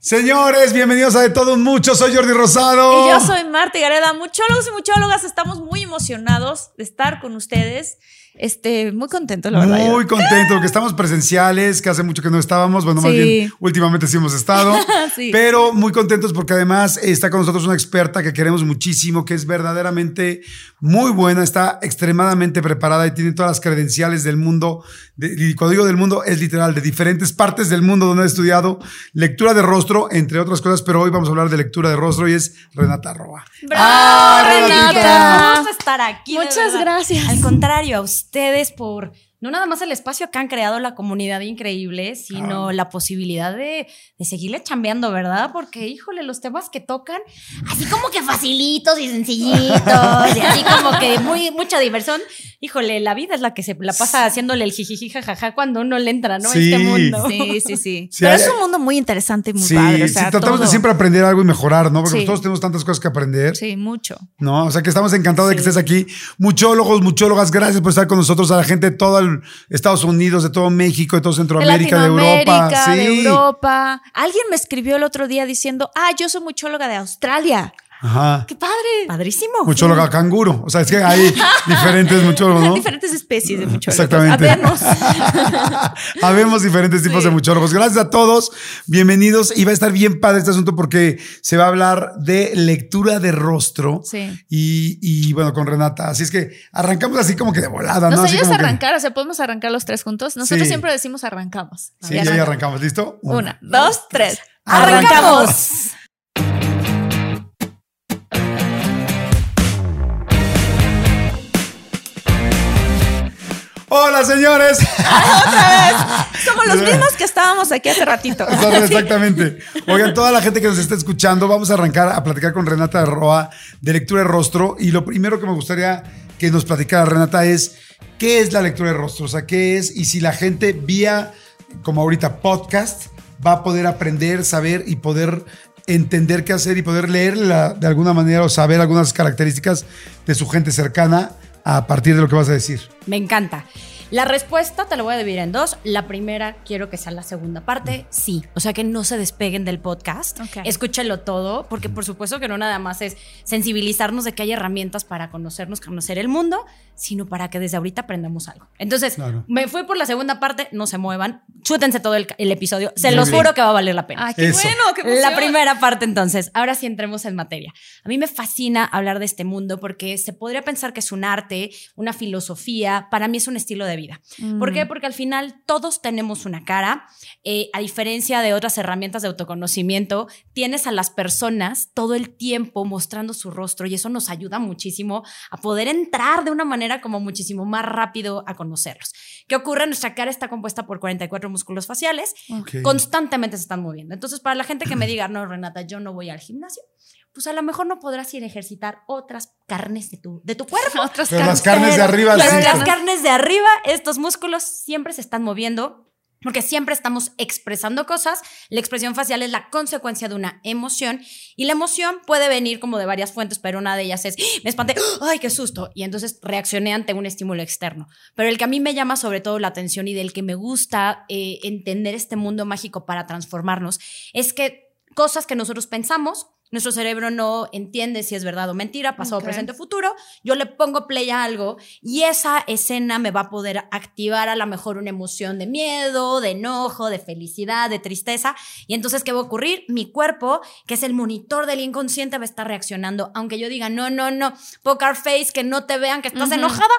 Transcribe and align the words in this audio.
Señores, 0.00 0.72
bienvenidos 0.72 1.16
a 1.16 1.22
De 1.22 1.30
Todo 1.30 1.54
Un 1.54 1.64
Mucho. 1.64 1.96
Soy 1.96 2.14
Jordi 2.14 2.32
Rosado. 2.32 3.04
Y 3.04 3.10
yo 3.10 3.20
soy 3.20 3.42
Marta 3.42 3.80
Gareda. 3.80 4.12
Muchólogos 4.12 4.68
y 4.68 4.70
muchólogas, 4.70 5.24
estamos 5.24 5.58
muy 5.58 5.82
emocionados 5.82 6.70
de 6.76 6.84
estar 6.84 7.20
con 7.20 7.34
ustedes. 7.34 7.98
Este, 8.34 8.92
muy 8.92 9.08
contento, 9.08 9.50
la 9.50 9.60
verdad. 9.60 9.78
Muy 9.86 10.06
contento, 10.06 10.60
que 10.60 10.66
estamos 10.66 10.92
presenciales, 10.92 11.82
que 11.82 11.88
hace 11.90 12.02
mucho 12.04 12.22
que 12.22 12.30
no 12.30 12.38
estábamos. 12.38 12.84
Bueno, 12.84 13.00
más 13.00 13.10
Sí. 13.10 13.18
bien, 13.18 13.52
últimamente 13.58 14.06
sí 14.06 14.16
hemos 14.16 14.34
estado. 14.34 14.74
Sí. 15.16 15.30
Pero 15.32 15.72
muy 15.72 15.90
contentos 15.90 16.32
porque 16.32 16.52
además 16.52 16.96
está 16.98 17.30
con 17.30 17.40
nosotros 17.40 17.64
una 17.64 17.74
experta 17.74 18.22
que 18.22 18.32
queremos 18.32 18.62
muchísimo, 18.62 19.24
que 19.24 19.34
es 19.34 19.46
verdaderamente 19.46 20.42
muy 20.80 21.10
buena, 21.10 21.42
está 21.42 21.80
extremadamente 21.82 22.62
preparada 22.62 23.04
y 23.06 23.12
tiene 23.12 23.32
todas 23.32 23.50
las 23.52 23.60
credenciales 23.60 24.22
del 24.22 24.36
mundo. 24.36 24.84
De- 25.16 25.34
y 25.36 25.54
cuando 25.54 25.72
digo 25.72 25.84
del 25.86 25.96
mundo, 25.96 26.22
es 26.22 26.38
literal, 26.40 26.72
de 26.74 26.82
diferentes 26.82 27.32
partes 27.32 27.68
del 27.68 27.82
mundo 27.82 28.06
donde 28.06 28.22
ha 28.22 28.26
estudiado 28.26 28.78
lectura 29.12 29.54
de 29.54 29.62
rostro, 29.62 30.08
entre 30.12 30.38
otras 30.38 30.60
cosas. 30.60 30.82
Pero 30.82 31.02
hoy 31.02 31.10
vamos 31.10 31.28
a 31.28 31.32
hablar 31.32 31.48
de 31.48 31.56
lectura 31.56 31.90
de 31.90 31.96
rostro 31.96 32.28
y 32.28 32.34
es 32.34 32.54
Renata 32.74 33.14
Roa. 33.14 33.44
¡Bravo, 33.62 33.82
¡Ah, 33.84 34.42
Renata! 34.46 34.68
Renatita! 34.92 35.52
Vamos 35.54 35.66
a 35.66 35.70
estar 35.72 36.00
aquí. 36.02 36.34
Muchas 36.38 36.78
gracias. 36.78 37.26
Al 37.28 37.40
contrario, 37.40 37.96
a 37.96 38.00
ustedes 38.18 38.72
por 38.72 39.12
no 39.40 39.50
nada 39.50 39.66
más 39.66 39.80
el 39.82 39.92
espacio 39.92 40.30
que 40.30 40.38
han 40.38 40.48
creado 40.48 40.78
la 40.80 40.94
comunidad 40.94 41.40
increíble, 41.40 42.16
sino 42.16 42.72
la 42.72 42.88
posibilidad 42.90 43.54
de, 43.56 43.86
de 44.18 44.24
seguirle 44.24 44.62
chambeando, 44.62 45.12
¿verdad? 45.12 45.50
Porque, 45.52 45.86
híjole, 45.88 46.22
los 46.22 46.40
temas 46.40 46.68
que 46.70 46.80
tocan, 46.80 47.20
así 47.70 47.84
como 47.86 48.08
que 48.10 48.22
facilitos 48.22 48.98
y 48.98 49.08
sencillitos, 49.08 50.36
y 50.36 50.40
así 50.40 50.62
como 50.64 50.98
que 50.98 51.18
muy, 51.20 51.50
mucha 51.50 51.78
diversión. 51.78 52.20
Híjole, 52.60 52.98
la 53.00 53.14
vida 53.14 53.34
es 53.34 53.40
la 53.40 53.54
que 53.54 53.62
se 53.62 53.76
la 53.80 53.92
pasa 53.92 54.24
haciéndole 54.26 54.64
el 54.64 54.72
jijiji 54.72 55.10
jajaja 55.10 55.54
cuando 55.54 55.80
uno 55.82 55.98
le 55.98 56.10
entra, 56.10 56.38
¿no? 56.38 56.48
A 56.50 56.52
Sí. 56.52 56.72
este 56.72 56.84
mundo. 56.84 57.24
Sí, 57.28 57.60
sí, 57.64 57.76
sí. 57.76 58.08
Sí, 58.12 58.18
Pero 58.20 58.32
hay- 58.32 58.40
es 58.40 58.48
un 58.52 58.58
mundo 58.60 58.78
muy 58.78 58.96
interesante 58.98 59.50
y 59.50 59.54
muy 59.54 59.62
Sí, 59.62 59.74
padre. 59.74 60.04
O 60.04 60.08
sí, 60.08 60.14
sea, 60.14 60.30
tratamos 60.30 60.60
de 60.60 60.66
siempre 60.66 60.90
aprender 60.90 61.24
algo 61.24 61.40
y 61.42 61.44
mejorar, 61.44 61.92
¿no? 61.92 62.02
Porque 62.02 62.20
Sí. 62.20 62.26
todos 62.26 62.40
tenemos 62.40 62.60
tantas 62.60 62.84
cosas 62.84 63.00
que 63.00 63.08
aprender. 63.08 63.54
Sí, 63.56 63.76
mucho. 63.76 64.16
No, 64.38 64.64
o 64.66 64.70
sea 64.70 64.82
que 64.82 64.88
estamos 64.88 65.12
encantados 65.12 65.50
de 65.50 65.54
que 65.56 65.60
estés 65.60 65.76
aquí. 65.76 66.06
Muchólogos, 66.38 67.00
muchólogas, 67.02 67.50
gracias 67.50 67.80
por 67.80 67.90
estar 67.90 68.06
con 68.08 68.18
nosotros, 68.18 68.50
a 68.50 68.56
la 68.56 68.64
gente 68.64 68.90
de 68.90 68.96
todo 69.28 69.76
Estados 69.76 70.04
Unidos, 70.04 70.42
de 70.42 70.50
todo 70.50 70.70
México, 70.70 71.16
de 71.16 71.22
todo 71.22 71.32
Centroamérica, 71.32 72.00
de, 72.00 72.06
Europa. 72.06 72.28
Latinoamérica, 72.28 72.94
de 72.94 73.06
Sí. 73.06 73.26
Europa. 73.26 74.02
Alguien 74.14 74.44
me 74.50 74.56
escribió 74.56 74.96
el 74.96 75.02
otro 75.02 75.28
día 75.28 75.46
diciendo, 75.46 75.90
ah, 75.94 76.10
yo 76.18 76.28
soy 76.28 76.42
muchóloga 76.42 76.88
de 76.88 76.96
Australia. 76.96 77.74
Ajá. 78.00 78.44
¡Qué 78.46 78.54
padre! 78.54 78.74
Padrísimo. 79.08 79.64
Muchóloga 79.64 80.08
canguro. 80.08 80.62
O 80.64 80.70
sea, 80.70 80.82
es 80.82 80.88
que 80.90 80.98
hay 81.02 81.34
diferentes 81.66 82.22
muchólogos, 82.22 82.62
¿no? 82.64 82.74
Diferentes 82.74 83.12
especies 83.12 83.58
de 83.60 83.66
muchólogos. 83.66 83.88
Exactamente. 84.04 84.48
Habemos. 84.50 84.80
Habemos 86.22 86.62
diferentes 86.62 87.02
tipos 87.02 87.24
de 87.24 87.30
muchólogos. 87.30 87.72
Gracias 87.74 87.96
a 87.98 88.10
todos. 88.10 88.52
Bienvenidos. 88.86 89.52
Y 89.56 89.64
va 89.64 89.70
a 89.70 89.74
estar 89.74 89.90
bien 89.92 90.20
padre 90.20 90.38
este 90.38 90.50
asunto 90.50 90.76
porque 90.76 91.18
se 91.42 91.56
va 91.56 91.64
a 91.64 91.68
hablar 91.68 92.12
de 92.18 92.52
lectura 92.54 93.18
de 93.18 93.32
rostro. 93.32 94.02
Sí. 94.04 94.30
Y, 94.48 94.98
y, 95.02 95.32
bueno, 95.32 95.52
con 95.52 95.66
Renata. 95.66 96.08
Así 96.08 96.22
es 96.22 96.30
que 96.30 96.50
arrancamos 96.72 97.18
así 97.18 97.34
como 97.36 97.52
que 97.52 97.60
de 97.60 97.68
volada, 97.68 98.10
¿no? 98.10 98.16
Nos 98.16 98.30
ayudas 98.30 98.46
a 98.48 98.56
que- 98.56 98.62
arrancar, 98.64 98.94
o 98.94 99.00
sea, 99.00 99.12
podemos 99.12 99.40
arrancar 99.40 99.72
los 99.72 99.84
tres 99.84 100.02
juntos. 100.02 100.36
Nosotros 100.36 100.60
Sí. 100.62 100.68
siempre 100.68 100.92
decimos 100.92 101.24
arrancamos. 101.24 101.92
Sí, 102.00 102.14
Y 102.14 102.18
arrancamos. 102.18 102.80
¿Listo? 102.80 103.18
Una, 103.22 103.58
dos, 103.60 104.08
tres. 104.08 104.38
¡Arrancamos! 104.64 105.70
Hola, 113.90 114.24
señores. 114.24 114.78
Somos 116.44 116.66
los 116.66 116.76
mismos 116.82 117.12
que 117.16 117.24
estábamos 117.24 117.72
aquí 117.72 117.88
hace 117.88 118.04
ratito. 118.04 118.46
Exactamente. 118.82 119.58
Oigan, 119.86 120.12
toda 120.12 120.30
la 120.30 120.42
gente 120.42 120.60
que 120.60 120.68
nos 120.68 120.78
está 120.78 120.94
escuchando, 120.94 121.48
vamos 121.48 121.70
a 121.70 121.74
arrancar 121.74 122.08
a 122.08 122.22
platicar 122.22 122.52
con 122.52 122.66
Renata 122.66 123.04
Roa 123.04 123.50
de 123.80 123.92
lectura 123.94 124.22
de 124.22 124.28
rostro. 124.28 124.76
Y 124.78 124.90
lo 124.90 125.04
primero 125.04 125.40
que 125.40 125.46
me 125.46 125.52
gustaría 125.52 126.02
que 126.38 126.50
nos 126.50 126.64
platicara 126.64 127.04
Renata 127.04 127.44
es 127.46 127.76
qué 128.18 128.40
es 128.40 128.52
la 128.52 128.60
lectura 128.60 128.92
de 128.92 128.96
rostro, 128.96 129.24
o 129.24 129.28
sea, 129.28 129.46
qué 129.46 129.78
es 129.78 129.94
y 129.96 130.04
si 130.04 130.20
la 130.20 130.32
gente 130.32 130.72
vía, 130.72 131.32
como 131.82 132.02
ahorita, 132.02 132.40
podcast, 132.40 133.06
va 133.44 133.52
a 133.52 133.62
poder 133.64 133.86
aprender, 133.86 134.44
saber 134.44 134.84
y 134.86 134.96
poder 134.96 135.44
entender 135.86 136.44
qué 136.44 136.52
hacer 136.52 136.76
y 136.76 136.82
poder 136.82 137.08
leerla 137.08 137.72
de 137.72 137.86
alguna 137.86 138.12
manera 138.12 138.42
o 138.42 138.48
saber 138.48 138.80
algunas 138.80 139.12
características 139.12 139.86
de 140.26 140.34
su 140.34 140.46
gente 140.46 140.70
cercana 140.70 141.32
a 141.68 141.86
partir 141.86 142.14
de 142.14 142.22
lo 142.22 142.28
que 142.28 142.34
vas 142.34 142.48
a 142.48 142.52
decir. 142.52 142.80
Me 143.04 143.16
encanta. 143.16 143.66
La 144.10 144.24
respuesta 144.24 144.86
te 144.86 144.96
la 144.96 145.02
voy 145.02 145.12
a 145.14 145.18
dividir 145.18 145.38
en 145.40 145.52
dos. 145.52 145.76
La 145.84 146.06
primera, 146.06 146.56
quiero 146.64 146.88
que 146.88 146.96
sea 146.96 147.12
la 147.12 147.22
segunda 147.22 147.60
parte. 147.66 148.06
Sí. 148.08 148.42
O 148.54 148.60
sea, 148.60 148.72
que 148.72 148.82
no 148.82 149.04
se 149.04 149.18
despeguen 149.18 149.66
del 149.66 149.78
podcast. 149.80 150.40
Ok. 150.40 150.58
Escúchenlo 150.64 151.20
todo, 151.20 151.66
porque 151.68 151.90
por 151.90 152.06
supuesto 152.06 152.40
que 152.40 152.48
no 152.48 152.56
nada 152.56 152.78
más 152.78 153.02
es 153.02 153.18
sensibilizarnos 153.44 154.24
de 154.24 154.32
que 154.32 154.42
hay 154.44 154.52
herramientas 154.52 155.04
para 155.04 155.28
conocernos, 155.28 155.80
conocer 155.80 156.18
el 156.18 156.28
mundo, 156.28 156.64
sino 156.94 157.26
para 157.26 157.50
que 157.50 157.60
desde 157.60 157.76
ahorita 157.76 158.02
aprendamos 158.02 158.48
algo. 158.48 158.66
Entonces, 158.78 159.14
Claro. 159.16 159.44
me 159.46 159.68
fui 159.68 159.84
por 159.84 159.96
la 159.98 160.06
segunda 160.06 160.40
parte. 160.40 160.68
No 160.72 160.86
se 160.86 160.96
muevan. 160.96 161.42
Chútense 161.62 162.00
todo 162.00 162.14
el, 162.14 162.26
el 162.38 162.50
episodio. 162.50 162.92
Se 162.96 163.08
Muy 163.08 163.16
los 163.16 163.28
bien. 163.30 163.40
juro 163.42 163.54
que 163.54 163.60
va 163.60 163.68
a 163.68 163.72
valer 163.72 163.94
la 163.94 164.06
pena. 164.06 164.26
Ay, 164.28 164.34
qué 164.34 164.46
Eso. 164.48 164.62
bueno, 164.62 164.82
qué 164.94 165.20
La 165.20 165.36
primera 165.36 165.80
parte, 165.80 166.06
entonces. 166.06 166.50
Ahora 166.54 166.74
sí 166.74 166.86
entremos 166.86 167.26
en 167.26 167.34
materia. 167.34 167.74
A 168.04 168.08
mí 168.08 168.16
me 168.16 168.26
fascina 168.26 168.84
hablar 168.86 169.18
de 169.18 169.26
este 169.26 169.44
mundo 169.44 169.78
porque 169.78 170.16
se 170.16 170.32
podría 170.32 170.62
pensar 170.62 170.92
que 170.94 171.00
es 171.00 171.12
un 171.12 171.24
arte, 171.24 171.70
una 171.94 172.12
filosofía. 172.14 173.08
Para 173.10 173.28
mí 173.28 173.36
es 173.36 173.48
un 173.48 173.56
estilo 173.56 173.84
de 173.84 173.97
vida. 173.98 174.20
¿Por 174.58 174.72
qué? 174.72 174.86
Porque 174.86 175.06
al 175.06 175.12
final 175.12 175.62
todos 175.66 176.00
tenemos 176.00 176.46
una 176.46 176.64
cara. 176.64 177.06
Eh, 177.44 177.68
a 177.72 177.80
diferencia 177.80 178.40
de 178.40 178.54
otras 178.54 178.78
herramientas 178.78 179.22
de 179.22 179.28
autoconocimiento, 179.28 180.28
tienes 180.52 180.86
a 180.86 180.92
las 180.92 181.10
personas 181.10 181.90
todo 181.92 182.14
el 182.14 182.30
tiempo 182.30 182.84
mostrando 182.84 183.34
su 183.34 183.50
rostro 183.50 183.86
y 183.86 183.94
eso 183.94 184.08
nos 184.08 184.30
ayuda 184.30 184.58
muchísimo 184.58 185.24
a 185.50 185.58
poder 185.58 185.88
entrar 185.88 186.44
de 186.44 186.50
una 186.50 186.64
manera 186.64 187.00
como 187.00 187.20
muchísimo 187.20 187.64
más 187.64 187.84
rápido 187.84 188.44
a 188.46 188.54
conocerlos. 188.54 189.12
¿Qué 189.46 189.56
ocurre? 189.56 189.86
Nuestra 189.86 190.14
cara 190.14 190.30
está 190.30 190.48
compuesta 190.48 190.86
por 190.86 191.00
44 191.00 191.50
músculos 191.50 191.86
faciales 191.86 192.34
constantemente 192.82 193.56
se 193.56 193.62
están 193.62 193.82
moviendo. 193.82 194.14
Entonces, 194.14 194.40
para 194.40 194.54
la 194.54 194.64
gente 194.64 194.84
que 194.86 194.96
me 194.96 195.06
diga, 195.06 195.28
no, 195.28 195.46
Renata, 195.46 195.82
yo 195.82 196.00
no 196.00 196.12
voy 196.12 196.30
al 196.30 196.40
gimnasio, 196.40 196.82
pues 197.38 197.46
a 197.46 197.52
lo 197.52 197.62
mejor 197.62 197.86
no 197.86 198.00
podrás 198.00 198.34
ir 198.34 198.42
a 198.42 198.46
ejercitar 198.46 199.02
otras 199.06 199.54
carnes 199.68 200.10
de 200.10 200.16
tu, 200.16 200.40
de 200.42 200.56
tu 200.56 200.66
cuerpo. 200.68 201.00
Otras 201.02 201.28
Pero 201.28 201.46
las 201.46 201.62
carnes. 201.62 201.94
de 201.96 202.02
arriba, 202.02 202.34
Pero 202.36 202.50
sí. 202.50 202.64
las 202.64 202.82
carnes 202.84 203.22
de 203.22 203.28
arriba, 203.28 203.68
estos 203.84 204.18
músculos 204.18 204.64
siempre 204.64 205.12
se 205.12 205.20
están 205.20 205.44
moviendo. 205.44 206.04
Porque 206.40 206.62
siempre 206.62 206.94
estamos 206.94 207.32
expresando 207.36 208.06
cosas. 208.06 208.40
La 208.70 208.78
expresión 208.78 209.16
facial 209.16 209.42
es 209.42 209.50
la 209.50 209.70
consecuencia 209.70 210.28
de 210.28 210.36
una 210.36 210.60
emoción. 210.62 211.20
Y 211.56 211.64
la 211.64 211.72
emoción 211.72 212.18
puede 212.26 212.48
venir 212.48 212.78
como 212.80 212.98
de 212.98 213.06
varias 213.06 213.32
fuentes, 213.32 213.58
pero 213.58 213.78
una 213.80 213.96
de 213.96 214.02
ellas 214.04 214.24
es, 214.24 214.36
"¡Ah! 214.38 214.60
me 214.62 214.70
espanté, 214.70 214.94
¡ay, 215.20 215.40
qué 215.40 215.50
susto! 215.50 215.90
Y 215.94 216.04
entonces 216.04 216.38
reaccioné 216.42 216.92
ante 216.94 217.12
un 217.12 217.26
estímulo 217.26 217.60
externo. 217.62 218.06
Pero 218.36 218.48
el 218.48 218.56
que 218.56 218.62
a 218.64 218.68
mí 218.68 218.78
me 218.78 218.94
llama 218.94 219.16
sobre 219.16 219.40
todo 219.40 219.58
la 219.58 219.66
atención 219.68 220.06
y 220.06 220.14
del 220.14 220.32
que 220.32 220.42
me 220.42 220.54
gusta 220.54 221.24
eh, 221.28 221.58
entender 221.64 222.14
este 222.14 222.36
mundo 222.36 222.64
mágico 222.64 223.04
para 223.04 223.26
transformarnos 223.26 223.98
es 224.32 224.52
que 224.52 224.92
cosas 225.16 225.44
que 225.46 225.56
nosotros 225.56 225.88
pensamos 225.88 226.46
Nuestro 226.70 226.92
cerebro 226.92 227.30
no 227.30 227.68
entiende 227.72 228.22
si 228.22 228.34
es 228.34 228.44
verdad 228.44 228.68
o 228.70 228.74
mentira, 228.74 229.16
pasado, 229.16 229.38
Ok. 229.38 229.44
presente 229.44 229.72
o 229.72 229.74
futuro. 229.74 230.14
Yo 230.44 230.54
le 230.54 230.66
pongo 230.66 231.06
play 231.06 231.30
a 231.30 231.42
algo 231.44 231.76
y 232.02 232.22
esa 232.22 232.58
escena 232.66 233.18
me 233.18 233.30
va 233.30 233.40
a 233.42 233.50
poder 233.50 233.84
activar 233.90 234.48
a 234.48 234.56
lo 234.56 234.66
mejor 234.66 234.98
una 234.98 235.10
emoción 235.10 235.58
de 235.58 235.66
miedo, 235.66 236.40
de 236.40 236.50
enojo, 236.50 237.08
de 237.10 237.18
felicidad, 237.18 237.88
de 237.90 237.98
tristeza. 237.98 238.54
Y 238.86 238.94
entonces, 238.94 239.24
¿qué 239.24 239.32
va 239.32 239.40
a 239.40 239.42
ocurrir? 239.42 239.84
Mi 239.88 240.10
cuerpo, 240.12 240.60
que 240.86 240.94
es 240.94 241.02
el 241.02 241.14
monitor 241.14 241.66
del 241.66 241.80
inconsciente, 241.80 242.38
va 242.38 242.42
a 242.42 242.44
estar 242.44 242.66
reaccionando. 242.66 243.30
Aunque 243.34 243.58
yo 243.58 243.68
diga, 243.68 243.88
no, 243.88 244.10
no, 244.10 244.30
no, 244.30 244.52
poker 244.82 245.14
face, 245.16 245.48
que 245.54 245.64
no 245.64 245.84
te 245.86 245.98
vean 245.98 246.22
que 246.22 246.28
estás 246.28 246.48
Ujú. 246.48 246.54
enojada, 246.58 246.94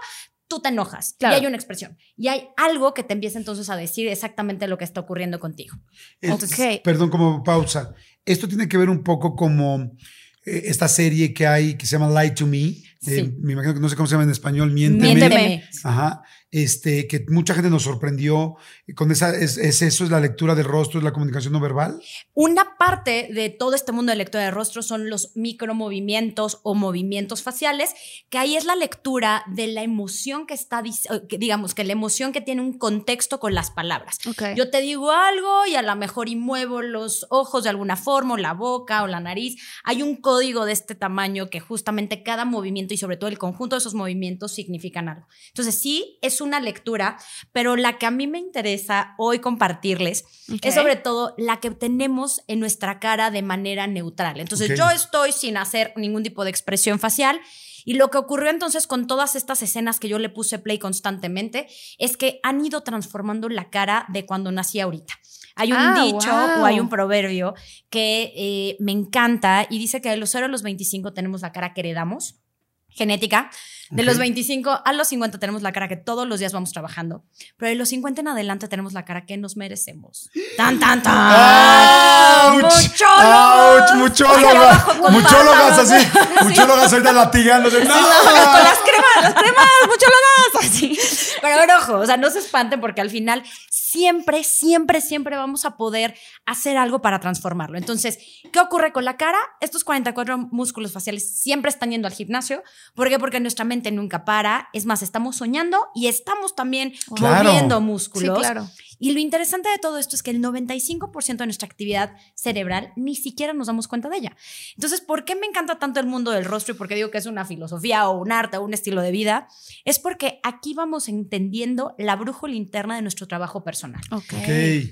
tú 0.47 0.59
te 0.61 0.69
enojas. 0.69 1.15
Claro. 1.19 1.35
Y 1.35 1.39
hay 1.41 1.45
una 1.45 1.55
expresión. 1.57 1.95
Y 2.17 2.27
hay 2.27 2.49
algo 2.57 2.95
que 2.95 3.03
te 3.03 3.13
empieza 3.13 3.37
entonces 3.37 3.69
a 3.69 3.75
decir 3.75 4.07
exactamente 4.07 4.67
lo 4.67 4.79
que 4.79 4.83
está 4.83 4.99
ocurriendo 4.99 5.39
contigo. 5.39 5.77
Es- 6.21 6.31
Ok. 6.31 6.81
Perdón, 6.83 7.09
como 7.11 7.43
pausa. 7.43 7.93
Esto 8.29 8.47
tiene 8.47 8.69
que 8.69 8.77
ver 8.77 8.91
un 8.91 9.01
poco 9.01 9.35
como 9.35 9.97
eh, 10.45 10.61
esta 10.65 10.87
serie 10.87 11.33
que 11.33 11.47
hay 11.47 11.73
que 11.73 11.87
se 11.87 11.97
llama 11.97 12.21
Lie 12.21 12.31
to 12.31 12.45
Me. 12.45 12.75
Eh, 13.07 13.15
Sí. 13.15 13.33
Me 13.39 13.53
imagino 13.53 13.73
que 13.73 13.79
no 13.79 13.89
sé 13.89 13.95
cómo 13.95 14.07
se 14.07 14.13
llama 14.13 14.23
en 14.23 14.31
español, 14.31 14.71
Miénteme. 14.71 15.15
Miénteme. 15.15 15.63
Ajá. 15.83 16.23
Este, 16.51 17.07
que 17.07 17.25
mucha 17.29 17.53
gente 17.53 17.69
nos 17.69 17.83
sorprendió 17.83 18.55
con 18.95 19.11
esa, 19.11 19.29
es, 19.29 19.59
es 19.59 19.83
eso, 19.83 20.03
es 20.03 20.09
la 20.09 20.19
lectura 20.19 20.55
del 20.55 20.65
rostro, 20.65 20.99
es 20.99 21.03
la 21.03 21.13
comunicación 21.13 21.53
no 21.53 21.59
verbal. 21.59 22.01
Una 22.33 22.75
parte 22.77 23.29
de 23.31 23.51
todo 23.51 23.75
este 23.75 23.91
mundo 23.91 24.11
de 24.11 24.17
lectura 24.17 24.45
de 24.45 24.49
rostro 24.49 24.81
son 24.81 25.11
los 25.11 25.35
micromovimientos 25.35 26.59
o 26.63 26.73
movimientos 26.73 27.43
faciales, 27.43 27.93
que 28.29 28.39
ahí 28.39 28.57
es 28.57 28.65
la 28.65 28.75
lectura 28.75 29.43
de 29.45 29.67
la 29.67 29.83
emoción 29.83 30.47
que 30.47 30.55
está, 30.55 30.81
digamos, 31.29 31.75
que 31.75 31.83
la 31.83 31.93
emoción 31.93 32.31
que 32.31 32.41
tiene 32.41 32.61
un 32.61 32.79
contexto 32.79 33.39
con 33.39 33.53
las 33.53 33.69
palabras. 33.69 34.17
Ok. 34.27 34.55
Yo 34.55 34.71
te 34.71 34.81
digo 34.81 35.11
algo 35.11 35.67
y 35.67 35.75
a 35.75 35.83
lo 35.83 35.95
mejor 35.95 36.29
y 36.29 36.35
muevo 36.35 36.81
los 36.81 37.27
ojos 37.29 37.63
de 37.63 37.69
alguna 37.69 37.95
forma, 37.95 38.33
o 38.33 38.37
la 38.37 38.53
boca 38.53 39.03
o 39.03 39.07
la 39.07 39.19
nariz. 39.19 39.61
Hay 39.83 40.01
un 40.01 40.15
código 40.15 40.65
de 40.65 40.71
este 40.71 40.95
tamaño 40.95 41.51
que 41.51 41.59
justamente 41.59 42.23
cada 42.23 42.43
movimiento 42.43 42.88
y 42.93 42.97
sobre 42.97 43.17
todo 43.17 43.29
el 43.29 43.37
conjunto 43.37 43.75
de 43.75 43.79
esos 43.79 43.93
movimientos 43.93 44.51
significan 44.53 45.09
algo. 45.09 45.27
Entonces 45.49 45.79
sí, 45.79 46.17
es 46.21 46.41
una 46.41 46.59
lectura, 46.59 47.17
pero 47.51 47.75
la 47.75 47.97
que 47.97 48.05
a 48.05 48.11
mí 48.11 48.27
me 48.27 48.39
interesa 48.39 49.13
hoy 49.17 49.39
compartirles 49.39 50.23
Ok. 50.53 50.59
es 50.65 50.75
sobre 50.75 50.95
todo 50.95 51.33
la 51.37 51.59
que 51.59 51.71
tenemos 51.71 52.41
en 52.47 52.59
nuestra 52.59 52.99
cara 52.99 53.31
de 53.31 53.41
manera 53.41 53.87
neutral. 53.87 54.39
Entonces 54.39 54.71
Ok. 54.71 54.77
yo 54.77 54.89
estoy 54.89 55.31
sin 55.31 55.57
hacer 55.57 55.93
ningún 55.95 56.23
tipo 56.23 56.43
de 56.43 56.49
expresión 56.49 56.99
facial. 56.99 57.39
Y 57.85 57.93
lo 57.93 58.09
que 58.11 58.17
ocurrió 58.17 58.49
entonces 58.49 58.87
con 58.87 59.07
todas 59.07 59.35
estas 59.35 59.61
escenas 59.63 59.99
que 60.01 60.09
yo 60.09 60.19
le 60.19 60.27
puse 60.29 60.59
play 60.59 60.77
constantemente 60.79 61.67
es 61.97 62.17
que 62.17 62.39
han 62.43 62.63
ido 62.63 62.81
transformando 62.81 63.47
la 63.49 63.69
cara 63.69 64.05
de 64.09 64.25
cuando 64.25 64.51
nací 64.51 64.79
ahorita. 64.81 65.13
Hay 65.55 65.71
un 65.71 65.77
Ah, 65.79 66.03
dicho 66.05 66.29
wow. 66.29 66.61
o 66.61 66.65
hay 66.65 66.79
un 66.79 66.89
proverbio 66.89 67.53
que 67.89 68.33
eh, 68.35 68.75
me 68.79 68.91
encanta 68.91 69.65
y 69.69 69.79
dice 69.79 70.01
que 70.01 70.09
de 70.09 70.17
los 70.17 70.29
0 70.29 70.45
a 70.45 70.49
los 70.49 70.61
25 70.61 71.13
tenemos 71.13 71.41
la 71.41 71.51
cara 71.51 71.73
que 71.73 71.79
heredamos, 71.81 72.35
genética. 72.95 73.49
De 73.91 74.03
los 74.03 74.15
Ok. 74.15 74.19
25 74.21 74.81
a 74.85 74.93
los 74.93 75.07
50 75.07 75.39
tenemos 75.39 75.61
la 75.61 75.71
cara 75.71 75.87
que 75.87 75.97
todos 75.97 76.27
los 76.27 76.39
días 76.39 76.53
vamos 76.53 76.71
trabajando, 76.71 77.23
pero 77.57 77.69
de 77.69 77.75
los 77.75 77.89
50 77.89 78.21
en 78.21 78.27
adelante 78.27 78.67
tenemos 78.67 78.93
la 78.93 79.03
cara 79.05 79.25
que 79.25 79.35
nos 79.37 79.57
merecemos. 79.57 80.29
¡Tan, 80.57 80.79
tan, 80.79 81.01
tan! 81.01 81.31
¡Auch! 81.31 82.53
¡Muchólogos! 82.53 83.23
¡Auch! 83.95 85.11
Muchólogas 85.11 85.77
pántanos. 85.77 85.91
así. 85.91 86.07
Muchólogas 86.45 86.93
ahorita 86.93 87.11
latigándose. 87.13 87.83
¡No! 87.85 87.93
con 87.93 88.33
las 88.33 88.79
cremas, 88.79 89.21
las 89.21 89.33
cremas, 89.33 89.67
muchólogas. 89.83 90.19
Así. 90.59 90.97
Pero 91.41 91.77
ojo, 91.77 91.97
o 91.99 92.05
sea, 92.05 92.17
no 92.17 92.29
se 92.29 92.39
espanten 92.39 92.81
porque 92.81 93.01
al 93.01 93.09
final 93.09 93.43
siempre, 93.69 94.43
siempre, 94.43 94.99
siempre 95.01 95.37
vamos 95.37 95.63
a 95.65 95.77
poder 95.77 96.15
hacer 96.45 96.75
algo 96.77 97.01
para 97.01 97.19
transformarlo. 97.19 97.77
Entonces, 97.77 98.19
¿qué 98.51 98.59
ocurre 98.59 98.91
con 98.91 99.05
la 99.05 99.15
cara? 99.15 99.37
Estos 99.61 99.83
44 99.83 100.37
músculos 100.51 100.91
faciales 100.91 101.39
siempre 101.39 101.69
están 101.69 101.91
yendo 101.91 102.07
al 102.07 102.13
gimnasio. 102.13 102.61
¿Por 102.93 103.09
qué? 103.09 103.19
Porque 103.19 103.39
nuestra 103.39 103.63
mente 103.63 103.78
nunca 103.91 104.25
para. 104.25 104.69
Es 104.73 104.85
más, 104.85 105.01
estamos 105.01 105.37
soñando 105.37 105.87
y 105.95 106.07
estamos 106.07 106.55
también 106.55 106.93
Claro. 107.15 107.49
moviendo 107.49 107.77
Sí, 107.79 107.83
músculos. 107.83 108.39
claro. 108.39 108.67
Y 109.01 109.13
lo 109.13 109.19
interesante 109.21 109.69
de 109.69 109.77
todo 109.77 109.97
esto 109.97 110.15
es 110.17 110.23
que 110.23 110.31
el 110.31 110.41
95% 110.41 111.37
de 111.37 111.45
nuestra 111.45 111.67
actividad 111.67 112.17
cerebral 112.35 112.91
ni 112.97 113.15
siquiera 113.15 113.53
nos 113.53 113.67
damos 113.67 113.87
cuenta 113.87 114.09
de 114.09 114.17
ella. 114.17 114.35
Entonces, 114.75 114.99
¿por 114.99 115.23
qué 115.23 115.35
me 115.37 115.47
encanta 115.47 115.79
tanto 115.79 116.01
el 116.01 116.05
mundo 116.05 116.31
del 116.31 116.43
rostro 116.43 116.73
y 116.73 116.77
por 116.77 116.89
qué 116.89 116.95
digo 116.95 117.09
que 117.09 117.17
es 117.17 117.25
una 117.25 117.45
filosofía 117.45 118.09
o 118.09 118.19
un 118.19 118.33
arte 118.33 118.57
o 118.57 118.61
un 118.65 118.73
estilo 118.73 119.01
de 119.01 119.11
vida? 119.11 119.47
Es 119.85 119.99
porque 119.99 120.41
aquí 120.43 120.73
vamos 120.73 121.07
entendiendo 121.07 121.95
la 121.97 122.17
brújula 122.17 122.55
interna 122.55 122.97
de 122.97 123.01
nuestro 123.01 123.25
trabajo 123.27 123.63
personal. 123.63 124.01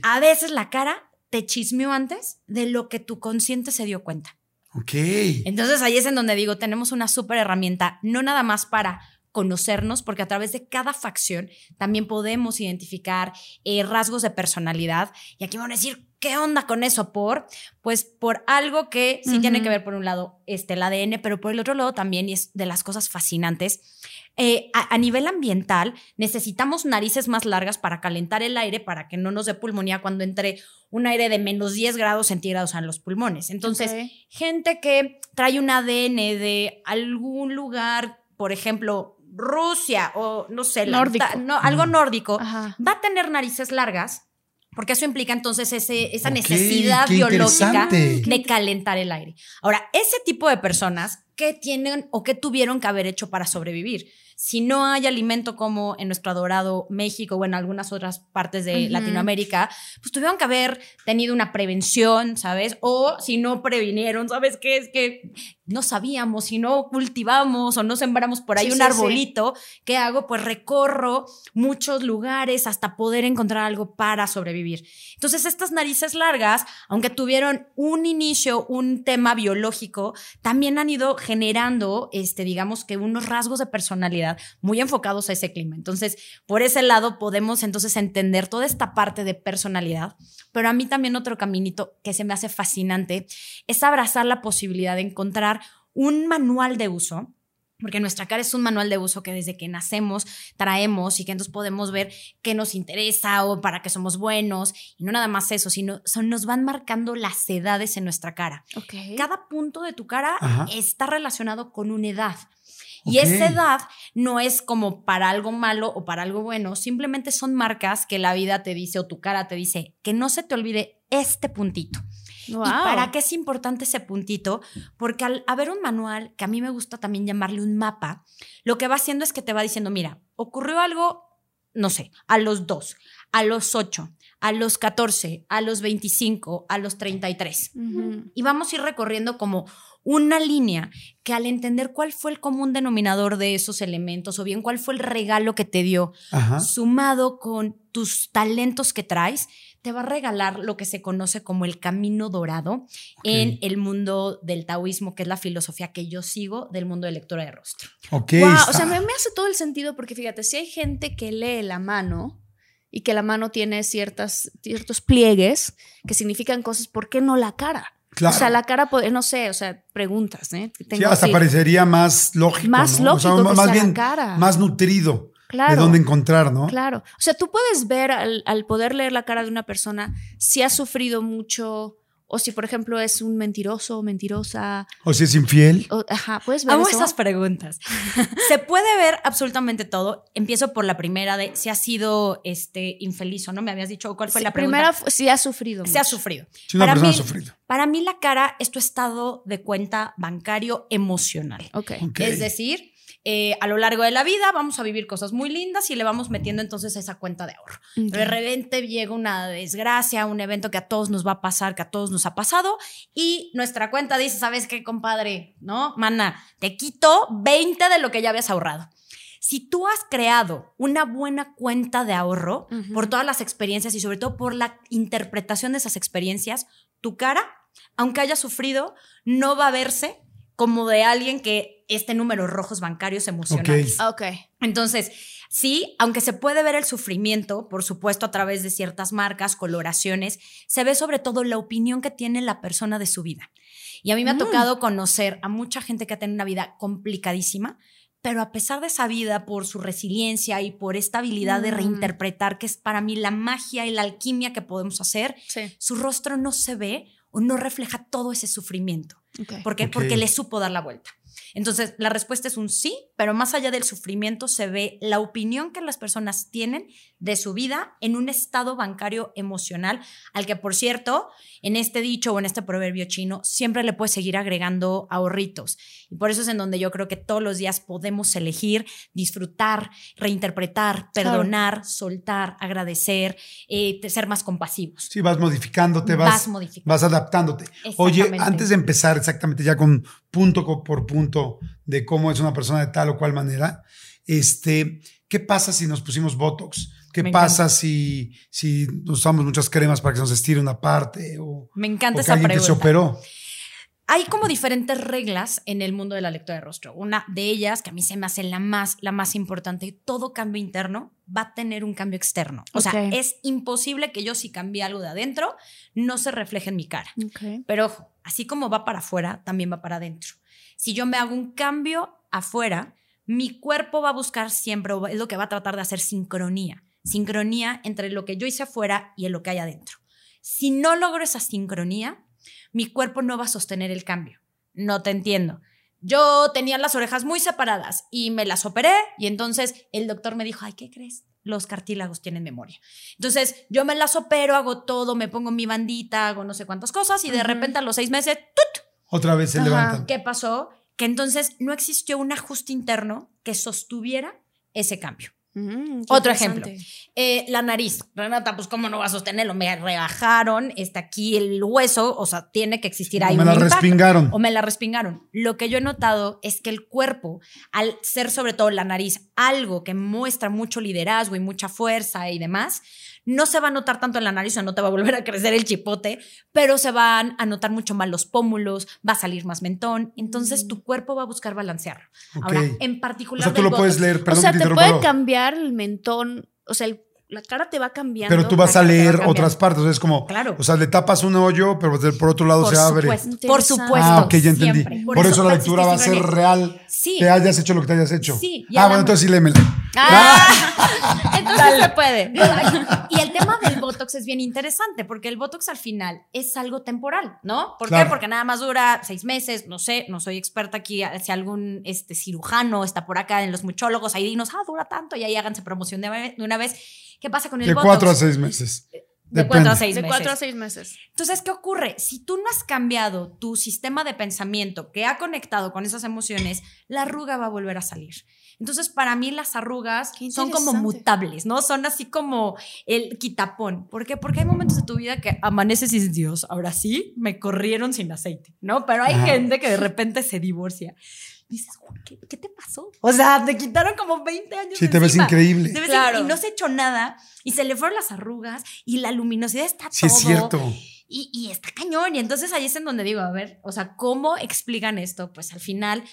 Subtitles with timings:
[0.04, 4.37] A veces la cara te chismeó antes de lo que tu consciente se dio cuenta.
[4.78, 4.94] Ok.
[4.94, 9.02] Entonces ahí es en donde digo, tenemos una súper herramienta, no nada más para
[9.38, 15.14] conocernos, porque a través de cada facción también podemos identificar eh, rasgos de personalidad.
[15.38, 17.14] Y aquí van a decir, ¿qué onda con eso?
[17.14, 17.46] Por,
[17.84, 21.40] pues por algo que sí tiene que ver, por un lado, este, el ADN, pero
[21.40, 23.82] por el otro lado también, y es de las cosas fascinantes,
[24.38, 29.18] eh, a, a nivel ambiental necesitamos narices más largas para calentar el aire, para que
[29.18, 32.98] no nos dé pulmonía cuando entre un aire de menos 10 grados centígrados en los
[32.98, 33.52] pulmones.
[33.52, 40.86] Entonces, gente que trae un ADN de algún lugar, por ejemplo, Rusia o no sé,
[40.86, 41.26] la- Nórdico.
[41.26, 42.76] ta- no, algo nórdico, Ajá.
[42.86, 44.24] va a tener narices largas.
[44.76, 49.34] Porque eso implica entonces ese, esa necesidad biológica de calentar el aire.
[49.64, 54.12] Ahora, ese tipo de personas, ¿qué tienen o qué tuvieron que haber hecho para sobrevivir?
[54.40, 58.84] Si no hay alimento como en nuestro adorado México o en algunas otras partes de
[58.84, 58.92] Ujú.
[58.92, 59.68] Latinoamérica,
[60.00, 62.78] pues tuvieron que haber tenido una prevención, ¿sabes?
[62.82, 64.78] O si no previnieron, ¿sabes qué?
[64.78, 65.32] Es que
[65.66, 68.92] no sabíamos, si no cultivamos o no sembramos por ahí Sí, un sí, sí.
[68.92, 69.54] arbolito,
[69.86, 70.28] ¿qué hago?
[70.28, 71.26] Pues recorro
[71.56, 74.86] muchos lugares hasta poder encontrar algo para sobrevivir.
[75.16, 82.10] Entonces, estas narices largas, aunque tuvieron un inicio, un tema biológico, también han ido generando,
[82.14, 85.76] este, digamos que unos rasgos de personalidad muy enfocados a ese clima.
[85.76, 86.16] Entonces,
[86.46, 90.16] por ese lado podemos entonces entender toda esta parte de personalidad.
[90.54, 93.28] Pero a mí también otro caminito que se me hace fascinante
[93.68, 95.60] es abrazar la posibilidad de encontrar
[95.94, 97.34] un manual de uso
[97.80, 100.26] porque nuestra cara es un manual de uso que desde que nacemos
[100.58, 104.74] traemos y que entonces podemos ver qué nos interesa o para qué somos buenos.
[104.98, 108.66] Y no nada más eso, sino son, nos van marcando las edades en nuestra cara.
[108.76, 108.94] Ok.
[109.18, 110.66] Cada punto de tu cara Ajá.
[110.74, 112.36] está relacionado con una edad.
[113.06, 113.80] Y esa edad
[114.16, 118.34] no es como para algo malo o para algo bueno, simplemente son marcas que la
[118.34, 122.00] vida te dice o tu cara te dice que no se te olvide este puntito.
[122.50, 122.66] Wow.
[122.66, 124.62] ¿Y para qué es importante ese puntito?
[124.98, 128.26] Porque al haber un manual, que a mí me gusta también llamarle un mapa,
[128.64, 131.24] lo que va haciendo es que te va diciendo, mira, ocurrió algo,
[131.74, 132.96] no sé, a los 2,
[133.32, 137.72] a los 8, a los 14, a los 25, a los 33.
[137.76, 138.32] Ujú.
[138.34, 139.66] Y vamos a ir recorriendo como
[140.04, 140.90] una línea
[141.24, 144.94] que al entender cuál fue el común denominador de esos elementos o bien cuál fue
[144.94, 146.62] el regalo que te dio, Ajá.
[146.62, 149.50] sumado con tus talentos que traes,
[149.88, 152.86] te va a regalar lo que se conoce como el camino dorado
[153.24, 157.14] en el mundo del taoísmo, que es la filosofía que yo sigo del mundo de
[157.14, 157.90] lectura de rostro.
[158.12, 158.34] Ok.
[158.68, 161.62] O sea, me, me hace todo el sentido porque fíjate, si hay gente que lee
[161.62, 162.38] la mano
[162.92, 167.56] y que la mano tiene ciertas, ciertos pliegues que significan cosas, ¿por qué no la
[167.56, 167.94] cara?
[168.10, 168.36] Claro.
[168.36, 170.74] O sea, la cara, no sé, o sea, preguntas, ¿eh?
[170.78, 171.32] Sí, hasta así.
[171.32, 172.70] parecería más lógico.
[172.70, 173.14] Más ¿no?
[173.14, 174.38] O sea, lógico que más sea la bien, cara.
[174.38, 175.72] más nutrido Claro.
[175.76, 176.68] de dónde encontrar, ¿no?
[176.68, 176.98] Claro.
[177.00, 180.62] O sea, tú puedes ver al, al poder leer la cara de una persona si
[180.62, 181.98] ha sufrido mucho
[182.30, 184.86] o si, por ejemplo, es un mentiroso o mentirosa.
[185.06, 185.88] O si es infiel.
[185.92, 186.98] o- ajá, puedes ver Amo eso?
[186.98, 187.80] esas preguntas.
[188.50, 190.26] Se puede ver absolutamente todo.
[190.34, 193.62] Empiezo por la primera de si ha sido este, infeliz o no.
[193.62, 194.78] Me habías dicho cuál fue Sí, la pregunta.
[194.92, 195.86] primera si ha sufrido.
[195.86, 196.18] se ha mucho.
[196.18, 196.48] sufrido.
[196.68, 197.54] Si una persona mí, ha sufrido.
[197.66, 201.70] Para mí la cara es tu estado de cuenta bancario emocional.
[201.74, 201.92] Ok.
[202.02, 202.20] Ok.
[202.20, 202.92] Es decir,
[203.30, 206.06] eh, a lo largo de la vida vamos a vivir cosas muy lindas y le
[206.06, 207.78] vamos metiendo entonces esa cuenta de ahorro.
[207.98, 211.82] De repente llega una desgracia, un evento que a todos nos va a pasar, que
[211.82, 212.78] a todos nos ha pasado,
[213.14, 215.58] y nuestra cuenta dice, ¿sabes qué, compadre?
[215.60, 215.94] ¿No?
[215.98, 218.88] Mana, te quito 20 de lo que ya habías ahorrado.
[219.42, 224.16] Si tú has creado una buena cuenta de ahorro por todas las experiencias y sobre
[224.16, 226.68] todo por la interpretación de esas experiencias,
[227.02, 227.46] tu cara,
[227.98, 230.22] aunque haya sufrido, no va a verse
[230.56, 234.00] como de alguien que esté en números rojos bancarios emocionales.
[234.00, 234.22] Ok.
[234.62, 235.12] Entonces,
[235.50, 240.40] sí, aunque se puede ver el sufrimiento, por supuesto, a través de ciertas marcas, coloraciones,
[240.68, 243.52] se ve sobre todo la opinión que tiene la persona de su vida.
[244.04, 244.40] Y a mí me ha Mm.
[244.40, 247.78] tocado conocer a mucha gente que ha tenido una vida complicadísima,
[248.22, 251.76] pero a pesar de esa vida, por su resiliencia y por esta habilidad de Mm.
[251.76, 255.72] reinterpretar, que es para mí la magia y la alquimia que podemos hacer, Sí.
[255.80, 259.16] su rostro no se ve o no refleja todo ese sufrimiento.
[259.64, 259.86] ¿Por qué?
[259.86, 259.94] Ok.
[259.94, 261.12] Porque le supo dar la vuelta.
[261.54, 265.72] Entonces, la respuesta es un sí, pero más allá del sufrimiento se ve la opinión
[265.72, 266.88] que las personas tienen
[267.20, 270.02] de su vida en un estado bancario emocional,
[270.34, 271.30] al que, por cierto,
[271.62, 275.78] en este dicho o en este proverbio chino, siempre le puedes seguir agregando ahorritos.
[276.10, 279.90] Y por eso es en donde yo creo que todos los días podemos elegir, disfrutar,
[280.16, 285.08] reinterpretar, perdonar, soltar, agradecer, eh, ser más compasivos.
[285.10, 286.90] Sí, vas modificándote, vas, Vas modificando.
[286.90, 287.66] vas adaptándote.
[287.98, 291.27] Oye, antes de empezar exactamente ya con punto por punto
[291.86, 293.84] de cómo es una persona de tal o cual manera,
[294.26, 296.92] este, ¿qué pasa si nos pusimos Botox?
[297.14, 301.38] ¿Qué Me pasa si, si usamos muchas cremas para que se nos estire una parte?
[301.40, 302.62] O, Me encanta o que esa alguien pregunta.
[302.62, 303.20] que se operó.
[304.10, 306.94] Hay como diferentes reglas en el mundo de la lectura de rostro.
[306.94, 310.32] Una de ellas, que a mí se me hace la más, la más importante, todo
[310.32, 312.64] cambio interno va a tener un cambio externo.
[312.72, 315.56] O sea, es imposible que yo si cambie algo de adentro,
[315.94, 317.12] no se refleje en mi cara.
[317.66, 320.36] Pero ojo, así como va para afuera, también va para adentro.
[320.78, 325.28] Si yo me hago un cambio afuera, mi cuerpo va a buscar siempre, es lo
[325.28, 326.84] que va a tratar de hacer sincronía.
[327.04, 329.98] Sincronía entre lo que yo hice afuera y en lo que hay adentro.
[330.42, 332.24] Si no logro esa sincronía,
[332.72, 334.40] mi cuerpo no va a sostener el cambio.
[334.74, 335.62] No te entiendo.
[336.00, 340.44] Yo tenía las orejas muy separadas y me las operé y entonces el doctor me
[340.44, 341.26] dijo, ay, ¿qué crees?
[341.44, 342.80] Los cartílagos tienen memoria.
[343.16, 346.92] Entonces yo me las opero, hago todo, me pongo mi bandita, hago no sé cuántas
[346.92, 348.77] cosas y de repente a los seis meses, ¡tut!
[349.10, 349.68] Otra vez se Ajá.
[349.68, 350.06] levantan.
[350.06, 350.70] ¿qué pasó?
[350.96, 354.34] Que entonces no existió un ajuste interno que sostuviera
[354.74, 355.30] ese cambio.
[355.54, 356.68] Mm, Otro ejemplo.
[357.16, 358.00] Eh, la nariz.
[358.14, 359.56] Renata, pues cómo no va a sostenerlo.
[359.56, 363.48] Me rebajaron, está aquí el hueso, o sea, tiene que existir ahí O me un
[363.48, 363.76] la impacto.
[363.76, 364.30] respingaron.
[364.32, 365.28] O me la respingaron.
[365.32, 367.40] Lo que yo he notado es que el cuerpo,
[367.72, 372.38] al ser sobre todo la nariz algo que muestra mucho liderazgo y mucha fuerza y
[372.38, 372.84] demás,
[373.28, 375.14] no se va a notar tanto en la nariz, o no te va a volver
[375.14, 376.18] a crecer el chipote,
[376.54, 380.14] pero se van a notar mucho más los pómulos, va a salir más mentón.
[380.18, 382.06] Entonces tu cuerpo va a buscar balancearlo.
[382.38, 382.44] Ok.
[382.46, 383.44] Ahora, en O particular.
[383.44, 386.50] sea, tú lo puedes leer, O perdón sea, que te te puede cambiar el mentón,
[386.66, 388.34] o sea, el- la cara te va cambiando.
[388.34, 389.80] Pero tú vas a va leer otras partes.
[389.80, 390.56] o sea, es como, Claro.
[390.58, 393.02] o sea, le tapas un hoyo, pero por otro lado Por se abre.
[393.02, 393.96] supuesto, por supuesto.
[394.10, 395.04] Ah, ok, ya entendí.
[395.04, 396.82] Por, eso, la lectura va a ser real.
[396.88, 397.18] Sí.
[397.20, 398.38] Te hayas hecho lo que te hayas hecho.
[398.40, 399.60] Sí, Ah, bueno, entonces sí léemela.
[400.00, 402.32] Ah, entonces se puede.
[403.10, 406.84] Y el tema del Botox es bien interesante, porque el Botox al final es algo
[406.84, 407.76] temporal, ¿no?
[407.80, 408.06] ¿Por Claro.
[408.06, 408.10] qué?
[408.10, 412.16] Porque nada más dura seis meses, no sé, no soy experta aquí, si algún este,
[412.16, 415.62] cirujano está por acá en los muchólogos, ahí dinos, ah, dura tanto, y ahí háganse
[415.62, 416.76] promoción de, de una vez.
[417.20, 417.88] ¿Qué pasa con el De Botox?
[417.88, 418.90] cuatro a seis meses.
[418.92, 419.48] De Depende.
[419.50, 420.16] cuatro a seis De meses.
[420.16, 420.98] cuatro a seis meses.
[421.10, 421.96] Entonces, ¿qué ocurre?
[421.98, 426.62] Si tú no has cambiado tu sistema de pensamiento que ha conectado con esas emociones,
[426.88, 428.14] la arruga va a volver a salir.
[428.60, 431.62] Entonces, para mí las arrugas son como mutables, ¿no?
[431.62, 433.88] Son así como el quitapón.
[433.88, 434.18] ¿Por qué?
[434.18, 437.94] Porque hay momentos de tu vida que amaneces y dices, Dios, ahora sí me corrieron
[437.94, 438.86] sin aceite, ¿no?
[438.86, 439.28] Pero hay Ajá.
[439.28, 440.96] gente que de repente se divorcia.
[441.48, 442.92] dices, ¿qué, ¿qué, te pasó?
[443.02, 444.80] O sea, te quitaron como 20 años.
[444.80, 445.70] Sí, te ves increíble.
[445.70, 446.20] Te ves claro.
[446.20, 447.16] Y no se echó nada.
[447.44, 450.18] Y se le fueron las arrugas y la luminosidad está sí, todo.
[450.18, 450.74] es cierto.
[451.08, 452.16] Y, y, está cañón.
[452.16, 455.32] Y entonces ahí es en donde digo, a ver, o sea, ¿cómo explican esto?
[455.32, 456.04] Pues al final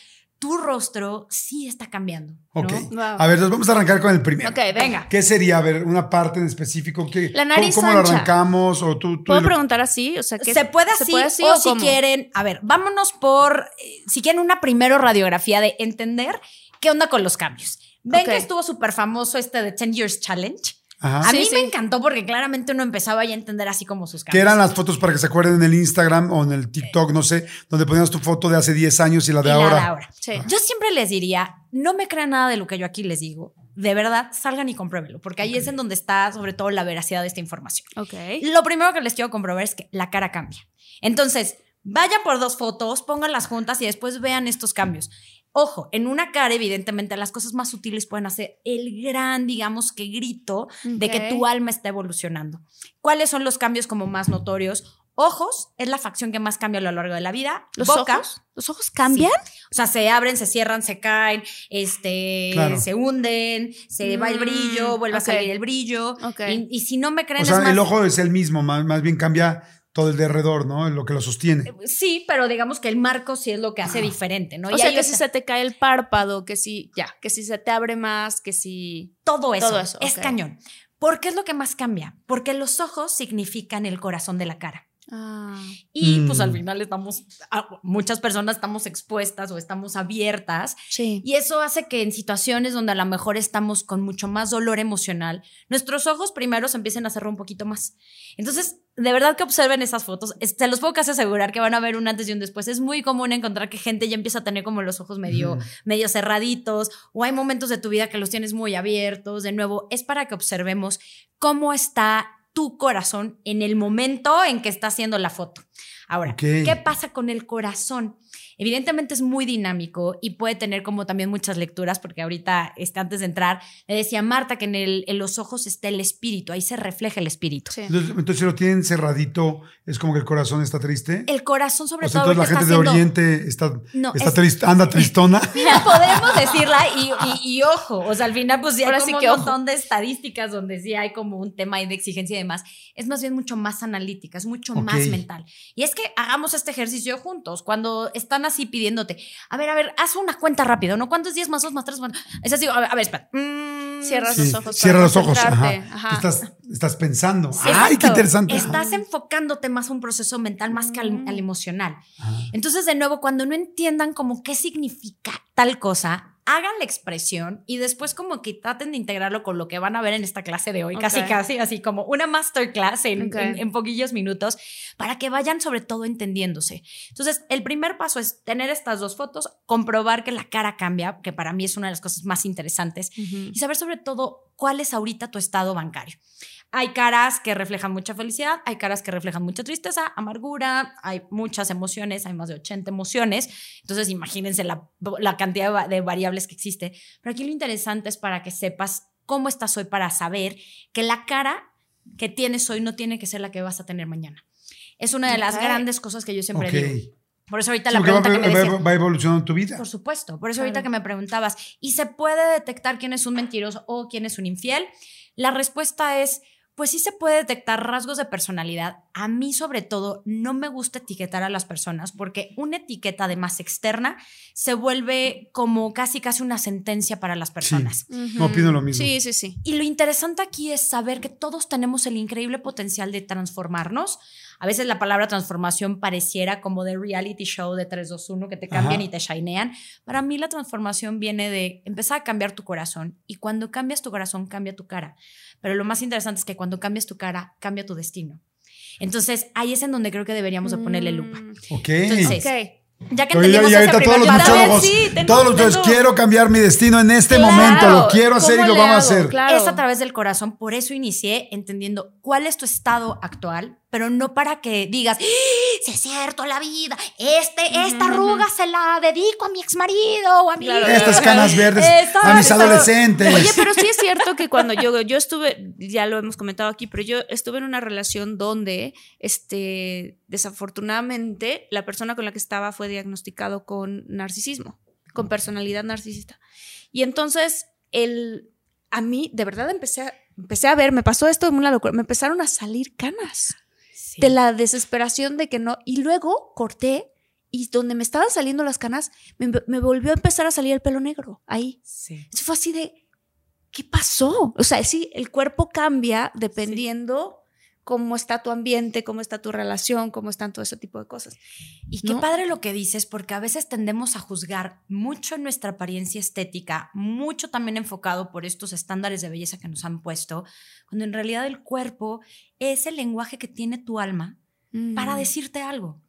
[0.45, 2.35] tu rostro sí está cambiando.
[2.53, 2.61] ¿no?
[2.61, 2.73] Ok.
[2.91, 3.17] Wow.
[3.19, 4.51] A ver, nos vamos a arrancar con el primero.
[4.51, 5.09] Ok, venga.
[5.09, 5.57] ¿Qué sería?
[5.57, 7.09] A ver, una parte en específico.
[7.11, 8.83] ¿qué, la nariz ¿Cómo, cómo lo arrancamos?
[8.83, 10.19] O tú, tú ¿Puedo preguntar así?
[10.19, 11.07] O sea, ¿qué, ¿Se puede así?
[11.07, 14.61] ¿se puede así o, o si quieren, a ver, vámonos por, eh, si quieren una
[14.61, 16.39] primero radiografía de entender
[16.79, 17.79] qué onda con los cambios.
[18.03, 18.35] Ven okay.
[18.35, 20.61] que estuvo súper famoso este de 10 Years Challenge.
[21.01, 21.21] Ajá.
[21.21, 21.55] A sí, mí sí.
[21.55, 24.39] me encantó porque claramente uno empezaba ya a entender así como sus cambios.
[24.39, 27.13] ¿Qué eran las fotos para que se acuerden en el Instagram o en el TikTok,
[27.13, 29.71] no sé, donde ponías tu foto de hace 10 años y la de y ahora?
[29.71, 30.11] La de ahora.
[30.19, 30.33] Sí.
[30.47, 33.55] Yo siempre les diría, no me crean nada de lo que yo aquí les digo.
[33.75, 35.61] De verdad, salgan y compruébenlo, porque ahí okay.
[35.61, 37.87] es en donde está sobre todo la veracidad de esta información.
[37.97, 38.41] Okay.
[38.43, 40.61] Lo primero que les quiero comprobar es que la cara cambia.
[41.01, 45.11] Entonces, vayan por dos fotos, pónganlas juntas y después vean estos cambios.
[45.57, 50.09] Ojo, en una cara, evidentemente, las cosas más sutiles pueden hacer el gran, digamos que
[50.09, 50.99] grito okay.
[50.99, 52.61] de que tu alma está evolucionando.
[53.01, 54.99] ¿Cuáles son los cambios como más notorios?
[55.15, 57.69] Ojos es la facción que más cambia a lo largo de la vida.
[57.77, 58.43] ¿Los Boca, ojos?
[58.57, 59.31] ¿Los ojos cambian?
[59.45, 59.53] Sí.
[59.71, 62.81] O sea, se abren, se cierran, se caen, este, claro.
[62.81, 65.35] se hunden, se mm, va el brillo, vuelve okay.
[65.35, 66.17] a salir el brillo.
[66.21, 66.67] Okay.
[66.69, 68.65] Y, y, si no me creen, o sea, es más, el ojo es el mismo,
[68.65, 69.63] más, más bien cambia
[69.95, 70.91] todo el de alrededor, ¿no?
[70.91, 71.73] Lo que lo sostiene.
[71.87, 74.03] Sí, pero digamos que el marco sí es lo que hace ah.
[74.03, 74.69] diferente, ¿no?
[74.69, 77.45] O y sea, que si se te cae el párpado, que si, ya, que si
[77.45, 79.15] se te abre más, que si...
[79.23, 80.23] Todo eso, todo eso es okay.
[80.25, 80.59] cañón.
[80.99, 82.17] ¿Por qué es lo que más cambia?
[82.27, 84.89] Porque los ojos significan el corazón de la cara.
[85.11, 85.61] Ah.
[85.93, 86.27] Y mm.
[86.27, 87.25] pues al final estamos,
[87.83, 90.77] muchas personas estamos expuestas o estamos abiertas.
[90.89, 91.23] Sí.
[91.25, 94.79] Y eso hace que en situaciones donde a lo mejor estamos con mucho más dolor
[94.79, 97.97] emocional, nuestros ojos primero se empiecen a cerrar un poquito más.
[98.37, 100.35] Entonces, de verdad que observen esas fotos.
[100.41, 102.69] Se los puedo casi asegurar que van a ver un antes y un después.
[102.69, 105.61] Es muy común encontrar que gente ya empieza a tener como los ojos medio, mm.
[105.85, 109.43] medio cerraditos o hay momentos de tu vida que los tienes muy abiertos.
[109.43, 111.01] De nuevo, es para que observemos
[111.39, 115.63] cómo está tu corazón en el momento en que está haciendo la foto.
[116.09, 116.65] Ahora, okay.
[116.65, 118.17] ¿qué pasa con el corazón?
[118.59, 123.21] Evidentemente es muy dinámico y puede tener como también muchas lecturas, porque ahorita, este, antes
[123.21, 126.63] de entrar, le decía Marta que en, el, en los ojos está el espíritu, ahí
[126.63, 127.73] se refleja el espíritu.
[127.73, 127.83] Sí.
[127.83, 131.25] Entonces, entonces, si lo tienen cerradito, es como que el corazón está triste.
[131.27, 132.33] El corazón, sobre o sea, todo.
[132.33, 132.79] Entonces la gente de.
[132.79, 134.35] Oriente está, no, está es...
[134.35, 135.41] trist, anda tristona.
[135.55, 137.11] Mira, podemos decirla y,
[137.49, 139.33] y, y, ojo, o sea, al final, pues sí hay Ahora como sí que un
[139.33, 139.39] ojo.
[139.45, 142.63] montón de estadísticas donde sí hay como un tema de exigencia y demás.
[142.95, 145.45] Es más bien mucho más analítica, es mucho más mental.
[145.75, 147.63] Y es que hagamos este ejercicio juntos.
[147.63, 149.17] Cuando están así pidiéndote,
[149.49, 151.09] a ver, a ver, haz una cuenta rápido, ¿no?
[151.09, 152.01] ¿Cuántos días más dos más tres?
[152.01, 152.13] Más?
[152.43, 153.29] Es así, a ver, a ver espera.
[153.33, 154.77] Mm, Cierras Sí, los ojos.
[154.77, 155.39] Cierra los ojos.
[155.39, 156.11] Ajá.
[156.15, 157.53] Estás, estás pensando.
[157.53, 158.55] Sí, ¡Ay, qué interesante!
[158.57, 161.29] Estás enfocándote más a un proceso mental más que al, Mm.
[161.29, 161.97] al emocional.
[162.19, 162.33] Ajá.
[162.53, 167.79] Entonces, de nuevo, cuando no entiendan como qué significa tal cosa, hagan la expresión y
[167.79, 170.73] después como que traten de integrarlo con lo que van a ver en esta clase
[170.73, 174.59] de hoy, casi casi así como una masterclass en, en, en poquillos minutos,
[174.97, 176.83] para que vayan sobre todo entendiéndose.
[177.09, 181.33] Entonces, el primer paso es tener estas dos fotos, comprobar que la cara cambia, que
[181.33, 184.93] para mí es una de las cosas más interesantes, y saber sobre todo cuál es
[184.93, 186.19] ahorita tu estado bancario.
[186.77, 191.71] Hay caras que reflejan mucha felicidad, hay caras que reflejan mucha tristeza, amargura, hay muchas
[191.71, 193.49] emociones, hay más de 80 emociones.
[193.83, 194.89] Entonces, imagínense la,
[195.21, 196.93] la cantidad de va- de variables que existe.
[197.21, 200.57] Pero aquí lo interesante es para que sepas cómo estás hoy para saber
[200.93, 201.63] que la cara
[202.19, 204.45] que tienes hoy no tiene que ser la que vas a tener mañana.
[204.99, 205.63] Es una de las Ok.
[205.63, 206.75] grandes cosas que yo siempre Ok.
[206.75, 207.15] digo.
[207.47, 208.87] Por eso ahorita la porque va, pregunta que me va- decías.
[208.87, 209.77] va evolucionando tu vida.
[209.77, 210.41] Por supuesto.
[210.41, 214.09] Por eso ahorita que me preguntabas, ¿y se puede detectar quién es un mentiroso o
[214.09, 214.85] quién es un infiel?
[215.37, 216.41] La respuesta es,
[216.75, 219.05] pues sí se puede detectar rasgos de personalidad.
[219.13, 223.61] A mí sobre todo no me gusta etiquetar a las personas porque una etiqueta además
[223.61, 224.17] externa
[224.55, 228.07] se vuelve como casi casi una sentencia para las personas.
[228.09, 228.39] Ujú.
[228.39, 229.05] No, opino lo mismo.
[229.05, 229.57] Sí, sí, sí.
[229.63, 234.19] Y lo interesante aquí es saber que todos tenemos el increíble potencial de transformarnos.
[234.65, 238.57] A veces la palabra transformación pareciera como de reality show de 3, 2, 1 que
[238.57, 239.03] te cambian Ajá.
[239.03, 239.73] y te shinean.
[240.07, 244.11] Para mí la transformación viene de empezar a cambiar tu corazón y cuando cambias tu
[244.11, 245.17] corazón cambia tu cara.
[245.61, 248.41] Pero lo más interesante es que cuando cambias tu cara cambia tu destino.
[249.01, 251.39] Entonces ahí es en donde creo que deberíamos de ponerle lupa.
[251.43, 251.89] Mm, Ok.
[251.91, 252.81] Entonces, Ok.
[253.11, 256.15] Ya que entendimos y ese todos primer los A nutriólogos, sí, todos los tengo- quiero
[256.15, 257.53] cambiar mi destino en este Claro.
[257.55, 259.19] momento, lo quiero hacer y ¿Cómo lo vamos a hago?
[259.21, 259.29] hacer.
[259.29, 259.57] Claro.
[259.59, 260.57] Es a través del corazón.
[260.57, 265.25] Por eso inicié entendiendo cuál es tu estado actual, pero no para que digas, ¡Ah!
[265.85, 270.43] si es cierto la vida, este, esta arruga se la dedico a mi ex marido
[270.43, 270.89] o a mi Claro.
[270.89, 271.85] Estas canas verdes
[272.21, 273.33] a mis adolescentes.
[273.33, 276.89] Oye, pero sí es cierto que cuando yo, yo estuve, ya lo hemos comentado aquí,
[276.89, 282.73] pero yo estuve en una relación donde, este, desafortunadamente, la persona con la que estaba
[282.73, 284.81] fue diagnosticado con narcisismo.
[285.13, 286.41] con personalidad narcisista.
[286.91, 288.51] Y entonces, el,
[288.91, 292.01] a mí, de verdad, empecé a, empecé a ver, me pasó esto una locura, me
[292.01, 293.55] empezaron a salir canas
[294.15, 294.21] Sí.
[294.21, 295.79] de la desesperación de que no.
[295.85, 297.11] Y luego corté
[297.51, 300.81] y donde me estaban saliendo las canas, me, me volvió a empezar a salir el
[300.81, 301.81] pelo negro ahí.
[301.85, 302.27] Sí.
[302.33, 303.09] Eso fue así de,
[303.71, 304.55] ¿qué pasó?
[304.57, 307.44] O sea, sí, el cuerpo cambia dependiendo
[307.85, 311.37] cómo está tu ambiente, cómo está tu relación, cómo están todo ese tipo de cosas.
[311.91, 312.21] Y qué ¿no?
[312.21, 317.51] padre lo que dices, porque a veces tendemos a juzgar mucho nuestra apariencia estética, mucho
[317.51, 320.45] también enfocado por estos estándares de belleza que nos han puesto,
[320.89, 322.21] cuando en realidad el cuerpo
[322.59, 324.39] es el lenguaje que tiene tu alma
[324.97, 326.03] para decirte algo.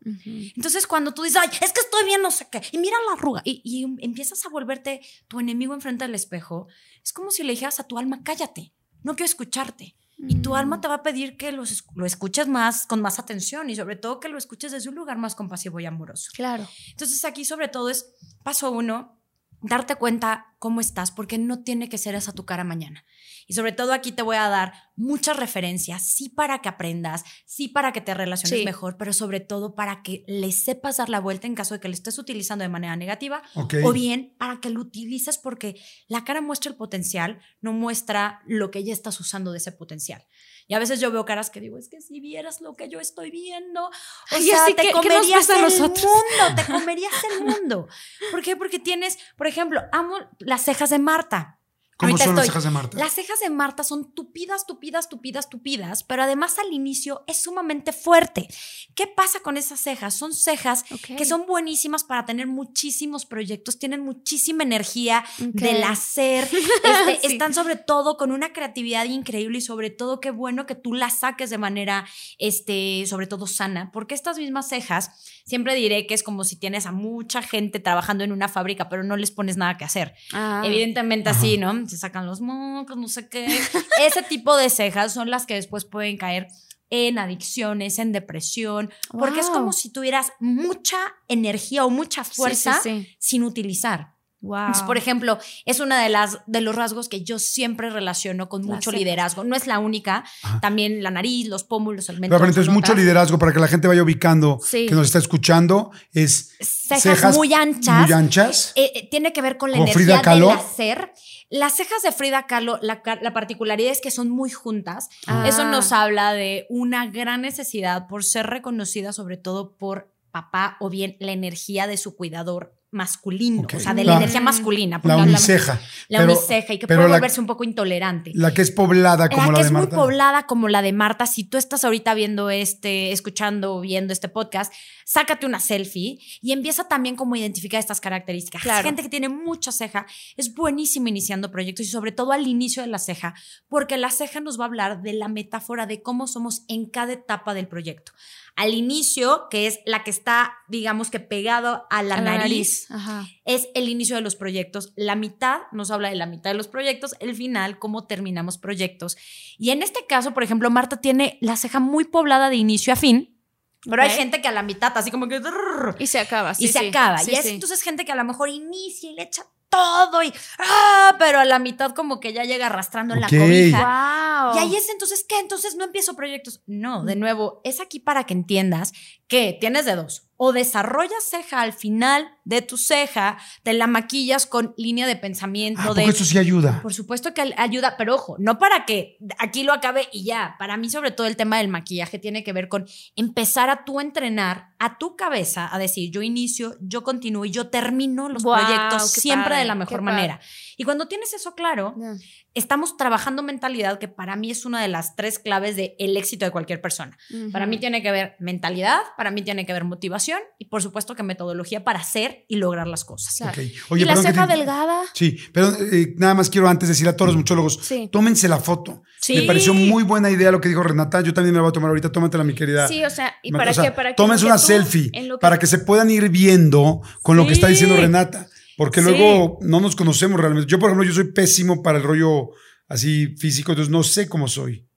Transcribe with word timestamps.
Entonces, 0.55 0.87
cuando 0.87 1.13
tú 1.13 1.21
dices, 1.21 1.39
ay, 1.39 1.49
es 1.61 1.71
que 1.71 1.81
estoy 1.81 2.03
bien, 2.05 2.23
no 2.23 2.31
sé 2.31 2.47
qué, 2.51 2.63
y 2.71 2.79
mira 2.79 2.97
la 3.07 3.13
arruga, 3.13 3.43
y, 3.45 3.61
y 3.63 3.83
empiezas 4.03 4.43
a 4.43 4.49
volverte 4.49 5.01
tu 5.27 5.39
enemigo 5.39 5.75
enfrente 5.75 6.05
del 6.05 6.15
espejo, 6.15 6.67
es 7.03 7.13
como 7.13 7.29
si 7.29 7.43
le 7.43 7.51
dijeras 7.51 7.79
a 7.79 7.83
tu 7.83 7.99
alma, 7.99 8.23
cállate, 8.23 8.73
no 9.03 9.15
quiero 9.15 9.25
escucharte. 9.25 9.95
Y 10.17 10.41
tu 10.41 10.51
Mm. 10.51 10.55
alma 10.55 10.81
te 10.81 10.87
va 10.87 10.95
a 10.95 11.03
pedir 11.03 11.37
que 11.37 11.51
los 11.51 11.83
lo 11.95 12.05
escuches 12.05 12.47
más, 12.47 12.85
con 12.87 13.01
más 13.01 13.19
atención, 13.19 13.69
y 13.69 13.75
sobre 13.75 13.95
todo 13.97 14.19
que 14.19 14.29
lo 14.29 14.37
escuches 14.37 14.71
desde 14.71 14.89
un 14.89 14.95
lugar 14.95 15.17
más 15.17 15.35
compasivo 15.35 15.79
y 15.79 15.85
amoroso. 15.85 16.31
Claro. 16.33 16.67
Entonces, 16.91 17.23
aquí 17.25 17.43
sobre 17.45 17.67
todo 17.67 17.89
es, 17.89 18.13
paso 18.43 18.71
uno, 18.71 19.21
darte 19.67 19.95
cuenta 19.95 20.55
cómo 20.59 20.81
estás, 20.81 21.11
porque 21.11 21.37
no 21.37 21.63
tiene 21.63 21.89
que 21.89 21.97
ser 21.97 22.15
esa 22.15 22.33
tu 22.33 22.45
cara 22.45 22.63
mañana. 22.63 23.03
Y 23.47 23.53
sobre 23.53 23.71
todo 23.71 23.93
aquí 23.93 24.11
te 24.11 24.23
voy 24.23 24.37
a 24.37 24.47
dar 24.49 24.73
muchas 24.95 25.37
referencias, 25.37 26.07
sí 26.07 26.29
para 26.29 26.59
que 26.59 26.69
aprendas, 26.69 27.23
sí 27.45 27.67
para 27.67 27.91
que 27.93 28.01
te 28.01 28.13
relaciones 28.15 28.59
Sí. 28.59 28.65
mejor, 28.65 28.97
pero 28.97 29.13
sobre 29.13 29.39
todo 29.41 29.75
para 29.75 30.01
que 30.01 30.23
le 30.27 30.51
sepas 30.51 30.97
dar 30.97 31.09
la 31.09 31.19
vuelta 31.19 31.45
en 31.45 31.53
caso 31.55 31.75
de 31.75 31.79
que 31.79 31.87
lo 31.87 31.93
estés 31.93 32.17
utilizando 32.17 32.63
de 32.63 32.69
manera 32.69 32.95
negativa 32.95 33.43
Ok. 33.53 33.75
o 33.83 33.91
bien 33.93 34.33
para 34.39 34.59
que 34.59 34.69
lo 34.71 34.81
utilices 34.81 35.37
porque 35.37 35.75
la 36.07 36.23
cara 36.23 36.41
muestra 36.41 36.71
el 36.71 36.77
potencial, 36.77 37.39
no 37.61 37.71
muestra 37.73 38.41
lo 38.47 38.71
que 38.71 38.83
ya 38.83 38.93
estás 38.93 39.19
usando 39.19 39.51
de 39.51 39.57
ese 39.59 39.71
potencial. 39.71 40.25
Y 40.67 40.73
a 40.73 40.79
veces 40.79 40.99
yo 40.99 41.11
veo 41.11 41.25
caras 41.25 41.49
que 41.51 41.59
digo, 41.61 41.77
es 41.77 41.89
que 41.89 42.01
si 42.01 42.19
vieras 42.19 42.59
lo 42.61 42.75
que 42.75 42.89
yo 42.89 42.99
estoy 42.99 43.29
viendo, 43.29 43.85
o 43.85 43.91
Ay, 44.31 44.43
sea, 44.47 44.63
así 44.63 44.73
te 44.73 44.81
que- 44.81 44.87
¿qué 44.87 44.93
nos 44.93 45.03
comerías 45.05 45.49
el 45.49 45.61
nosotros? 45.61 46.05
mundo, 46.05 46.55
te 46.55 46.65
comerías 46.71 47.13
el 47.31 47.43
mundo. 47.45 47.87
¿Por 48.31 48.41
qué? 48.41 48.55
Porque 48.55 48.79
tienes, 48.79 49.19
por 49.37 49.47
ejemplo, 49.47 49.81
amo 49.91 50.17
las 50.39 50.63
cejas 50.63 50.89
de 50.89 50.99
Marta. 50.99 51.59
¿Cómo 51.97 52.11
Ahorita 52.11 52.25
son 52.25 52.35
las 52.35 52.45
cejas 52.47 52.63
de 52.65 52.71
Marta? 52.71 52.97
Las 52.97 53.13
cejas 53.13 53.39
de 53.39 53.49
Marta 53.49 53.83
son 53.85 54.11
tupidas, 54.13 54.65
tupidas, 54.67 55.07
tupidas, 55.07 55.49
tupidas, 55.49 56.03
pero 56.03 56.23
además 56.23 56.59
al 56.59 56.73
inicio 56.73 57.23
es 57.25 57.37
sumamente 57.41 57.93
fuerte. 57.93 58.49
¿Qué 58.95 59.07
pasa 59.07 59.39
con 59.39 59.55
esas 59.55 59.79
cejas? 59.79 60.13
Son 60.13 60.33
cejas 60.33 60.83
que 60.83 61.23
son 61.23 61.45
buenísimas 61.45 62.03
para 62.03 62.25
tener 62.25 62.47
muchísimos 62.47 63.25
proyectos, 63.25 63.79
tienen 63.79 64.01
muchísima 64.01 64.63
energía 64.63 65.23
del 65.37 65.83
hacer, 65.85 66.43
este, 66.83 67.27
Sí. 67.27 67.33
están 67.33 67.53
sobre 67.53 67.77
todo 67.77 68.17
con 68.17 68.31
una 68.31 68.51
creatividad 68.51 69.05
increíble 69.05 69.59
y 69.59 69.61
sobre 69.61 69.89
todo 69.89 70.19
qué 70.19 70.31
bueno 70.31 70.65
que 70.65 70.75
tú 70.75 70.93
las 70.93 71.19
saques 71.19 71.49
de 71.49 71.57
manera, 71.57 72.05
este, 72.39 73.05
sobre 73.07 73.27
todo 73.27 73.47
sana, 73.47 73.91
porque 73.93 74.15
estas 74.15 74.37
mismas 74.37 74.67
cejas, 74.67 75.11
siempre 75.45 75.75
diré 75.75 76.07
que 76.07 76.13
es 76.13 76.23
como 76.23 76.43
si 76.43 76.55
tienes 76.57 76.85
a 76.85 76.91
mucha 76.91 77.41
gente 77.41 77.79
trabajando 77.79 78.23
en 78.23 78.31
una 78.31 78.47
fábrica, 78.47 78.89
pero 78.89 79.03
no 79.03 79.15
les 79.15 79.31
pones 79.31 79.57
nada 79.57 79.77
que 79.77 79.85
hacer. 79.85 80.13
Ah. 80.33 80.63
Evidentemente 80.65 81.29
así, 81.29 81.57
¿no? 81.57 81.87
Se 81.87 81.97
sacan 81.97 82.25
los 82.25 82.41
mocos, 82.41 82.97
no 82.97 83.07
sé 83.07 83.29
qué. 83.29 83.45
Ese 84.01 84.23
tipo 84.23 84.55
de 84.57 84.69
cejas 84.69 85.13
son 85.13 85.29
las 85.29 85.45
que 85.45 85.53
después 85.53 85.85
pueden 85.85 86.17
caer 86.17 86.47
en 86.89 87.17
adicciones, 87.17 87.97
en 87.99 88.11
depresión, 88.11 88.91
porque 89.09 89.39
es 89.39 89.49
como 89.49 89.73
si 89.73 89.91
tuvieras 89.91 90.33
mucha 90.39 90.97
energía 91.27 91.83
o 91.85 91.89
mucha 91.89 92.23
Sí, 92.23 92.29
sí, 92.31 92.35
fuerza 92.35 92.79
sí. 92.81 93.07
sin 93.19 93.43
utilizar. 93.43 94.14
Wow. 94.45 94.57
Entonces, 94.59 94.83
por 94.83 94.97
ejemplo, 94.97 95.37
es 95.65 95.79
una 95.79 96.01
de 96.01 96.09
las 96.09 96.39
de 96.45 96.61
los 96.61 96.75
rasgos 96.75 97.09
que 97.09 97.23
yo 97.23 97.39
siempre 97.39 97.89
relaciono 97.89 98.47
con 98.47 98.63
mucho 98.63 98.91
liderazgo. 98.91 99.43
No 99.43 99.55
es 99.55 99.65
la 99.67 99.79
única, 99.79 100.23
también 100.61 101.01
la 101.03 101.11
nariz, 101.11 101.47
los 101.47 101.63
pómulos, 101.63 102.09
el 102.09 102.19
mentón. 102.19 102.37
pero 102.39 102.47
entonces 102.49 102.71
mucho 102.71 102.93
liderazgo 102.93 103.39
para 103.39 103.51
que 103.53 103.59
la 103.59 103.67
gente 103.67 103.87
vaya 103.87 104.03
ubicando 104.03 104.59
Sí. 104.63 104.85
que 104.87 104.95
nos 104.95 105.07
está 105.07 105.19
escuchando 105.19 105.91
es 106.13 106.51
Cejas, 106.59 107.35
muy 107.35 107.53
anchas. 107.53 108.01
muy 108.03 108.13
anchas. 108.13 108.71
Eh, 108.75 108.91
eh, 108.95 109.07
tiene 109.09 109.33
que 109.33 109.41
ver 109.41 109.57
con 109.57 109.71
la 109.71 109.77
¿Como 109.77 109.89
energía 109.91 110.21
del 110.21 110.49
hacer. 110.49 111.11
Las 111.49 111.75
cejas 111.77 112.01
de 112.03 112.11
Frida 112.11 112.45
Kahlo, 112.47 112.79
la 112.81 113.33
particularidad 113.33 113.91
es 113.91 114.01
que 114.01 114.11
son 114.11 114.29
muy 114.29 114.49
juntas. 114.49 115.09
Ah. 115.27 115.45
Eso 115.47 115.63
nos 115.65 115.91
habla 115.91 116.33
de 116.33 116.65
una 116.69 117.07
gran 117.07 117.41
necesidad 117.41 118.07
por 118.07 118.23
ser 118.23 118.47
reconocida, 118.47 119.13
sobre 119.13 119.37
todo 119.37 119.75
por 119.77 120.11
papá 120.31 120.75
o 120.79 120.89
bien 120.89 121.15
la 121.19 121.31
energía 121.31 121.87
de 121.87 121.97
su 121.97 122.15
cuidador 122.15 122.75
masculino, 122.91 123.67
o 123.73 123.79
sea, 123.79 123.93
de 123.93 124.03
La- 124.05 124.13
la, 124.13 124.17
energía 124.19 124.39
masculina. 124.41 125.01
La 125.03 125.17
uniceja. 125.17 125.79
La 126.07 126.19
Pero- 126.19 126.31
uniceja 126.33 126.73
y 126.73 126.79
que 126.79 126.87
pero 126.87 126.99
puede 126.99 127.09
la- 127.09 127.15
volverse 127.17 127.39
un 127.41 127.45
poco 127.47 127.63
intolerante. 127.63 128.31
La 128.35 128.53
que 128.53 128.61
es 128.61 128.71
poblada 128.71 129.27
como 129.29 129.41
la 129.43 129.47
la, 129.47 129.53
que 129.53 129.59
de 129.61 129.65
es 129.67 129.71
muy 129.71 129.81
Marta. 129.81 129.95
poblada 129.97 130.45
como 130.45 130.67
la 130.69 130.81
de 130.81 130.93
Marta, 130.93 131.25
si 131.25 131.43
tú 131.43 131.57
estás 131.57 131.83
ahorita 131.83 132.13
viendo 132.13 132.49
este, 132.49 133.11
escuchando 133.11 133.81
viendo 133.81 134.13
este 134.13 134.29
podcast, 134.29 134.73
sácate 135.05 135.45
una 135.45 135.59
selfie 135.59 136.19
y 136.41 136.51
empieza 136.53 136.87
también 136.87 137.15
como 137.15 137.35
a 137.35 137.37
identificar 137.39 137.79
estas 137.79 137.99
características. 137.99 138.61
Claro. 138.61 138.83
Gente 138.83 139.01
que 139.01 139.09
tiene 139.09 139.29
mucha 139.29 139.71
ceja 139.71 140.05
es 140.37 140.53
buenísimo 140.53 141.07
iniciando 141.07 141.51
proyectos 141.51 141.85
y 141.85 141.89
sobre 141.89 142.11
todo 142.13 142.31
al 142.31 142.47
inicio 142.47 142.81
de 142.81 142.87
la 142.87 142.99
ceja, 142.99 143.33
porque 143.67 143.97
la 143.97 144.09
ceja 144.09 144.39
nos 144.39 144.57
va 144.59 144.63
a 144.63 144.67
hablar 144.67 145.01
de 145.01 145.13
la 145.13 145.27
metáfora 145.27 145.85
de 145.85 146.01
cómo 146.01 146.27
somos 146.27 146.63
en 146.69 146.85
cada 146.89 147.13
etapa 147.13 147.53
del 147.53 147.67
proyecto. 147.67 148.13
Al 148.55 148.73
inicio, 148.73 149.47
que 149.49 149.67
es 149.67 149.79
la 149.85 150.03
que 150.03 150.09
está, 150.09 150.53
digamos 150.69 151.11
que 151.11 151.19
pegado 151.19 151.85
a 151.89 152.03
la, 152.03 152.15
A 152.15 152.21
nariz, 152.21 152.87
es 153.43 153.67
el 153.75 153.89
inicio 153.89 154.15
de 154.15 154.21
los 154.21 154.35
proyectos. 154.35 154.93
La 154.95 155.15
mitad 155.15 155.61
nos 155.73 155.91
habla 155.91 156.09
de 156.09 156.15
la 156.15 156.25
mitad 156.25 156.51
de 156.51 156.57
los 156.57 156.67
proyectos, 156.69 157.15
el 157.19 157.35
final, 157.35 157.79
cómo 157.79 158.07
terminamos 158.07 158.57
proyectos. 158.57 159.17
Y 159.57 159.71
en 159.71 159.83
este 159.83 160.05
caso, 160.07 160.33
por 160.33 160.43
ejemplo, 160.43 160.69
Marta 160.69 161.01
tiene 161.01 161.37
la 161.41 161.57
ceja 161.57 161.79
muy 161.79 162.05
poblada 162.05 162.49
de 162.49 162.55
inicio 162.55 162.93
a 162.93 162.95
fin, 162.95 163.35
pero 163.89 164.01
hay 164.01 164.09
gente 164.09 164.41
que 164.41 164.47
a 164.47 164.51
la 164.51 164.63
mitad, 164.63 164.97
así 164.97 165.11
como 165.11 165.27
que... 165.27 165.41
Y 165.99 166.07
se 166.07 166.19
acaba. 166.19 166.53
y 166.57 166.67
se 166.67 166.79
sí. 166.79 166.87
acaba. 166.87 167.17
Sí, 167.19 167.31
y 167.31 167.35
es 167.35 167.45
entonces 167.45 167.81
gente 167.81 168.05
que 168.05 168.11
a 168.11 168.15
lo 168.15 168.23
mejor 168.23 168.49
inicia 168.49 169.11
y 169.11 169.15
le 169.15 169.23
echa 169.23 169.45
todo 169.69 170.23
y... 170.23 170.33
¡ah! 170.59 171.15
Pero 171.19 171.39
a 171.39 171.45
la 171.45 171.59
mitad 171.59 171.93
como 171.93 172.19
que 172.19 172.33
ya 172.33 172.43
llega 172.43 172.67
arrastrando 172.67 173.13
en 173.13 173.21
la 173.21 173.27
cobija. 173.27 174.51
Wow. 174.51 174.55
Y 174.55 174.59
ahí 174.59 174.75
es 174.75 174.89
entonces, 174.89 175.25
¿qué? 175.27 175.39
Entonces 175.39 175.75
no 175.75 175.85
empiezo 175.85 176.15
proyectos. 176.15 176.61
No, 176.65 177.03
de 177.03 177.15
nuevo, 177.15 177.61
es 177.63 177.79
aquí 177.79 177.99
para 177.99 178.25
que 178.25 178.33
entiendas 178.33 178.93
que 179.27 179.57
tienes 179.59 179.85
de 179.85 179.95
dos. 179.95 180.21
O 180.37 180.51
desarrollas 180.51 181.23
ceja 181.29 181.61
al 181.61 181.71
final 181.71 182.27
de 182.43 182.61
tu 182.61 182.77
ceja, 182.77 183.37
te 183.63 183.71
la 183.71 183.87
maquillas 183.87 184.45
con 184.45 184.73
línea 184.77 185.07
de 185.07 185.15
pensamiento 185.15 185.79
Ah, 185.81 185.93
de... 185.93 186.01
porque 186.03 186.09
eso 186.09 186.25
sí 186.25 186.37
ayuda. 186.37 186.81
Por 186.81 186.93
supuesto 186.93 187.33
que 187.33 187.53
ayuda, 187.55 187.95
pero 187.97 188.15
ojo, 188.15 188.35
no 188.37 188.59
para 188.59 188.85
que 188.85 189.17
aquí 189.39 189.63
lo 189.63 189.71
acabe 189.71 190.09
y 190.11 190.25
ya. 190.25 190.55
Para 190.59 190.75
mí, 190.75 190.89
sobre 190.89 191.11
todo, 191.11 191.25
el 191.27 191.37
tema 191.37 191.59
del 191.59 191.69
maquillaje 191.69 192.19
tiene 192.19 192.43
que 192.43 192.51
ver 192.51 192.67
con 192.67 192.85
empezar 193.15 193.69
a 193.69 193.85
tú 193.85 194.01
entrenar 194.01 194.75
a 194.77 194.97
tu 194.97 195.15
cabeza 195.15 195.73
a 195.73 195.79
decir, 195.79 196.11
yo 196.11 196.21
inicio, 196.21 196.75
yo 196.81 197.01
continúo 197.03 197.45
y 197.45 197.51
yo 197.51 197.69
termino 197.69 198.27
los 198.27 198.43
proyectos 198.43 199.11
siempre 199.11 199.45
padre, 199.51 199.59
de 199.59 199.65
la 199.65 199.75
mejor 199.75 199.99
padre. 200.01 200.03
manera. 200.15 200.39
Y 200.75 200.83
cuando 200.83 201.07
tienes 201.07 201.33
eso 201.33 201.55
claro. 201.55 201.95
Estamos 202.55 202.97
trabajando 202.97 203.43
mentalidad, 203.43 203.99
que 203.99 204.07
para 204.07 204.35
mí 204.35 204.49
es 204.49 204.65
una 204.65 204.81
de 204.81 204.87
las 204.87 205.15
tres 205.15 205.39
claves 205.39 205.75
del 205.75 206.17
éxito 206.17 206.45
de 206.45 206.51
cualquier 206.51 206.81
persona. 206.81 207.17
Para 207.51 207.65
mí 207.67 207.77
tiene 207.79 208.01
que 208.01 208.11
ver 208.11 208.35
mentalidad, 208.39 208.99
para 209.17 209.29
mí 209.29 209.41
tiene 209.43 209.65
que 209.65 209.73
ver 209.73 209.83
motivación 209.83 210.39
y 210.57 210.65
por 210.65 210.81
supuesto 210.81 211.15
que 211.15 211.23
metodología 211.23 211.83
para 211.83 211.99
hacer 211.99 212.45
y 212.47 212.55
lograr 212.55 212.87
las 212.87 213.05
cosas. 213.05 213.35
Claro. 213.37 213.61
Y 213.61 214.05
la 214.05 214.15
ceja 214.15 214.47
te- 214.47 214.55
delgada. 214.55 215.01
Sí, 215.13 215.37
pero 215.53 215.71
eh, 215.91 216.13
nada 216.17 216.33
más 216.33 216.49
quiero 216.49 216.67
antes 216.67 216.89
decir 216.89 217.07
a 217.07 217.15
todos 217.15 217.29
los 217.29 217.37
muchólogos, 217.37 217.79
Sí. 217.83 218.09
tómense 218.11 218.47
la 218.47 218.57
foto. 218.57 219.03
Sí. 219.19 219.35
Me 219.37 219.43
pareció 219.43 219.73
muy 219.73 220.03
buena 220.03 220.29
idea 220.29 220.51
lo 220.51 220.61
que 220.61 220.69
dijo 220.69 220.83
Renata. 220.83 221.21
Yo 221.21 221.33
también 221.33 221.53
me 221.53 221.57
la 221.57 221.63
voy 221.63 221.69
a 221.69 221.73
tomar 221.73 221.89
ahorita. 221.89 222.11
Tómatela, 222.11 222.43
mi 222.43 222.53
querida. 222.53 222.87
Sí, 222.87 223.03
o 223.03 223.09
sea, 223.09 223.33
¿y 223.43 223.51
para 223.51 223.71
O 223.71 223.73
sea, 223.73 223.83
qué? 223.85 223.91
Para 223.91 224.09
que 224.11 224.15
tómense 224.15 224.45
una 224.45 224.57
selfie 224.57 225.11
que- 225.11 225.29
para 225.41 225.57
que 225.59 225.67
se 225.67 225.79
puedan 225.79 226.09
ir 226.11 226.29
viendo 226.29 227.01
con 227.21 227.35
lo 227.35 227.45
que 227.47 227.53
está 227.53 227.67
diciendo 227.67 227.95
Sí. 227.95 228.01
Renata. 228.01 228.47
Porque 228.77 229.01
Sí. 229.01 229.07
luego 229.09 229.57
no 229.61 229.79
nos 229.79 229.95
conocemos 229.95 230.39
realmente. 230.39 230.69
Yo, 230.69 230.79
por 230.79 230.89
ejemplo, 230.89 231.07
yo 231.07 231.13
soy 231.13 231.31
pésimo 231.31 231.81
para 231.81 231.97
el 231.97 232.03
rollo 232.03 232.49
así 232.87 233.35
físico, 233.37 233.71
entonces 233.71 233.91
no 233.91 234.03
sé 234.03 234.27
cómo 234.27 234.47
soy. 234.47 234.87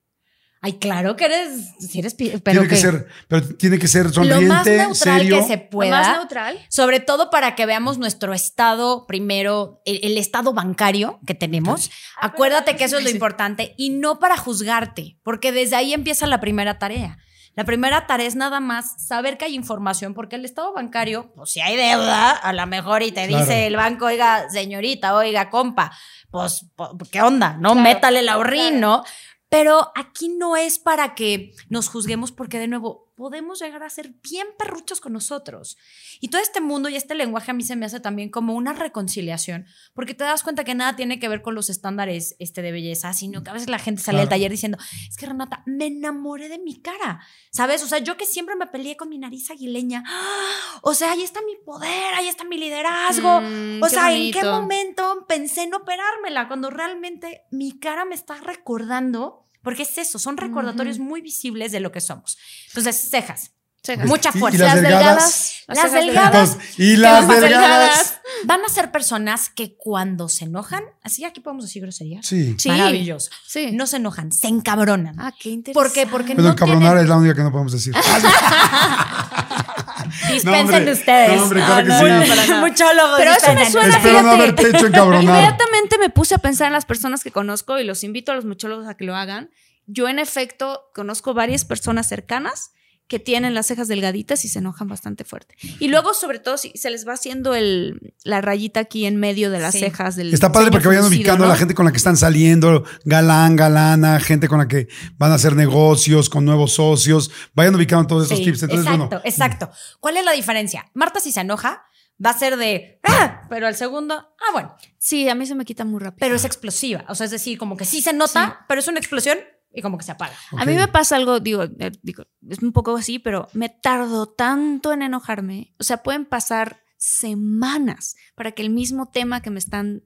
Ay, 0.61 0.73
claro 0.81 1.15
que 1.15 1.27
eres, 1.27 1.69
si 1.79 2.01
eres, 2.01 2.15
pero 2.15 2.41
tiene 2.43 2.67
que, 2.67 2.75
ser, 2.77 3.07
pero 3.29 3.47
tiene 3.57 3.79
que 3.79 3.87
ser 3.87 4.07
lo 4.07 4.13
sonriente, 4.13 4.49
más 4.49 4.67
neutral 4.67 4.95
serio. 4.97 5.37
que 5.39 5.45
se 5.47 5.57
Lo 5.57 5.71
pueda. 5.71 5.91
más 6.01 6.17
neutral. 6.17 6.59
Sobre 6.69 6.99
todo 6.99 7.31
para 7.31 7.55
que 7.55 7.65
veamos 7.65 7.99
nuestro 7.99 8.35
estado 8.35 9.07
primero, 9.07 9.81
el, 9.85 10.01
el 10.03 10.19
estado 10.19 10.53
bancario 10.53 11.21
que 11.29 11.35
tenemos. 11.35 11.91
Acuérdate 12.21 12.75
que 12.77 12.83
eso 12.83 12.99
es 12.99 13.05
lo 13.05 13.11
importante 13.11 13.75
y 13.79 13.91
no 13.91 14.19
para 14.19 14.37
juzgarte, 14.37 15.17
porque 15.23 15.53
desde 15.53 15.77
ahí 15.77 15.93
empieza 15.95 16.27
la 16.27 16.41
primera 16.41 16.81
tarea. 16.81 17.19
La 17.59 17.65
primera 17.65 18.07
tarea 18.07 18.25
es 18.29 18.37
nada 18.37 18.61
más 18.61 19.05
saber 19.05 19.37
que 19.37 19.47
hay 19.47 19.57
información, 19.57 20.15
porque 20.15 20.37
el 20.37 20.45
estado 20.45 20.73
bancario, 20.75 21.33
pues 21.35 21.51
si 21.51 21.61
hay 21.61 21.75
deuda, 21.75 22.31
a 22.31 22.53
lo 22.53 22.65
mejor 22.69 23.03
y 23.03 23.11
te 23.11 23.27
Claro. 23.27 23.43
dice 23.45 23.67
el 23.67 23.75
banco, 23.75 24.05
oiga, 24.07 24.49
señorita, 24.49 25.17
oiga, 25.17 25.51
compa, 25.51 25.91
pues, 26.31 26.67
¿qué 27.11 27.21
onda? 27.21 27.55
¿No? 27.55 27.73
Claro, 27.73 27.81
Métale 27.81 28.21
el 28.21 28.29
ahorrín, 28.29 28.79
claro. 28.79 28.99
¿no? 28.99 29.05
Pero 29.49 29.91
aquí 29.97 30.29
no 30.29 30.57
es 30.57 30.79
para 30.79 31.17
que 31.17 31.51
nos 31.69 31.89
juzguemos, 31.89 32.31
porque 32.31 32.61
de 32.61 32.69
nuevo, 32.69 33.08
podemos 33.19 33.61
llegar 33.61 33.83
a 33.83 33.91
ser 33.91 34.15
bien 34.23 34.47
perruchos 34.57 35.01
con 35.01 35.13
nosotros. 35.13 35.77
Y 36.21 36.29
todo 36.29 36.41
este 36.41 36.61
mundo 36.61 36.89
y 36.89 36.95
este 36.95 37.17
lenguaje 37.17 37.51
a 37.51 37.55
mí 37.55 37.65
se 37.65 37.75
me 37.75 37.85
hace 37.85 37.99
también 37.99 38.31
como 38.31 38.55
una 38.55 38.73
reconciliación, 38.73 39.67
porque 39.93 40.15
te 40.15 40.23
das 40.23 40.45
cuenta 40.45 40.63
que 40.63 40.77
nada 40.77 40.95
tiene 40.95 41.19
que 41.19 41.29
ver 41.29 41.43
con 41.43 41.57
los 41.57 41.69
estándares 41.69 42.37
este, 42.39 42.63
de 42.63 42.71
belleza, 42.71 43.13
sino 43.13 43.43
que 43.43 43.51
a 43.51 43.55
veces 43.55 43.69
la 43.69 43.81
gente 43.81 44.01
sale 44.01 44.19
del 44.19 44.29
Claro. 44.29 44.37
taller 44.39 44.51
diciendo, 44.53 44.79
es 45.09 45.17
que 45.17 45.27
Renata, 45.27 45.65
me 45.67 45.87
enamoré 45.87 46.49
de 46.49 46.59
mi 46.61 46.81
cara, 46.81 47.21
¿sabes? 47.51 47.83
O 47.83 47.89
sea, 47.89 47.99
yo 47.99 48.17
que 48.17 48.25
siempre 48.25 48.55
me 48.55 48.69
peleé 48.69 48.97
con 48.97 49.09
mi 49.09 49.19
nariz 49.19 49.51
aguileña, 49.51 50.05
¡ah! 50.07 50.79
o 50.83 50.95
sea, 50.95 51.11
ahí 51.13 51.23
está 51.25 51.41
mi 51.43 51.57
poder, 51.65 52.15
ahí 52.15 52.29
está 52.29 52.45
mi 52.45 52.57
liderazgo. 52.57 53.41
Mm, 53.41 53.83
o 53.83 53.89
sea, 53.89 54.13
¿en 54.15 54.31
qué 54.31 54.39
bonito. 54.45 54.61
momento 54.61 55.25
pensé 55.29 55.65
en 55.65 55.75
operármela? 55.75 56.47
Cuando 56.47 56.71
realmente 56.71 57.43
mi 57.51 57.79
cara 57.81 58.05
me 58.05 58.15
está 58.15 58.37
recordando, 58.37 59.48
porque 59.69 59.83
es 59.83 59.99
eso, 59.99 60.19
son 60.19 60.39
recordatorios 60.39 60.99
muy 60.99 61.21
visibles 61.21 61.73
de 61.73 61.81
lo 61.81 61.93
que 61.93 62.01
somos. 62.01 62.39
Entonces, 62.69 63.11
cejas. 63.11 63.51
Cejas. 63.85 64.07
Mucha 64.07 64.31
¿Y- 64.33 64.39
y 64.39 64.41
fuerza. 64.41 64.65
las 64.65 64.75
Las 64.77 64.83
delgadas? 64.83 65.53
delgadas. 65.69 65.85
Las 65.85 65.93
delgadas. 65.93 66.49
Entonces, 66.53 66.79
y 66.79 66.97
las 66.97 67.29
las 67.29 67.41
delgadas. 67.43 68.15
Van 68.45 68.61
a 68.65 68.69
ser 68.71 68.91
personas 68.91 69.51
que 69.51 69.77
cuando 69.77 70.31
se 70.31 70.47
enojan, 70.47 70.85
así 71.03 71.27
aquí 71.27 71.41
podemos 71.41 71.65
decir 71.67 71.83
groserías. 71.83 72.25
Sí. 72.27 72.55
Sí. 72.59 72.71
Maravilloso. 72.71 73.29
Sí. 73.47 73.73
No 73.73 73.87
se 73.87 73.97
enojan, 73.99 74.33
se 74.33 74.49
encabronan. 74.49 75.21
Ah, 75.21 75.35
qué 75.39 75.51
interesante. 75.51 75.75
¿Por 75.87 75.93
qué? 75.93 76.07
Porque 76.11 76.33
Pero 76.35 76.45
no 76.45 76.53
encabronar 76.55 76.81
tienen- 76.93 77.03
es 77.05 77.09
la 77.11 77.17
única 77.19 77.35
que 77.35 77.43
no 77.43 77.53
podemos 77.53 77.73
decir. 77.73 77.93
Dispensen 80.31 80.85
No, 80.85 80.93
ustedes. 80.93 81.37
No, 81.37 81.43
hombre, 81.45 81.63
claro 81.65 81.87
que 81.87 82.47
sí. 82.47 82.53
Muchólogos, 82.55 83.19
Pero 83.19 83.31
eso 83.33 83.55
me 83.55 83.71
suena, 83.71 83.97
Espero 83.97 84.23
no 84.23 84.31
haberte 84.31 84.69
hecho 84.69 84.87
encabronar. 84.87 85.23
Inmediatamente 85.23 85.99
me 85.99 86.11
puse 86.11 86.35
a 86.35 86.39
pensar 86.39 86.67
en 86.69 86.73
las 86.73 86.87
personas 86.87 87.23
que 87.23 87.31
conozco 87.31 87.79
y 87.79 87.85
los 87.85 88.05
invito 88.05 88.33
a 88.33 88.35
los 88.35 88.45
muchólogos 88.45 88.87
a 88.87 88.97
que 88.97 89.05
lo 89.05 89.15
hagan. 89.15 89.51
Yo, 89.87 90.09
en 90.09 90.19
efecto, 90.19 90.91
conozco 90.95 91.35
varias 91.35 91.65
personas 91.65 92.09
cercanas 92.09 92.73
que 93.09 93.19
tienen 93.19 93.55
las 93.55 93.67
cejas 93.67 93.89
delgaditas 93.89 94.45
y 94.45 94.49
se 94.49 94.59
enojan 94.59 94.87
bastante 94.87 95.25
fuerte. 95.25 95.55
Y 95.81 95.89
luego, 95.89 96.13
sobre 96.15 96.39
todo, 96.39 96.59
si 96.59 96.73
se 96.75 96.91
les 96.91 97.09
va 97.09 97.15
haciendo 97.15 97.55
el, 97.55 98.15
la 98.23 98.41
rayita 98.41 98.81
aquí 98.81 99.07
en 99.07 99.17
medio 99.17 99.51
de 99.51 99.59
las 99.61 99.73
Sí. 99.73 99.81
cejas 99.81 100.15
del 100.17 100.33
Está 100.35 100.53
padre 100.53 100.71
porque 100.71 100.89
vayan 100.89 101.05
ubicando 101.05 101.45
a 101.45 101.49
la 101.49 101.57
gente 101.57 101.75
con 101.75 101.87
la 101.87 101.91
que 101.91 101.97
están 101.97 102.17
saliendo, 102.17 102.85
galán, 103.05 103.57
galana, 103.57 104.21
gente 104.21 104.47
con 104.47 104.59
la 104.59 104.69
que 104.69 104.89
van 105.17 105.33
a 105.33 105.37
hacer 105.37 105.57
negocios, 105.57 106.29
con 106.29 106.45
nuevos 106.45 106.75
socios. 106.75 107.31
Vayan 107.55 107.75
ubicando 107.75 108.07
todos 108.07 108.27
esos 108.27 108.39
Sí, 108.39 108.45
tips. 108.45 108.63
Entonces, 108.65 108.87
exacto, 108.87 109.07
bueno. 109.09 109.23
exacto. 109.25 109.71
¿Cuál 110.01 110.17
es 110.19 110.25
la 110.25 110.33
diferencia? 110.33 110.91
Marta, 110.95 111.19
si 111.21 111.33
se 111.33 111.41
enoja, 111.41 111.85
va 112.25 112.31
a 112.31 112.39
ser 112.39 112.57
de, 112.59 113.01
¡ah! 113.05 113.43
pero 113.49 113.67
al 113.67 113.75
segundo, 113.77 114.15
ah, 114.15 114.53
bueno, 114.53 114.75
Sí, 114.99 115.29
a 115.29 115.35
mí 115.35 115.47
se 115.47 115.55
me 115.55 115.65
quita 115.65 115.85
muy 115.85 116.01
rápido. 116.01 116.19
pero 116.21 116.35
es 116.35 116.45
explosiva. 116.45 117.05
O 117.09 117.15
sea, 117.15 117.25
es 117.25 117.31
decir, 117.31 117.57
como 117.57 117.77
que 117.77 117.85
sí 117.87 118.03
se 118.03 118.13
nota, 118.13 118.67
pero 118.69 118.81
es 118.81 118.89
una 118.89 118.99
explosión 118.99 119.39
y 119.79 119.83
como 119.83 119.97
que 119.97 120.05
se 120.05 120.13
apaga. 120.13 120.35
A 120.57 120.65
mí 120.65 120.75
me 120.75 120.89
pasa 120.89 121.17
algo, 121.17 121.41
digo, 121.41 121.63
eh, 121.63 121.93
digo, 122.03 122.25
es 122.49 122.59
un 122.59 122.73
poco 122.73 122.97
así, 122.97 123.19
pero 123.19 123.49
me 123.53 123.69
tardo 123.69 124.29
tanto 124.29 124.93
en 124.93 125.03
enojarme. 125.03 125.75
O 125.79 125.85
sea, 125.85 126.03
pueden 126.03 126.27
pasar 126.27 126.83
semanas 126.97 128.17
para 128.35 128.53
que 128.53 128.63
el 128.63 128.71
mismo 128.71 129.11
tema 129.11 129.41
que 129.41 129.51
me 129.51 129.59
están, 129.59 130.03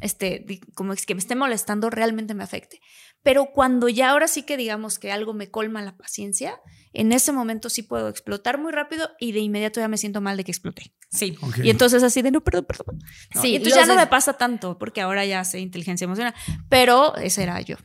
este, 0.00 0.44
como 0.74 0.92
es 0.92 1.06
que 1.06 1.14
me 1.14 1.20
esté 1.20 1.34
molestando 1.34 1.88
realmente 1.88 2.34
me 2.34 2.44
afecte. 2.44 2.80
Pero 3.22 3.46
cuando 3.46 3.88
ya 3.88 4.10
ahora 4.10 4.28
sí 4.28 4.44
que 4.44 4.56
digamos 4.56 4.98
que 4.98 5.10
algo 5.10 5.32
me 5.34 5.50
colma 5.50 5.82
la 5.82 5.96
paciencia, 5.96 6.60
en 6.92 7.10
ese 7.12 7.32
momento 7.32 7.68
sí 7.68 7.82
puedo 7.82 8.08
explotar 8.08 8.58
muy 8.58 8.70
rápido 8.70 9.10
y 9.18 9.32
de 9.32 9.40
inmediato 9.40 9.80
ya 9.80 9.88
me 9.88 9.98
siento 9.98 10.20
mal 10.20 10.36
de 10.36 10.44
que 10.44 10.52
exploté. 10.52 10.94
Sí. 11.10 11.36
Ok. 11.40 11.58
Y 11.64 11.70
entonces 11.70 12.02
así 12.02 12.22
de 12.22 12.30
no, 12.30 12.44
perdón, 12.44 12.66
perdón. 12.66 12.98
No, 13.34 13.42
Sí, 13.42 13.48
y 13.48 13.56
entonces 13.56 13.80
ya 13.80 13.86
no 13.86 13.96
me 13.96 14.06
pasa 14.06 14.34
tanto 14.34 14.78
porque 14.78 15.00
ahora 15.00 15.24
ya 15.24 15.42
sé 15.44 15.58
inteligencia 15.58 16.04
emocional, 16.04 16.34
pero 16.68 17.16
ese 17.16 17.42
era 17.42 17.60
yo. 17.60 17.76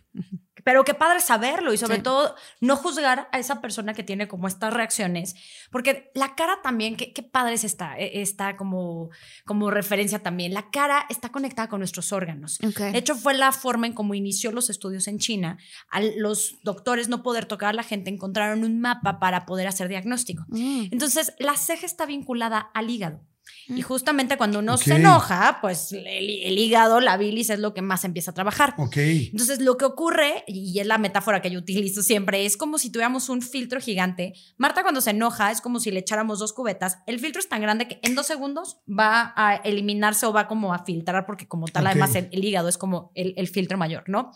Pero 0.64 0.84
qué 0.84 0.94
padre 0.94 1.20
saberlo 1.20 1.74
y 1.74 1.78
sobre 1.78 1.98
Sí. 1.98 2.02
todo 2.04 2.36
no 2.60 2.76
juzgar 2.76 3.28
a 3.32 3.40
esa 3.40 3.62
persona 3.62 3.94
que 3.94 4.04
tiene 4.04 4.28
como 4.28 4.48
estas 4.48 4.74
reacciones, 4.74 5.36
porque 5.72 6.12
la 6.16 6.36
cara 6.36 6.62
también, 6.62 6.96
qué, 6.96 7.14
qué 7.14 7.24
padre 7.24 7.56
es 7.56 7.64
esta, 7.64 7.98
eh, 7.98 8.22
esta 8.22 8.58
como, 8.58 9.10
como 9.46 9.72
referencia 9.72 10.20
también. 10.24 10.54
La 10.54 10.70
cara 10.72 11.06
está 11.10 11.30
conectada 11.30 11.68
con 11.70 11.80
nuestros 11.80 12.12
órganos. 12.12 12.60
Okay. 12.64 12.92
De 12.92 13.00
hecho, 13.00 13.16
fue 13.16 13.34
la 13.34 13.52
forma 13.52 13.88
en 13.88 13.94
cómo 13.94 14.14
inició 14.14 14.52
los 14.52 14.70
estudios 14.70 15.08
en 15.08 15.18
China. 15.20 15.58
Al 15.90 16.12
los 16.18 16.60
doctores 16.64 17.10
no 17.10 17.24
poder 17.24 17.46
tocar 17.46 17.70
a 17.70 17.74
la 17.74 17.84
gente, 17.84 18.10
encontraron 18.10 18.64
un 18.64 18.80
mapa 18.80 19.20
para 19.20 19.46
poder 19.46 19.68
hacer 19.68 19.88
diagnóstico. 19.88 20.44
Mm. 20.50 20.86
Entonces, 20.92 21.34
la 21.40 21.56
ceja 21.56 21.86
está 21.86 22.06
vinculada 22.06 22.60
al 22.74 22.90
hígado. 22.90 23.22
Y 23.68 23.74
Mm. 23.74 23.84
justamente 23.84 24.38
cuando 24.38 24.60
uno 24.60 24.78
se 24.78 24.96
enoja, 24.96 25.60
pues 25.62 25.92
el, 25.92 26.06
el 26.08 26.58
hígado, 26.58 27.00
la 27.00 27.18
bilis 27.18 27.50
es 27.50 27.60
lo 27.60 27.74
que 27.74 27.82
más 27.82 28.04
empieza 28.04 28.32
a 28.32 28.34
trabajar. 28.34 28.74
Ok. 28.78 28.98
Entonces, 28.98 29.60
lo 29.62 29.78
que 29.78 29.86
ocurre, 29.86 30.44
y 30.48 30.80
es 30.80 30.88
la 30.88 30.98
metáfora 30.98 31.42
que 31.42 31.52
yo 31.52 31.60
utilizo 31.60 32.02
siempre, 32.02 32.46
es 32.46 32.58
como 32.58 32.78
si 32.78 32.92
tuviéramos 32.92 33.30
un 33.30 33.42
filtro 33.42 33.80
gigante. 33.80 34.34
Marta, 34.58 34.82
cuando 34.82 35.02
se 35.02 35.12
enoja, 35.12 35.52
es 35.52 35.62
como 35.62 35.80
si 35.80 35.92
le 35.92 36.00
echáramos 36.00 36.40
dos 36.40 36.54
cubetas. 36.54 36.98
El 37.08 37.20
filtro 37.20 37.40
es 37.40 37.50
tan 37.50 37.62
grande 37.62 37.88
que 37.88 38.00
en 38.04 38.16
dos 38.16 38.28
segundos 38.28 38.80
va 38.88 39.34
a 39.36 39.56
eliminarse 39.58 40.26
o 40.26 40.34
va 40.34 40.48
como 40.48 40.74
a 40.74 40.84
filtrar, 40.86 41.26
porque 41.26 41.48
como 41.48 41.68
tal, 41.68 41.88
además, 41.88 42.16
el, 42.16 42.30
el 42.32 42.44
hígado 42.44 42.68
es 42.70 42.78
como 42.78 43.12
el, 43.16 43.34
el 43.38 43.48
filtro 43.48 43.78
mayor, 43.78 44.04
¿no? 44.08 44.32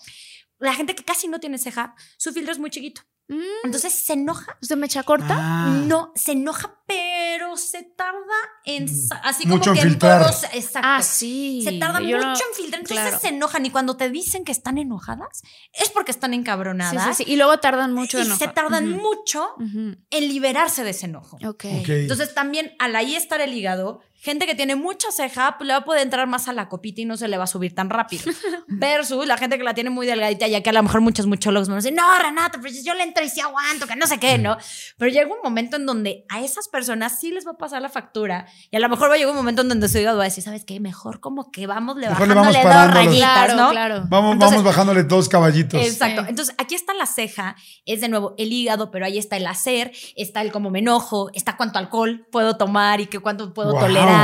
La 0.60 0.74
gente 0.74 0.96
que 0.96 1.04
casi 1.04 1.28
no 1.28 1.40
tiene 1.40 1.58
ceja, 1.58 1.96
su 2.18 2.32
filtro 2.32 2.52
es 2.54 2.60
muy 2.60 2.70
chiquito. 2.70 3.02
Mm. 3.28 3.42
Entonces, 3.66 3.92
se 3.94 4.14
enoja. 4.14 4.58
¿Usted 4.62 4.76
me 4.78 4.86
echa 4.86 5.02
corta? 5.04 5.36
Ah. 5.38 5.82
No, 5.88 6.12
se 6.16 6.34
enoja, 6.34 6.80
pero 6.86 7.58
se 7.58 7.82
tarda 7.84 8.20
en. 8.66 8.88
sa- 8.88 9.16
Así 9.24 9.48
Mucho 9.48 9.72
como 9.72 9.76
en 9.76 9.82
que 9.82 9.90
filtrar. 9.90 10.22
todo 10.22 10.32
se- 10.34 10.58
exacto. 10.58 10.88
Ah, 10.90 11.02
sí. 11.02 11.62
Se 11.64 11.72
tarda 11.80 12.02
Yo 12.02 12.18
mucho 12.18 12.28
en 12.30 12.56
filtrar, 12.56 12.82
entonces 12.82 13.06
claro. 13.08 13.20
se 13.20 13.28
enojan 13.30 13.66
y 13.66 13.72
cuando 13.72 13.98
te 13.98 14.10
dicen 14.12 14.44
que 14.46 14.52
están 14.52 14.78
enojadas 14.78 15.42
es 15.74 15.90
porque 15.90 16.12
están 16.12 16.32
Sí, 16.32 16.38
encabronadas 16.38 17.18
sí, 17.18 17.24
sí. 17.26 17.32
Y 17.32 17.36
luego 17.38 17.58
tardan 17.60 17.94
mucho 17.94 18.20
en 18.20 18.36
se 18.38 18.48
tardan 18.48 18.90
mucho 18.92 19.56
en 19.60 20.28
liberarse 20.28 20.84
de 20.84 20.92
ese 20.92 21.08
enojo. 21.08 21.38
Ok. 21.38 21.66
Ok. 21.80 21.90
Entonces 21.90 22.34
también 22.36 22.74
al 22.78 22.96
ahí 22.96 23.16
estar 23.16 23.42
el 23.42 23.54
hígado, 23.54 24.02
gente 24.26 24.46
que 24.48 24.56
tiene 24.56 24.76
mucha 24.76 25.10
ceja, 25.12 25.56
pues 25.58 25.68
le 25.68 25.74
va 25.74 25.80
a 25.80 25.86
poder 25.86 26.02
entrar 26.02 26.28
más 26.28 26.48
a 26.48 26.54
la 26.54 26.68
copita 26.68 27.00
y 27.02 27.06
no 27.06 27.16
se 27.16 27.28
le 27.28 27.38
va 27.38 27.44
a 27.46 27.48
subir 27.48 27.74
tan 27.76 27.90
rápido. 27.90 28.24
Versus 28.68 29.26
la 29.28 29.38
gente 29.38 29.58
que 29.58 29.64
la 29.64 29.74
tiene 29.74 29.90
muy 29.90 30.06
delgadita, 30.08 30.48
ya 30.48 30.62
que 30.62 30.70
a 30.72 30.74
lo 30.74 30.84
mejor 30.84 31.02
muchos 31.02 31.28
muchólogos 31.28 31.70
me 31.70 31.76
decir, 31.76 31.94
no, 31.94 32.04
Renata, 32.18 32.60
pues 32.60 32.84
yo 32.84 32.94
le 32.94 33.04
entro 33.04 33.24
y 33.24 33.30
sí 33.30 33.40
aguanto, 33.40 33.88
que 33.88 33.96
no 33.96 34.08
sé 34.08 34.18
qué, 34.20 34.38
¿no? 34.38 34.58
Pero 34.98 35.12
llega 35.12 35.28
un 35.28 35.40
momento 35.44 35.78
en 35.78 35.86
donde 35.86 36.26
a 36.30 36.42
esas 36.42 36.68
personas 36.68 37.20
sí 37.20 37.32
les 37.32 37.46
va 37.46 37.52
a 37.52 37.58
pasar 37.58 37.82
la 37.82 37.90
factura 37.90 38.48
y 38.72 38.76
a 38.76 38.80
lo 38.80 38.90
mejor 38.90 39.10
va 39.10 39.14
a 39.14 39.18
llegar 39.18 39.32
un 39.32 39.38
momento 39.38 39.62
en 39.62 39.70
donde 39.70 39.88
su 39.88 40.00
hígado 40.00 40.18
va 40.18 40.24
a 40.24 40.26
decir, 40.26 40.44
¿sabes 40.44 40.66
qué? 40.66 40.80
Mejor 40.80 41.20
como 41.20 41.52
que 41.52 41.68
vamos 41.68 41.96
le 41.98 42.10
Mejor 42.10 42.28
le 42.28 42.34
vamos 42.34 42.54
bajándole 42.54 42.84
dos 42.86 42.94
rayitas, 42.94 43.46
Claro, 43.46 43.56
¿no? 43.56 43.70
claro. 43.72 44.04
Vamos, 44.10 44.34
Entonces- 44.34 44.58
vamos 44.58 44.64
bajándole 44.66 45.04
dos 45.04 45.30
caballitos. 45.30 45.82
Exacto. 45.82 46.22
Sí. 46.24 46.28
Entonces, 46.30 46.56
aquí 46.58 46.76
está 46.76 46.94
la 46.94 47.06
ceja, 47.06 47.56
es 47.86 48.02
de 48.02 48.10
nuevo 48.10 48.34
el 48.38 48.52
hígado, 48.52 48.90
pero 48.92 49.06
ahí 49.06 49.18
está 49.18 49.38
el 49.38 49.46
hacer, 49.48 49.92
está 50.16 50.42
el 50.42 50.52
cómo 50.52 50.70
me 50.72 50.80
enojo, 50.80 51.30
está 51.34 51.56
cuánto 51.58 51.78
alcohol 51.80 52.28
puedo 52.32 52.58
tomar 52.58 53.00
y 53.02 53.06
qué 53.08 53.20
cuánto 53.20 53.54
puedo 53.54 53.72
Wow. 53.74 53.82
tolerar. 53.82 54.15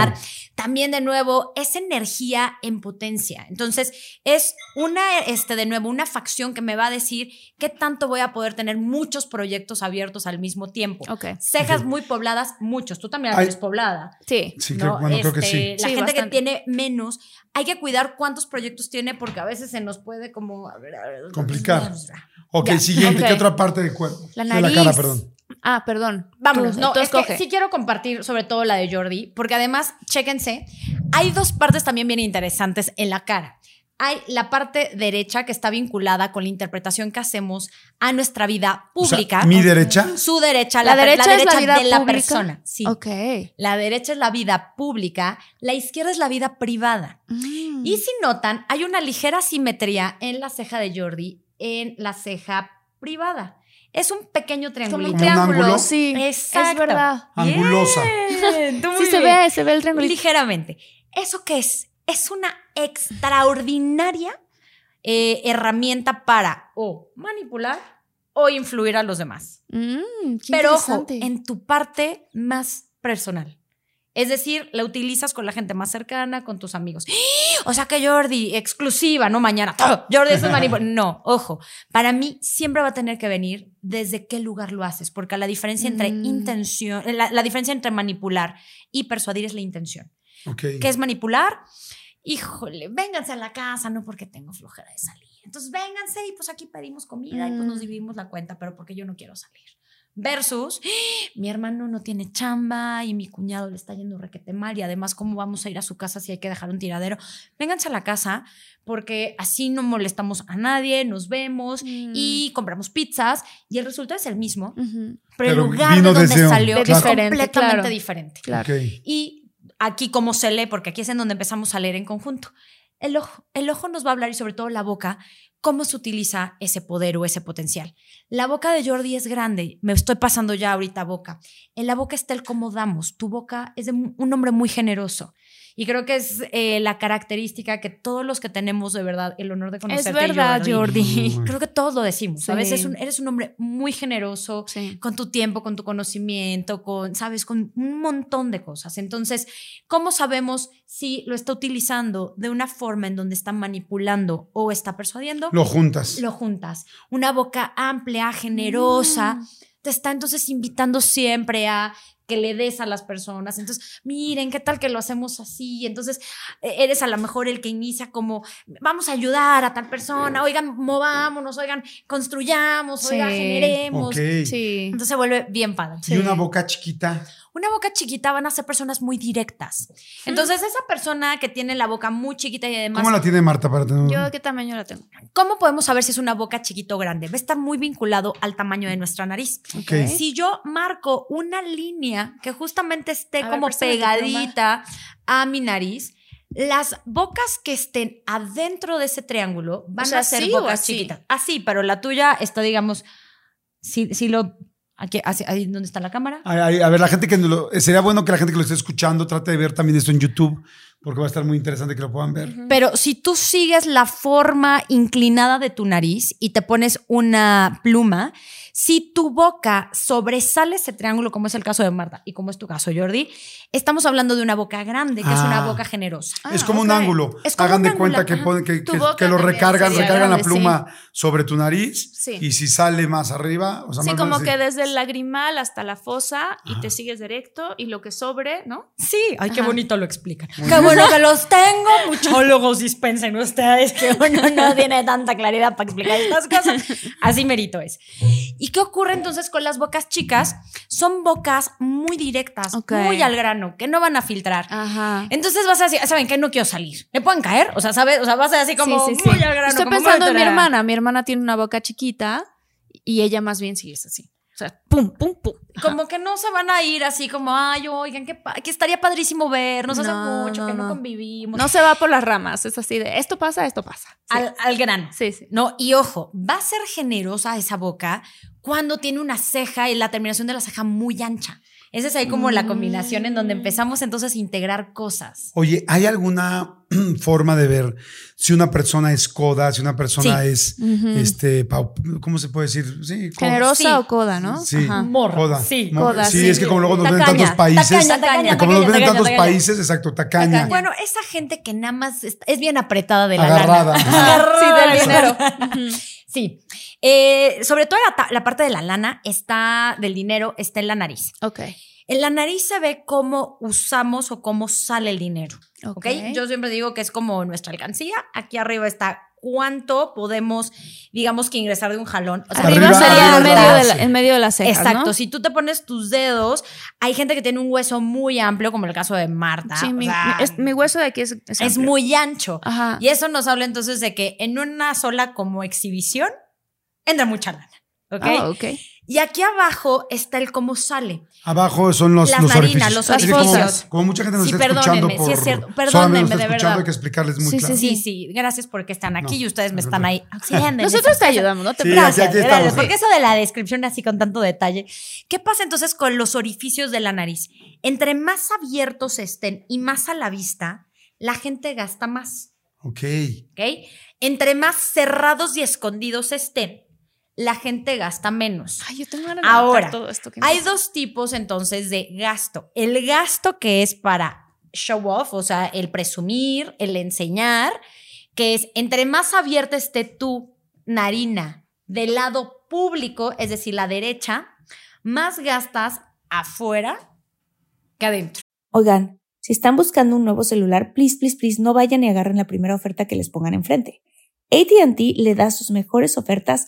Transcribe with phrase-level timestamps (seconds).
[0.56, 3.47] También, de nuevo, es energía en potencia.
[3.49, 8.08] Entonces, es una, este, de nuevo, una facción que me va a decir qué tanto
[8.08, 11.06] voy a poder tener muchos proyectos abiertos al mismo tiempo.
[11.10, 11.25] Ok.
[11.39, 12.99] Cejas muy pobladas, muchos.
[12.99, 14.17] Tú también tienes poblada.
[14.27, 14.54] Sí.
[14.60, 14.80] Sí, ¿no?
[14.80, 15.58] creo, bueno, creo que sí.
[15.71, 17.19] Este, La Sí, gente que tiene menos,
[17.54, 20.67] hay que cuidar cuántos proyectos tiene porque a veces se nos puede como...
[20.69, 21.91] a ver, a ver, Complicar.
[22.51, 22.80] Ok, Ya.
[22.80, 23.23] siguiente.
[23.25, 24.30] ¿Qué otra parte del cuerpo?
[24.36, 24.75] La De nariz.
[24.75, 25.34] la cara, perdón.
[25.62, 26.30] Ah, perdón.
[26.40, 29.56] Vámonos, Tú- no, tú es que sí quiero compartir sobre todo la de Jordi, porque
[29.56, 30.66] además, chéquense,
[31.12, 33.58] hay dos partes también bien interesantes en la cara.
[34.04, 38.90] Hay la parte derecha que está vinculada con la interpretación que hacemos a nuestra vida
[38.96, 39.46] O sea, pública.
[39.46, 40.18] mi derecha.
[40.18, 42.12] Su derecha, La la, derecha la es la derecha vida de la pública.
[42.18, 42.62] persona.
[42.64, 42.84] Sí.
[42.88, 43.06] Ok.
[43.58, 47.22] La derecha es la vida pública, la izquierda es la vida privada.
[47.28, 47.86] Mm.
[47.86, 52.72] Y si notan, hay una ligera simetría en la ceja de Jordi, en la ceja
[53.00, 53.58] privada.
[53.93, 55.12] Es un pequeño triangulito.
[55.12, 55.80] un ¿Como un triángulo, ángulo?
[55.80, 56.13] sí.
[56.17, 56.71] Exacto.
[56.71, 57.30] Es verdad.
[57.36, 58.04] Angulosa.
[58.04, 60.12] Bien, tú Sí se ve, se ve el triangulito.
[60.12, 60.77] Ligeramente.
[61.12, 61.89] ¿Eso qué es?
[62.08, 64.39] Es una extraordinaria
[65.04, 67.80] eh, herramienta para o manipular
[68.34, 69.63] o influir a los demás.
[69.69, 73.58] Mm, qué Pero ojo, en tu parte más personal.
[74.13, 77.06] Es decir, la utilizas con la gente más cercana, con tus amigos.
[77.65, 79.76] O sea que Jordi, exclusiva, no mañana.
[80.12, 81.60] Jordi es un manipul- No, ojo.
[81.91, 85.47] Para mí siempre va a tener que venir desde qué lugar lo haces, porque la
[85.47, 86.26] diferencia entre Mm.
[86.26, 88.56] intención, la, la diferencia entre manipular
[88.91, 90.12] y persuadir es la intención.
[90.45, 90.62] Ok.
[90.82, 91.60] ¿Qué es manipular?
[92.24, 95.28] Híjole, vénganse a la casa, no porque tengo flojera de salir.
[95.43, 97.82] Entonces vénganse y pues aquí pedimos comida y pues nos Mm.
[97.82, 99.63] dividimos la cuenta, pero porque yo no quiero salir.
[100.13, 100.88] Versus, ¡Ah!
[101.36, 105.15] mi hermano no tiene chamba y mi cuñado le está yendo requete mal y además
[105.15, 107.17] cómo vamos a ir a su casa si hay que dejar un tiradero.
[107.58, 108.43] Vénganse a la casa
[108.84, 112.12] porque así no molestamos a nadie, nos vemos Mm.
[112.13, 116.02] y compramos pizzas y el resultado es el mismo, Ujú, pero, el Pero lugar de
[116.02, 117.89] donde desde un- salió es completamente claro.
[117.89, 118.41] diferente.
[118.41, 118.76] Claro.
[118.78, 122.50] Y aquí cómo se lee, porque aquí es en donde empezamos a leer en conjunto.
[123.00, 125.17] El ojo, el ojo nos va a hablar y sobre todo la boca,
[125.62, 127.95] cómo se utiliza ese poder o ese potencial.
[128.30, 131.39] La boca de Jordi es grande, me estoy pasando ya ahorita boca.
[131.76, 133.15] En la boca está el cómo damos.
[133.15, 135.34] Tu boca es de un hombre muy generoso.
[135.76, 139.52] Y creo que es eh, la característica que todos los que tenemos de verdad el
[139.52, 141.38] honor de Es conocerte, verdad, Jordi.
[141.46, 142.48] Creo que todos lo decimos.
[142.50, 144.98] A veces un- eres un hombre muy generoso, Sí.
[145.00, 148.98] con tu tiempo, con tu conocimiento, con, sabes, con un montón de cosas.
[148.98, 149.48] Entonces,
[149.88, 154.98] ¿cómo sabemos si lo está utilizando de una forma en donde está manipulando o está
[154.98, 155.50] persuadiendo?
[155.54, 156.20] Lo juntas.
[156.20, 156.86] Lo juntas.
[157.10, 159.48] Una boca amplia, generosa, Mm.
[159.82, 161.94] te está entonces invitando siempre a
[162.32, 163.60] que le des a las personas.
[163.60, 165.86] Entonces, miren, ¿qué tal que lo hacemos así?
[165.86, 166.17] Entonces,
[166.62, 168.46] eh, eres a lo mejor el que inicia como,
[168.80, 174.15] vamos a ayudar a tal persona, oigan, movámonos, oigan, construyamos, oigan, generemos.
[174.15, 174.46] Ok.
[174.46, 174.86] Sí.
[174.86, 176.00] Entonces se vuelve bien padre.
[176.08, 177.22] Y una boca chiquita.
[177.54, 179.92] Una boca chiquita van a ser personas muy directas.
[180.26, 183.04] Entonces, esa persona que tiene la boca muy chiquita y además.
[183.04, 185.04] ¿Cómo la tiene Marta para tener Yo, ¿qué tamaño la tengo?
[185.34, 187.28] ¿Cómo podemos saber si es una boca chiquita o grande?
[187.28, 189.62] Va a estar muy vinculado al tamaño de nuestra nariz.
[189.78, 190.08] Ok.
[190.08, 194.84] Si yo marco una línea que justamente esté A como pegadita
[195.26, 196.16] a mi nariz,
[196.50, 200.62] las bocas que estén adentro de ese triángulo van O sea, a ser ¿así o
[200.62, 200.94] bocas así?
[200.94, 201.20] chiquitas.
[201.28, 203.04] Así, pero la tuya está, digamos,
[203.82, 204.58] si, si lo.
[205.02, 206.42] Aquí, ahí donde está la cámara.
[206.46, 208.76] Ay, A ver, la gente que lo, sería bueno que la gente que lo esté
[208.76, 210.64] escuchando trate de ver también esto en YouTube,
[211.04, 212.54] porque va a estar muy interesante que lo puedan ver.
[212.70, 218.34] Pero si tú sigues la forma inclinada de tu nariz y te pones una pluma,
[218.74, 222.58] si tu boca sobresale ese triángulo, como es el caso de Marta y como es
[222.58, 223.30] tu caso, Jordi,
[223.74, 225.68] estamos hablando de una boca grande, que es una Ah.
[225.68, 226.36] boca generosa.
[226.54, 226.98] es Ah, como un ok.
[226.98, 227.30] ángulo.
[227.44, 228.44] Es como Hagan un de ángulo, cuenta que, ajá.
[228.44, 232.38] ponen- que, que- que lo recargan, recargan la grande, pluma sobre tu nariz Sí.
[232.40, 234.46] y si sale más arriba, o sea, Sí, más como así.
[234.46, 238.66] que desde el lagrimal hasta la fosa y te sigues directo y lo que sobre,
[238.68, 238.94] ¿no?
[238.98, 239.68] Sí, ay, qué Ajá.
[239.70, 240.48] bonito lo explican.
[240.56, 241.89] Qué bueno que los tengo.
[242.08, 246.84] Muchólogos dispensen ustedes que uno no tiene tanta claridad para explicar estas cosas.
[247.21, 247.99] Así merito es.
[248.58, 250.56] ¿Y qué ocurre entonces con las bocas chicas?
[250.88, 254.67] Son bocas muy directas, muy al grano, que no van a filtrar.
[254.69, 255.27] Ajá.
[255.30, 256.38] Entonces vas a decir, ¿saben qué?
[256.38, 257.08] No quiero salir.
[257.13, 257.71] ¿Me pueden caer?
[257.75, 258.19] O sea, ¿sabes?
[258.19, 259.30] O sea, vas a así como sí, sí, sí.
[259.30, 259.67] muy al grano.
[259.67, 260.84] Estoy como pensando en mi hermana.
[260.84, 262.43] Mi hermana tiene una boca chiquita
[263.04, 264.32] y ella más bien sigue así.
[264.54, 265.54] O sea, pum, pum, pum.
[265.82, 269.00] Como que no se van a ir así como, ay, oigan, que, pa- que estaría
[269.00, 270.90] padrísimo vernos hace No, mucho, no, que no, no.
[270.90, 271.58] convivimos.
[271.58, 272.66] No se va por las ramas.
[272.66, 274.10] Es así de esto pasa, esto pasa.
[274.30, 274.38] Sí.
[274.38, 275.10] al, al grano.
[275.14, 275.48] sí, sí.
[275.52, 278.24] No, y ojo, va a ser generosa esa boca
[278.60, 281.61] cuando tiene una ceja y la terminación de la ceja muy ancha.
[281.93, 283.58] Esa es ahí como la combinación en donde Mm.
[283.58, 285.51] empezamos entonces a integrar cosas.
[285.56, 286.75] Oye, ¿hay alguna
[287.19, 287.95] forma de ver
[288.38, 290.47] si una persona es coda, si una persona Sí.
[290.47, 290.75] es,
[291.17, 291.67] este,
[292.21, 292.86] ¿cómo se puede decir?
[293.04, 293.47] Sí, coda.
[293.49, 293.89] Generosa Sí.
[293.91, 294.63] o coda, ¿no?
[294.63, 295.04] Sí, Ajá.
[295.04, 295.60] Morra, coda.
[295.62, 295.91] sí.
[295.93, 296.49] Coda, sí, sí.
[296.49, 298.88] es que como luego nos ven en Tacaña, tantos países, tacaña, tacaña, como nos ven
[298.88, 299.38] en tacaña, tantos tacaña.
[299.38, 300.67] países, exacto, tacaña.
[300.67, 303.97] Bueno, esa gente que nada más es, bien apretada de la Agarrada.
[303.97, 304.10] lana.
[304.23, 305.01] Agarrada Sí, del
[305.82, 305.91] dinero.
[306.27, 306.62] Sí.
[307.02, 311.34] Eh, sobre todo la, parte de la lana está, del dinero, está en la nariz.
[311.42, 311.60] Ok.
[312.08, 315.58] En la nariz se ve cómo usamos o cómo sale el dinero.
[315.86, 315.98] ¿ok?
[315.98, 316.08] Ok.
[316.34, 318.16] Yo siempre digo que es como nuestra alcancía.
[318.34, 320.72] Aquí arriba está cuánto podemos,
[321.12, 322.44] digamos que ingresar de un jalón.
[322.50, 325.14] O sea, Arriba, Arriba- sería arriba en, medio de la, cejas, Exacto, ¿no?
[325.14, 326.64] si tú te pones tus dedos,
[327.00, 329.78] hay gente que tiene un hueso muy amplio, como el caso de Marta.
[329.78, 332.60] Sí, mi, sea, mi- es- mi hueso de aquí es, es, es muy ancho.
[332.64, 332.98] Ajá.
[333.00, 336.30] Y eso nos habla entonces de que en una sola como exhibición
[337.06, 337.70] entra mucha lana.
[338.14, 338.24] ¿Ok?
[338.24, 338.64] Ah, ok.
[339.08, 341.24] Y aquí abajo está el cómo sale.
[341.46, 342.94] Abajo son los, Las los narinas, orificios.
[343.22, 343.86] los como- orificios.
[343.90, 345.26] Como, mucha gente nos Sí, está escuchando por...
[345.28, 345.68] sí es cierto.
[345.76, 346.78] Perdónenme, de verdad.
[346.78, 347.76] hay que explicarles muy Sí, claro.
[347.78, 350.84] sí, Sí, sí, gracias porque están aquí No, y ustedes me es están ahí auxiliando.
[350.84, 352.73] Nosotros te ayudamos, no te Sí, aquí- aquí Gracias, estamos.
[352.73, 354.86] porque eso de la descripción así con tanto detalle.
[355.30, 357.50] ¿Qué pasa entonces con los orificios de la nariz?
[357.82, 362.56] Entre más abiertos estén y más a la vista, la gente gasta más.
[362.84, 363.00] Ok.
[363.54, 363.62] ¿ok?
[364.19, 366.82] Entre más cerrados y escondidos estén,
[367.36, 368.82] la gente gasta menos.
[368.88, 370.32] Ay, yo tengo ganas de Ahora, todo esto.
[370.32, 372.71] que me Hay dos tipos entonces de gasto.
[372.75, 377.73] El gasto que es para show off, o sea, el presumir, el enseñar,
[378.36, 380.56] que es entre más abierta esté tu
[380.86, 384.48] narina del lado público, es decir, la derecha,
[385.04, 387.17] más gastas afuera
[387.98, 388.42] que adentro.
[388.71, 392.48] Oigan, si están buscando un nuevo celular, please, please, please, no vayan y agarren la
[392.48, 394.02] primera oferta que les pongan enfrente.
[394.52, 396.67] ATT le da sus mejores ofertas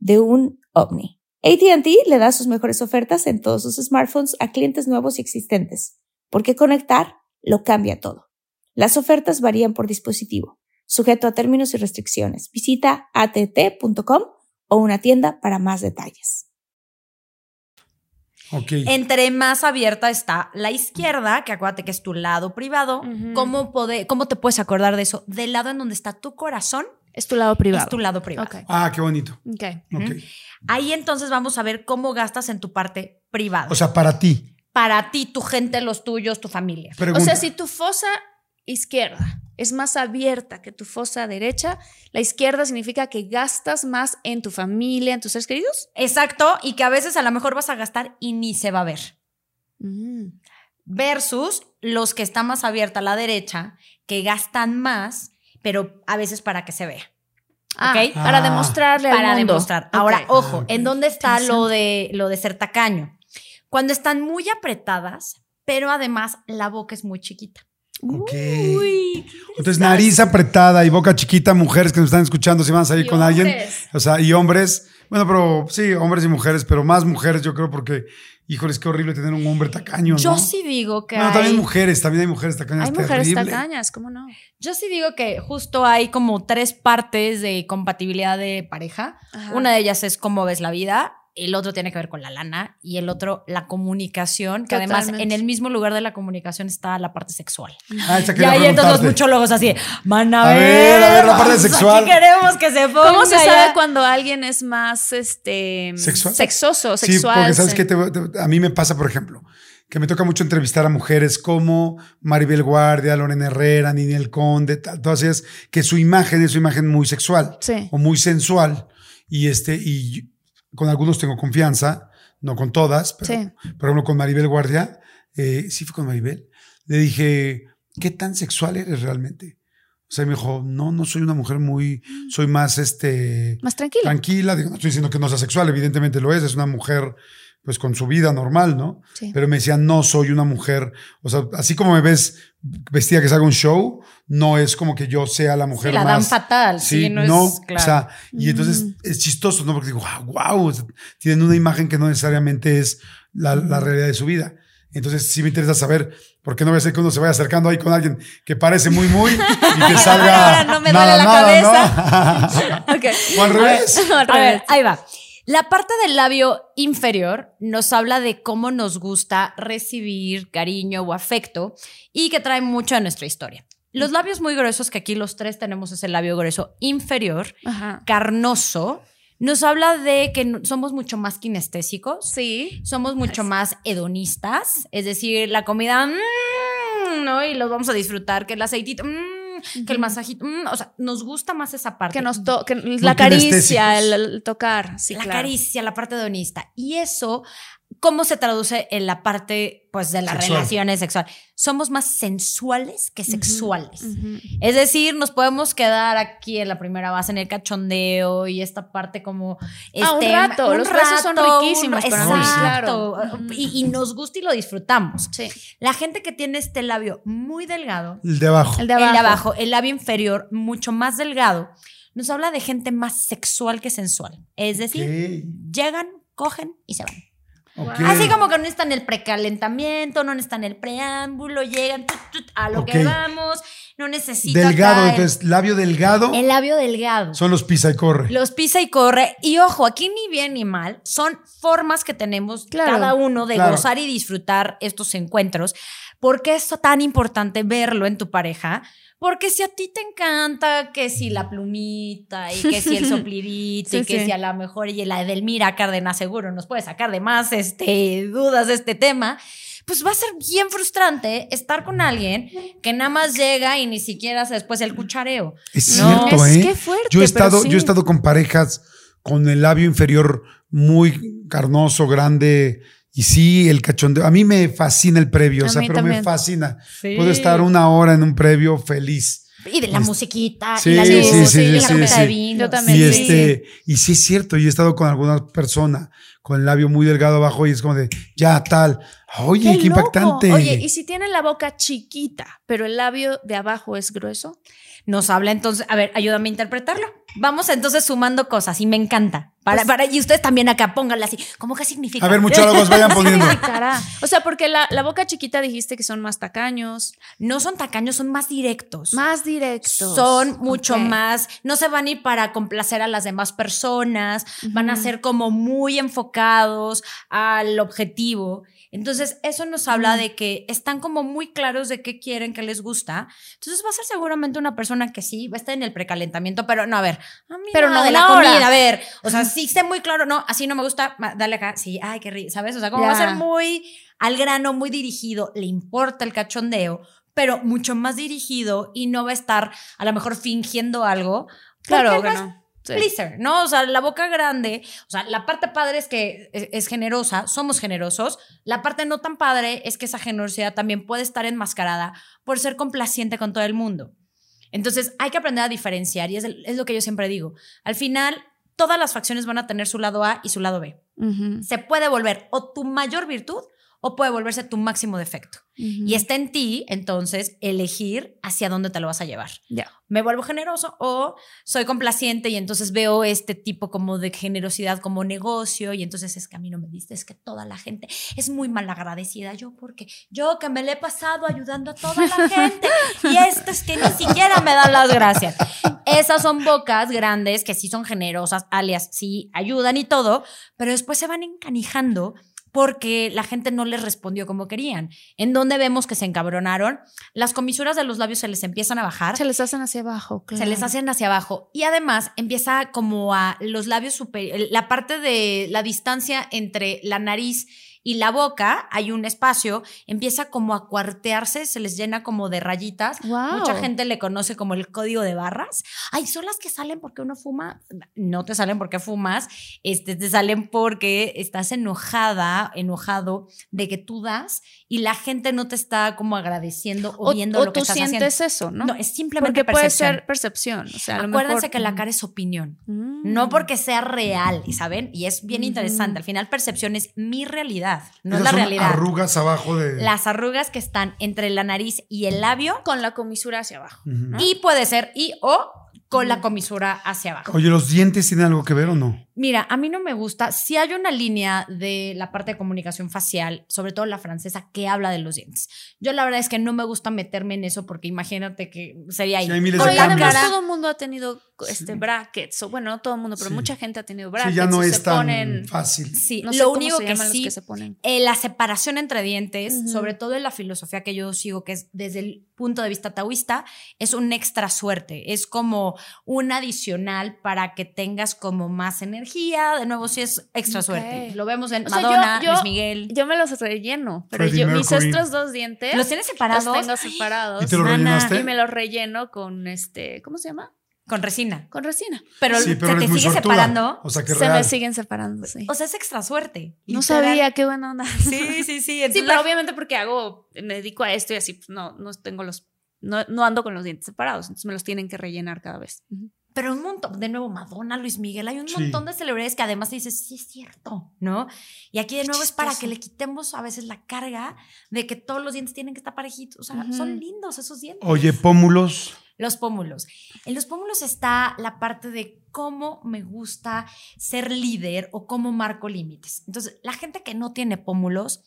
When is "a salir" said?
72.82-73.04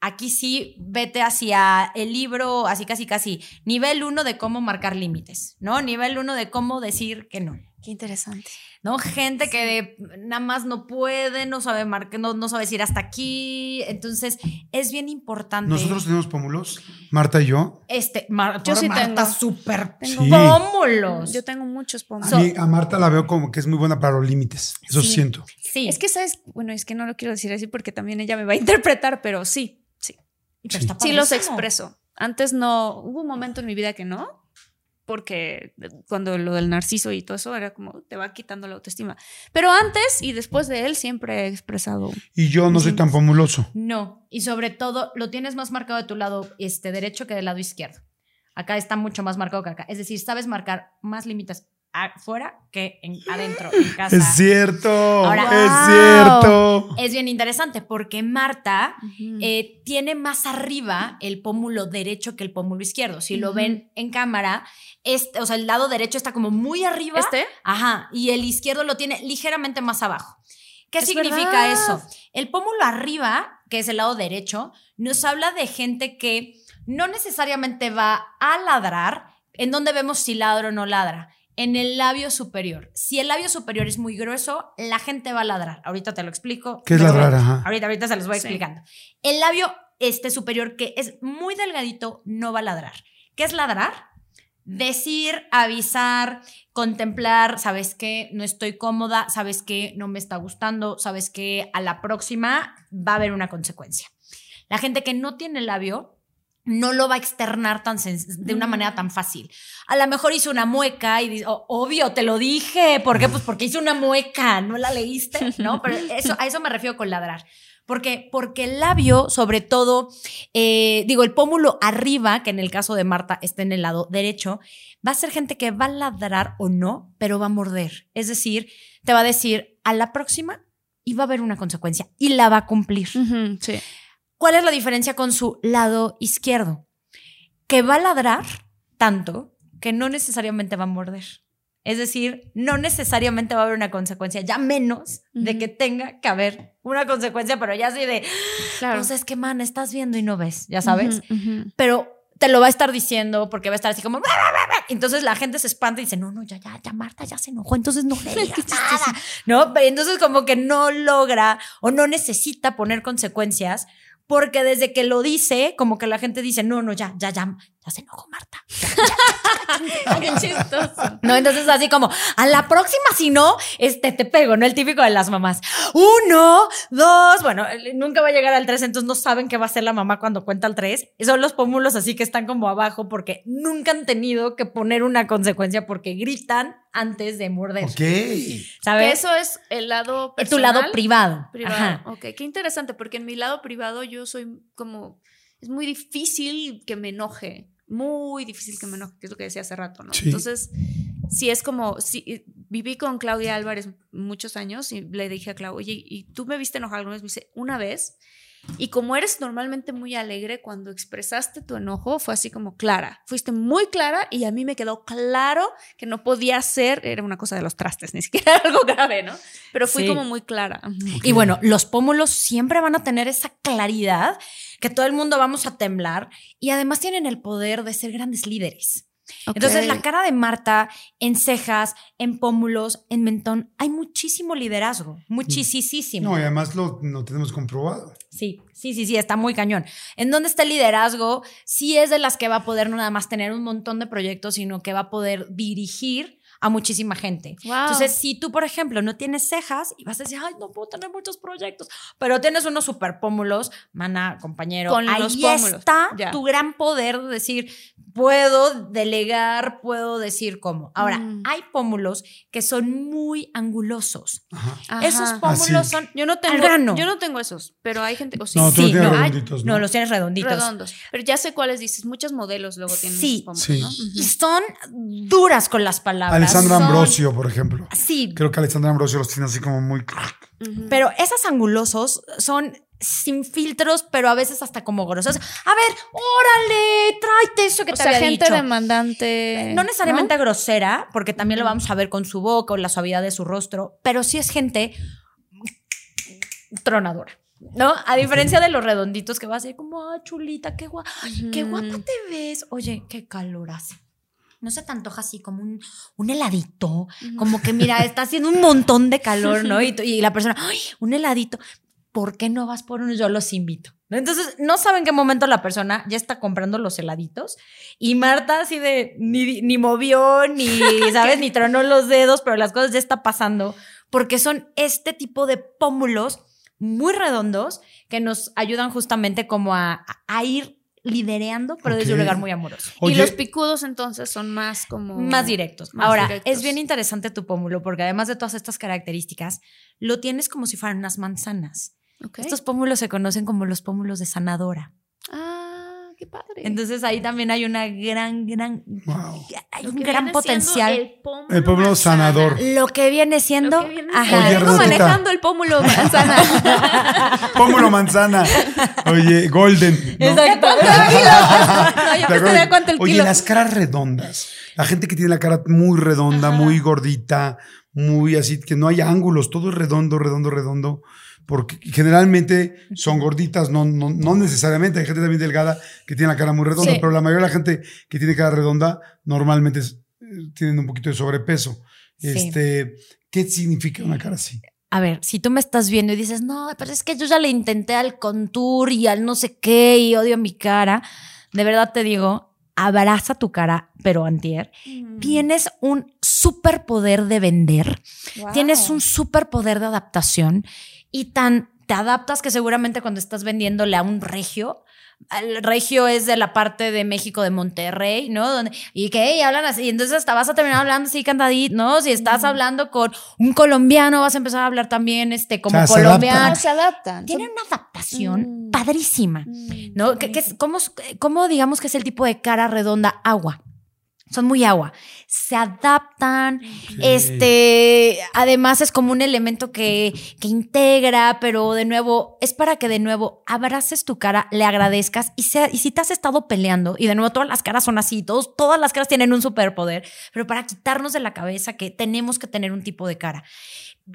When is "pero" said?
29.22-29.44, 30.62-30.78, 39.52-39.70, 115.82-115.96, 127.18-127.40, 147.60-147.74, 151.76-152.10, 159.74-159.86, 219.72-219.86, 252.18-252.40, 267.82-268.02, 271.12-271.22, 280.88-281.10, 284.12-284.28, 294.02-294.22, 322.42-322.56, 331.82-331.96, 377.00-377.10, 386.78-386.92, 394.02-394.24, 431.40-431.72, 440.32-440.46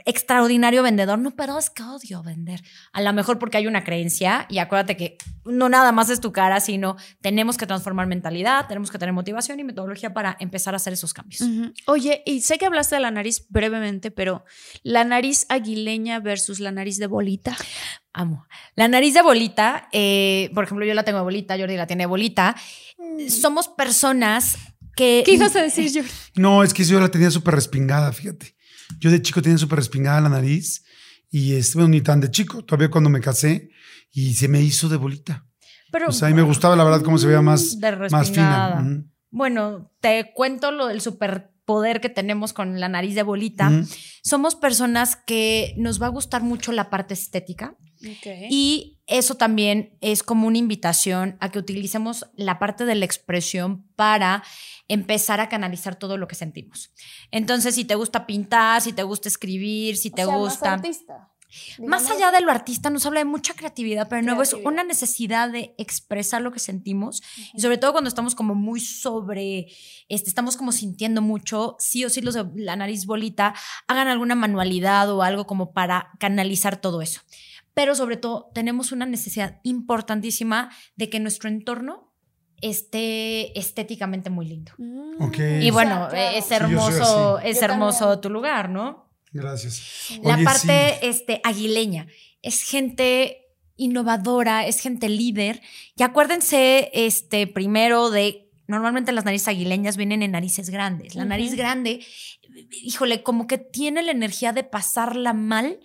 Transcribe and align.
extraordinario 0.06 0.84
vendedor. 0.84 1.20
No, 1.20 1.32
pero 1.32 1.58
es 1.58 1.70
que 1.70 1.84
odio 1.84 2.24
vender. 2.24 2.62
A 2.92 3.02
lo 3.02 3.14
mejor 3.14 3.40
porque 3.40 3.58
hay 3.58 3.68
una 3.68 3.84
creencia 3.84 4.46
y 4.50 4.58
acuérdate 4.58 4.98
que 4.98 5.18
no 5.46 5.70
nada 5.70 5.92
más 5.92 6.10
es 6.10 6.20
tu 6.20 6.32
cara, 6.32 6.60
sino 6.60 6.98
tenemos 7.22 7.58
que 7.58 7.66
transformar 7.66 8.08
mentalidad, 8.08 8.68
tenemos 8.68 8.92
que 8.92 8.98
tener 8.98 9.14
motivación 9.14 9.60
y 9.60 9.64
metodología 9.64 10.14
para 10.14 10.36
empezar 10.40 10.74
a 10.74 10.78
hacer 10.78 10.94
esos 10.94 11.14
cambios. 11.14 11.44
Oye, 11.86 12.24
y 12.26 12.42
sé 12.42 12.58
que 12.58 12.66
hablaste 12.66 12.96
de 12.96 13.02
la 13.02 13.12
nariz 13.12 13.46
brevemente, 13.50 14.12
pero 14.12 14.44
la 14.84 15.04
nariz 15.04 15.46
aguileña 15.50 16.20
versus 16.20 16.60
la 16.60 16.72
nariz 16.72 16.98
de 16.98 17.08
bolita. 17.08 17.56
Amo. 18.14 18.48
La 18.76 18.88
nariz 18.88 19.14
de 19.14 19.22
bolita, 19.22 19.90
eh, 19.92 20.50
por 20.54 20.64
ejemplo, 20.64 20.86
yo 20.86 20.94
la 20.94 21.04
tengo 21.04 21.20
de 21.20 21.24
bolita, 21.24 21.58
Jordi 21.58 21.76
la 21.76 21.88
tiene 21.88 22.04
de 22.04 22.08
bolita. 22.08 22.56
Somos 23.28 23.68
personas 23.68 24.58
que... 24.96 25.24
¿Qué 25.26 25.34
ibas 25.34 25.56
a 25.56 25.62
decir, 25.62 25.92
Jordi? 25.94 26.10
No, 26.36 26.64
es 26.64 26.74
que 26.74 26.86
yo 26.86 27.00
la 27.00 27.10
tenía 27.10 27.30
súper 27.30 27.56
respingada, 27.56 28.12
fíjate. 28.14 28.55
Yo 29.00 29.12
de 29.12 29.22
chico 29.22 29.42
tenía 29.42 29.58
súper 29.58 29.80
respingada 29.80 30.22
la 30.22 30.30
nariz 30.30 30.84
y 31.30 31.54
es, 31.54 31.74
bueno, 31.74 31.90
ni 31.90 32.02
tan 32.02 32.22
de 32.22 32.32
chico, 32.32 32.64
todavía 32.64 32.90
cuando 32.90 33.10
me 33.10 33.20
casé 33.20 33.70
y 34.12 34.34
se 34.36 34.48
me 34.48 34.62
hizo 34.62 34.90
de 34.90 34.98
bolita. 34.98 35.46
Pero, 35.92 36.10
O 36.10 36.12
sea, 36.12 36.28
a 36.28 36.32
mí 36.32 36.36
me 36.36 36.42
gustaba 36.42 36.76
la 36.76 36.84
verdad 36.84 37.02
cómo 37.02 37.18
se 37.18 37.28
veía 37.28 37.42
más, 37.42 37.80
De 37.80 37.96
más 38.10 38.32
fina. 38.32 39.04
Bueno, 39.30 39.92
te 40.00 40.32
cuento 40.34 40.72
lo 40.72 40.88
del 40.88 41.02
superpoder 41.02 42.00
que 42.00 42.10
tenemos 42.10 42.54
con 42.54 42.80
la 42.80 42.90
nariz 42.90 43.16
de 43.16 43.24
bolita. 43.24 43.72
Somos 44.24 44.56
personas 44.56 45.16
que 45.16 45.74
nos 45.78 46.02
va 46.02 46.08
a 46.08 46.10
gustar 46.10 46.42
mucho 46.44 46.72
la 46.72 46.90
parte 46.90 47.14
estética. 47.14 47.76
Y 48.00 48.18
Y 48.50 48.95
eso 49.08 49.36
también 49.36 49.98
es 50.02 50.24
como 50.24 50.48
una 50.48 50.58
invitación 50.58 51.38
a 51.40 51.50
que 51.50 51.60
utilicemos 51.60 52.28
la 52.36 52.60
parte 52.60 52.86
de 52.86 52.96
la 52.96 53.06
expresión 53.06 53.86
para 53.96 54.44
empezar 54.88 55.40
a 55.40 55.50
canalizar 55.50 55.96
todo 55.96 56.18
lo 56.18 56.28
que 56.28 56.36
sentimos. 56.36 56.92
Entonces, 57.32 57.76
si 57.76 57.86
te 57.86 57.96
gusta 57.96 58.26
pintar, 58.26 58.82
si 58.82 58.94
te 58.94 59.04
gusta 59.04 59.30
escribir, 59.30 59.98
si 59.98 60.12
te 60.12 60.26
gusta... 60.26 60.82
Más 61.80 62.10
allá 62.10 62.32
de 62.32 62.42
lo 62.42 62.52
artista, 62.52 62.90
nos 62.90 63.06
habla 63.06 63.20
de 63.20 63.26
mucha 63.26 63.54
creatividad, 63.54 64.10
pero 64.10 64.22
de 64.22 64.26
nuevo 64.26 64.42
es 64.42 64.54
una 64.54 64.84
necesidad 64.84 65.50
de 65.50 65.74
expresar 65.78 66.42
lo 66.42 66.52
que 66.52 66.60
sentimos 66.60 67.22
y 67.54 67.62
sobre 67.62 67.78
todo 67.78 67.94
cuando 67.94 68.10
estamos 68.10 68.36
como 68.36 68.56
muy 68.56 68.82
sobre, 68.82 69.68
este, 70.10 70.30
estamos 70.30 70.58
como 70.58 70.74
sintiendo 70.74 71.22
mucho, 71.22 71.78
sí 71.80 72.04
o 72.04 72.10
sí 72.10 72.22
los 72.22 72.34
de 72.34 72.46
la 72.56 72.76
nariz 72.76 73.06
bolita, 73.06 73.54
hagan 73.88 74.08
alguna 74.08 74.36
manualidad 74.36 75.10
o 75.12 75.22
algo 75.22 75.48
como 75.48 75.72
para 75.72 76.12
canalizar 76.20 76.82
todo 76.82 77.02
eso. 77.02 77.22
Pero 77.76 77.94
sobre 77.94 78.18
todo 78.18 78.50
tenemos 78.56 78.92
una 78.92 79.06
necesidad 79.06 79.60
importantísima 79.62 80.72
de 80.96 81.10
que 81.12 81.20
nuestro 81.20 81.50
entorno 81.50 82.14
esté 82.62 83.58
estéticamente 83.60 84.32
muy 84.32 84.48
lindo. 84.48 84.72
Ok. 85.20 85.38
Y 85.62 85.70
bueno, 85.70 86.08
claro. 86.10 86.38
es 86.38 86.50
hermoso, 86.50 87.40
es 87.40 87.60
Yo 87.60 87.66
hermoso 87.66 88.00
también. 88.00 88.22
tu 88.22 88.30
lugar, 88.32 88.70
¿no? 88.70 89.12
Gracias. 89.32 90.18
La 90.24 90.38
parte 90.38 90.98
sí. 91.02 91.08
este, 91.08 91.42
aguileña 91.44 92.08
es 92.42 92.64
gente 92.64 93.42
innovadora, 93.76 94.66
es 94.66 94.80
gente 94.80 95.10
líder. 95.10 95.62
Y 95.98 96.04
acuérdense, 96.04 96.90
este, 96.94 97.46
primero 97.46 98.10
de, 98.10 98.50
normalmente 98.68 99.12
las 99.12 99.26
narices 99.26 99.50
aguileñas 99.50 99.98
vienen 99.98 100.24
en 100.24 100.32
narices 100.32 100.70
grandes. 100.70 101.16
La 101.16 101.26
nariz 101.26 101.56
grande, 101.56 102.06
híjole, 102.84 103.22
como 103.24 103.48
que 103.48 103.58
tiene 103.58 104.02
la 104.02 104.12
energía 104.12 104.54
de 104.54 104.64
pasarla 104.64 105.34
mal 105.34 105.80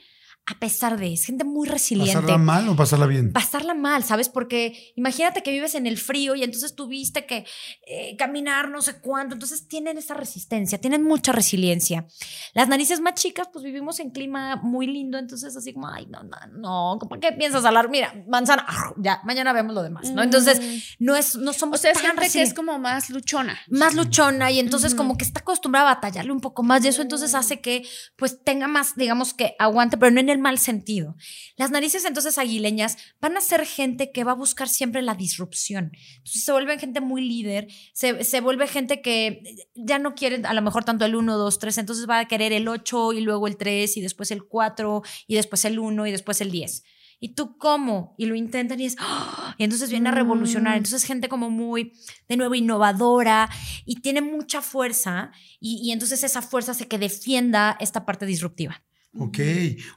a 0.46 0.58
pesar 0.58 0.98
de, 0.98 1.12
es 1.12 1.24
gente 1.26 1.44
muy 1.44 1.68
resiliente 1.68 2.14
¿Pasarla 2.14 2.38
mal 2.38 2.68
o 2.68 2.76
pasarla 2.76 3.06
bien? 3.06 3.32
pasarla 3.32 3.74
mal, 3.74 4.02
¿sabes? 4.02 4.28
Porque 4.28 4.92
imagínate 4.96 5.42
que 5.42 5.50
vives 5.52 5.74
en 5.74 5.86
el 5.86 5.96
frío 5.96 6.34
y 6.34 6.42
entonces 6.42 6.74
tuviste 6.74 7.24
que 7.26 7.46
eh, 7.86 8.16
caminar 8.16 8.68
no 8.68 8.82
sé 8.82 9.00
cuánto, 9.00 9.34
entonces 9.34 9.68
tienen 9.68 9.98
esa 9.98 10.14
resistencia, 10.14 10.80
tienen 10.80 11.04
mucha 11.04 11.32
resiliencia. 11.32 12.06
Las 12.54 12.68
narices 12.68 13.00
más 13.00 13.14
chicas, 13.14 13.48
pues 13.52 13.64
vivimos 13.64 14.00
en 14.00 14.10
clima 14.10 14.56
muy 14.56 14.86
lindo, 14.86 15.18
entonces 15.18 15.56
así 15.56 15.72
como, 15.72 15.88
ay, 15.88 16.06
no, 16.06 16.22
no, 16.24 16.36
no, 16.52 16.98
¿por 17.08 17.20
qué 17.20 17.32
piensas 17.32 17.64
hablar? 17.64 17.88
Mira, 17.88 18.12
manzana, 18.28 18.64
ah, 18.66 18.92
ya, 18.96 19.20
mañana 19.24 19.52
vemos 19.52 19.74
lo 19.74 19.82
demás, 19.82 20.10
¿no? 20.10 20.22
Entonces, 20.22 20.96
no 20.98 21.14
es, 21.16 21.36
no 21.36 21.50
O 21.50 21.54
somos 21.54 21.80
sea, 21.80 21.92
es 21.92 22.02
tan 22.02 22.16
gente 22.16 22.30
que 22.30 22.42
es 22.42 22.54
como 22.54 22.78
más 22.78 23.10
luchona. 23.10 23.58
más 23.68 23.94
luchona 23.94 24.50
y 24.50 24.58
entonces 24.58 24.94
como 24.94 25.16
que 25.16 25.24
está 25.24 25.40
acostumbrada 25.40 25.90
a 25.90 25.94
batallarle 25.94 26.32
un 26.32 26.40
poco 26.40 26.62
más 26.62 26.84
y 26.84 26.88
eso 26.88 27.02
entonces 27.02 27.34
hace 27.34 27.60
que 27.60 27.86
pues 28.16 28.42
tenga 28.42 28.66
más, 28.66 28.96
digamos 28.96 29.34
que 29.34 29.54
aguante, 29.58 29.96
pero 29.96 30.10
no 30.10 30.20
en 30.20 30.29
en 30.30 30.36
el 30.36 30.42
mal 30.42 30.58
sentido. 30.58 31.16
Las 31.56 31.70
narices 31.70 32.04
entonces 32.04 32.38
aguileñas 32.38 32.96
van 33.20 33.36
a 33.36 33.40
ser 33.40 33.66
gente 33.66 34.12
que 34.12 34.24
va 34.24 34.32
a 34.32 34.36
buscar 34.36 34.68
siempre 34.68 35.02
la 35.02 35.14
disrupción. 35.14 35.92
Entonces 36.18 36.44
se 36.44 36.52
vuelven 36.52 36.78
gente 36.78 37.00
muy 37.00 37.26
líder, 37.26 37.68
se, 37.92 38.24
se 38.24 38.40
vuelve 38.40 38.66
gente 38.66 39.02
que 39.02 39.42
ya 39.74 39.98
no 39.98 40.14
quiere 40.14 40.42
a 40.44 40.54
lo 40.54 40.62
mejor 40.62 40.84
tanto 40.84 41.04
el 41.04 41.14
1, 41.14 41.36
2, 41.36 41.58
3, 41.58 41.78
entonces 41.78 42.08
va 42.08 42.20
a 42.20 42.28
querer 42.28 42.52
el 42.52 42.68
8 42.68 43.12
y 43.12 43.20
luego 43.20 43.46
el 43.46 43.56
3 43.56 43.96
y 43.96 44.00
después 44.00 44.30
el 44.30 44.44
4 44.44 45.02
y 45.26 45.34
después 45.34 45.64
el 45.64 45.78
1 45.78 46.06
y 46.06 46.10
después 46.10 46.40
el 46.40 46.50
10. 46.50 46.82
¿Y 47.22 47.34
tú 47.34 47.58
cómo? 47.58 48.14
Y 48.16 48.24
lo 48.24 48.34
intentan 48.34 48.80
y 48.80 48.86
es, 48.86 48.96
¡ah! 48.98 49.54
y 49.58 49.64
entonces 49.64 49.90
viene 49.90 50.08
a 50.08 50.12
revolucionar. 50.12 50.78
Entonces 50.78 51.04
gente 51.04 51.28
como 51.28 51.50
muy, 51.50 51.92
de 52.28 52.38
nuevo, 52.38 52.54
innovadora 52.54 53.50
y 53.84 54.00
tiene 54.00 54.22
mucha 54.22 54.62
fuerza 54.62 55.30
y, 55.60 55.80
y 55.84 55.92
entonces 55.92 56.24
esa 56.24 56.40
fuerza 56.40 56.72
hace 56.72 56.88
que 56.88 56.98
defienda 56.98 57.76
esta 57.78 58.06
parte 58.06 58.24
disruptiva. 58.24 58.82
Ok. 59.18 59.38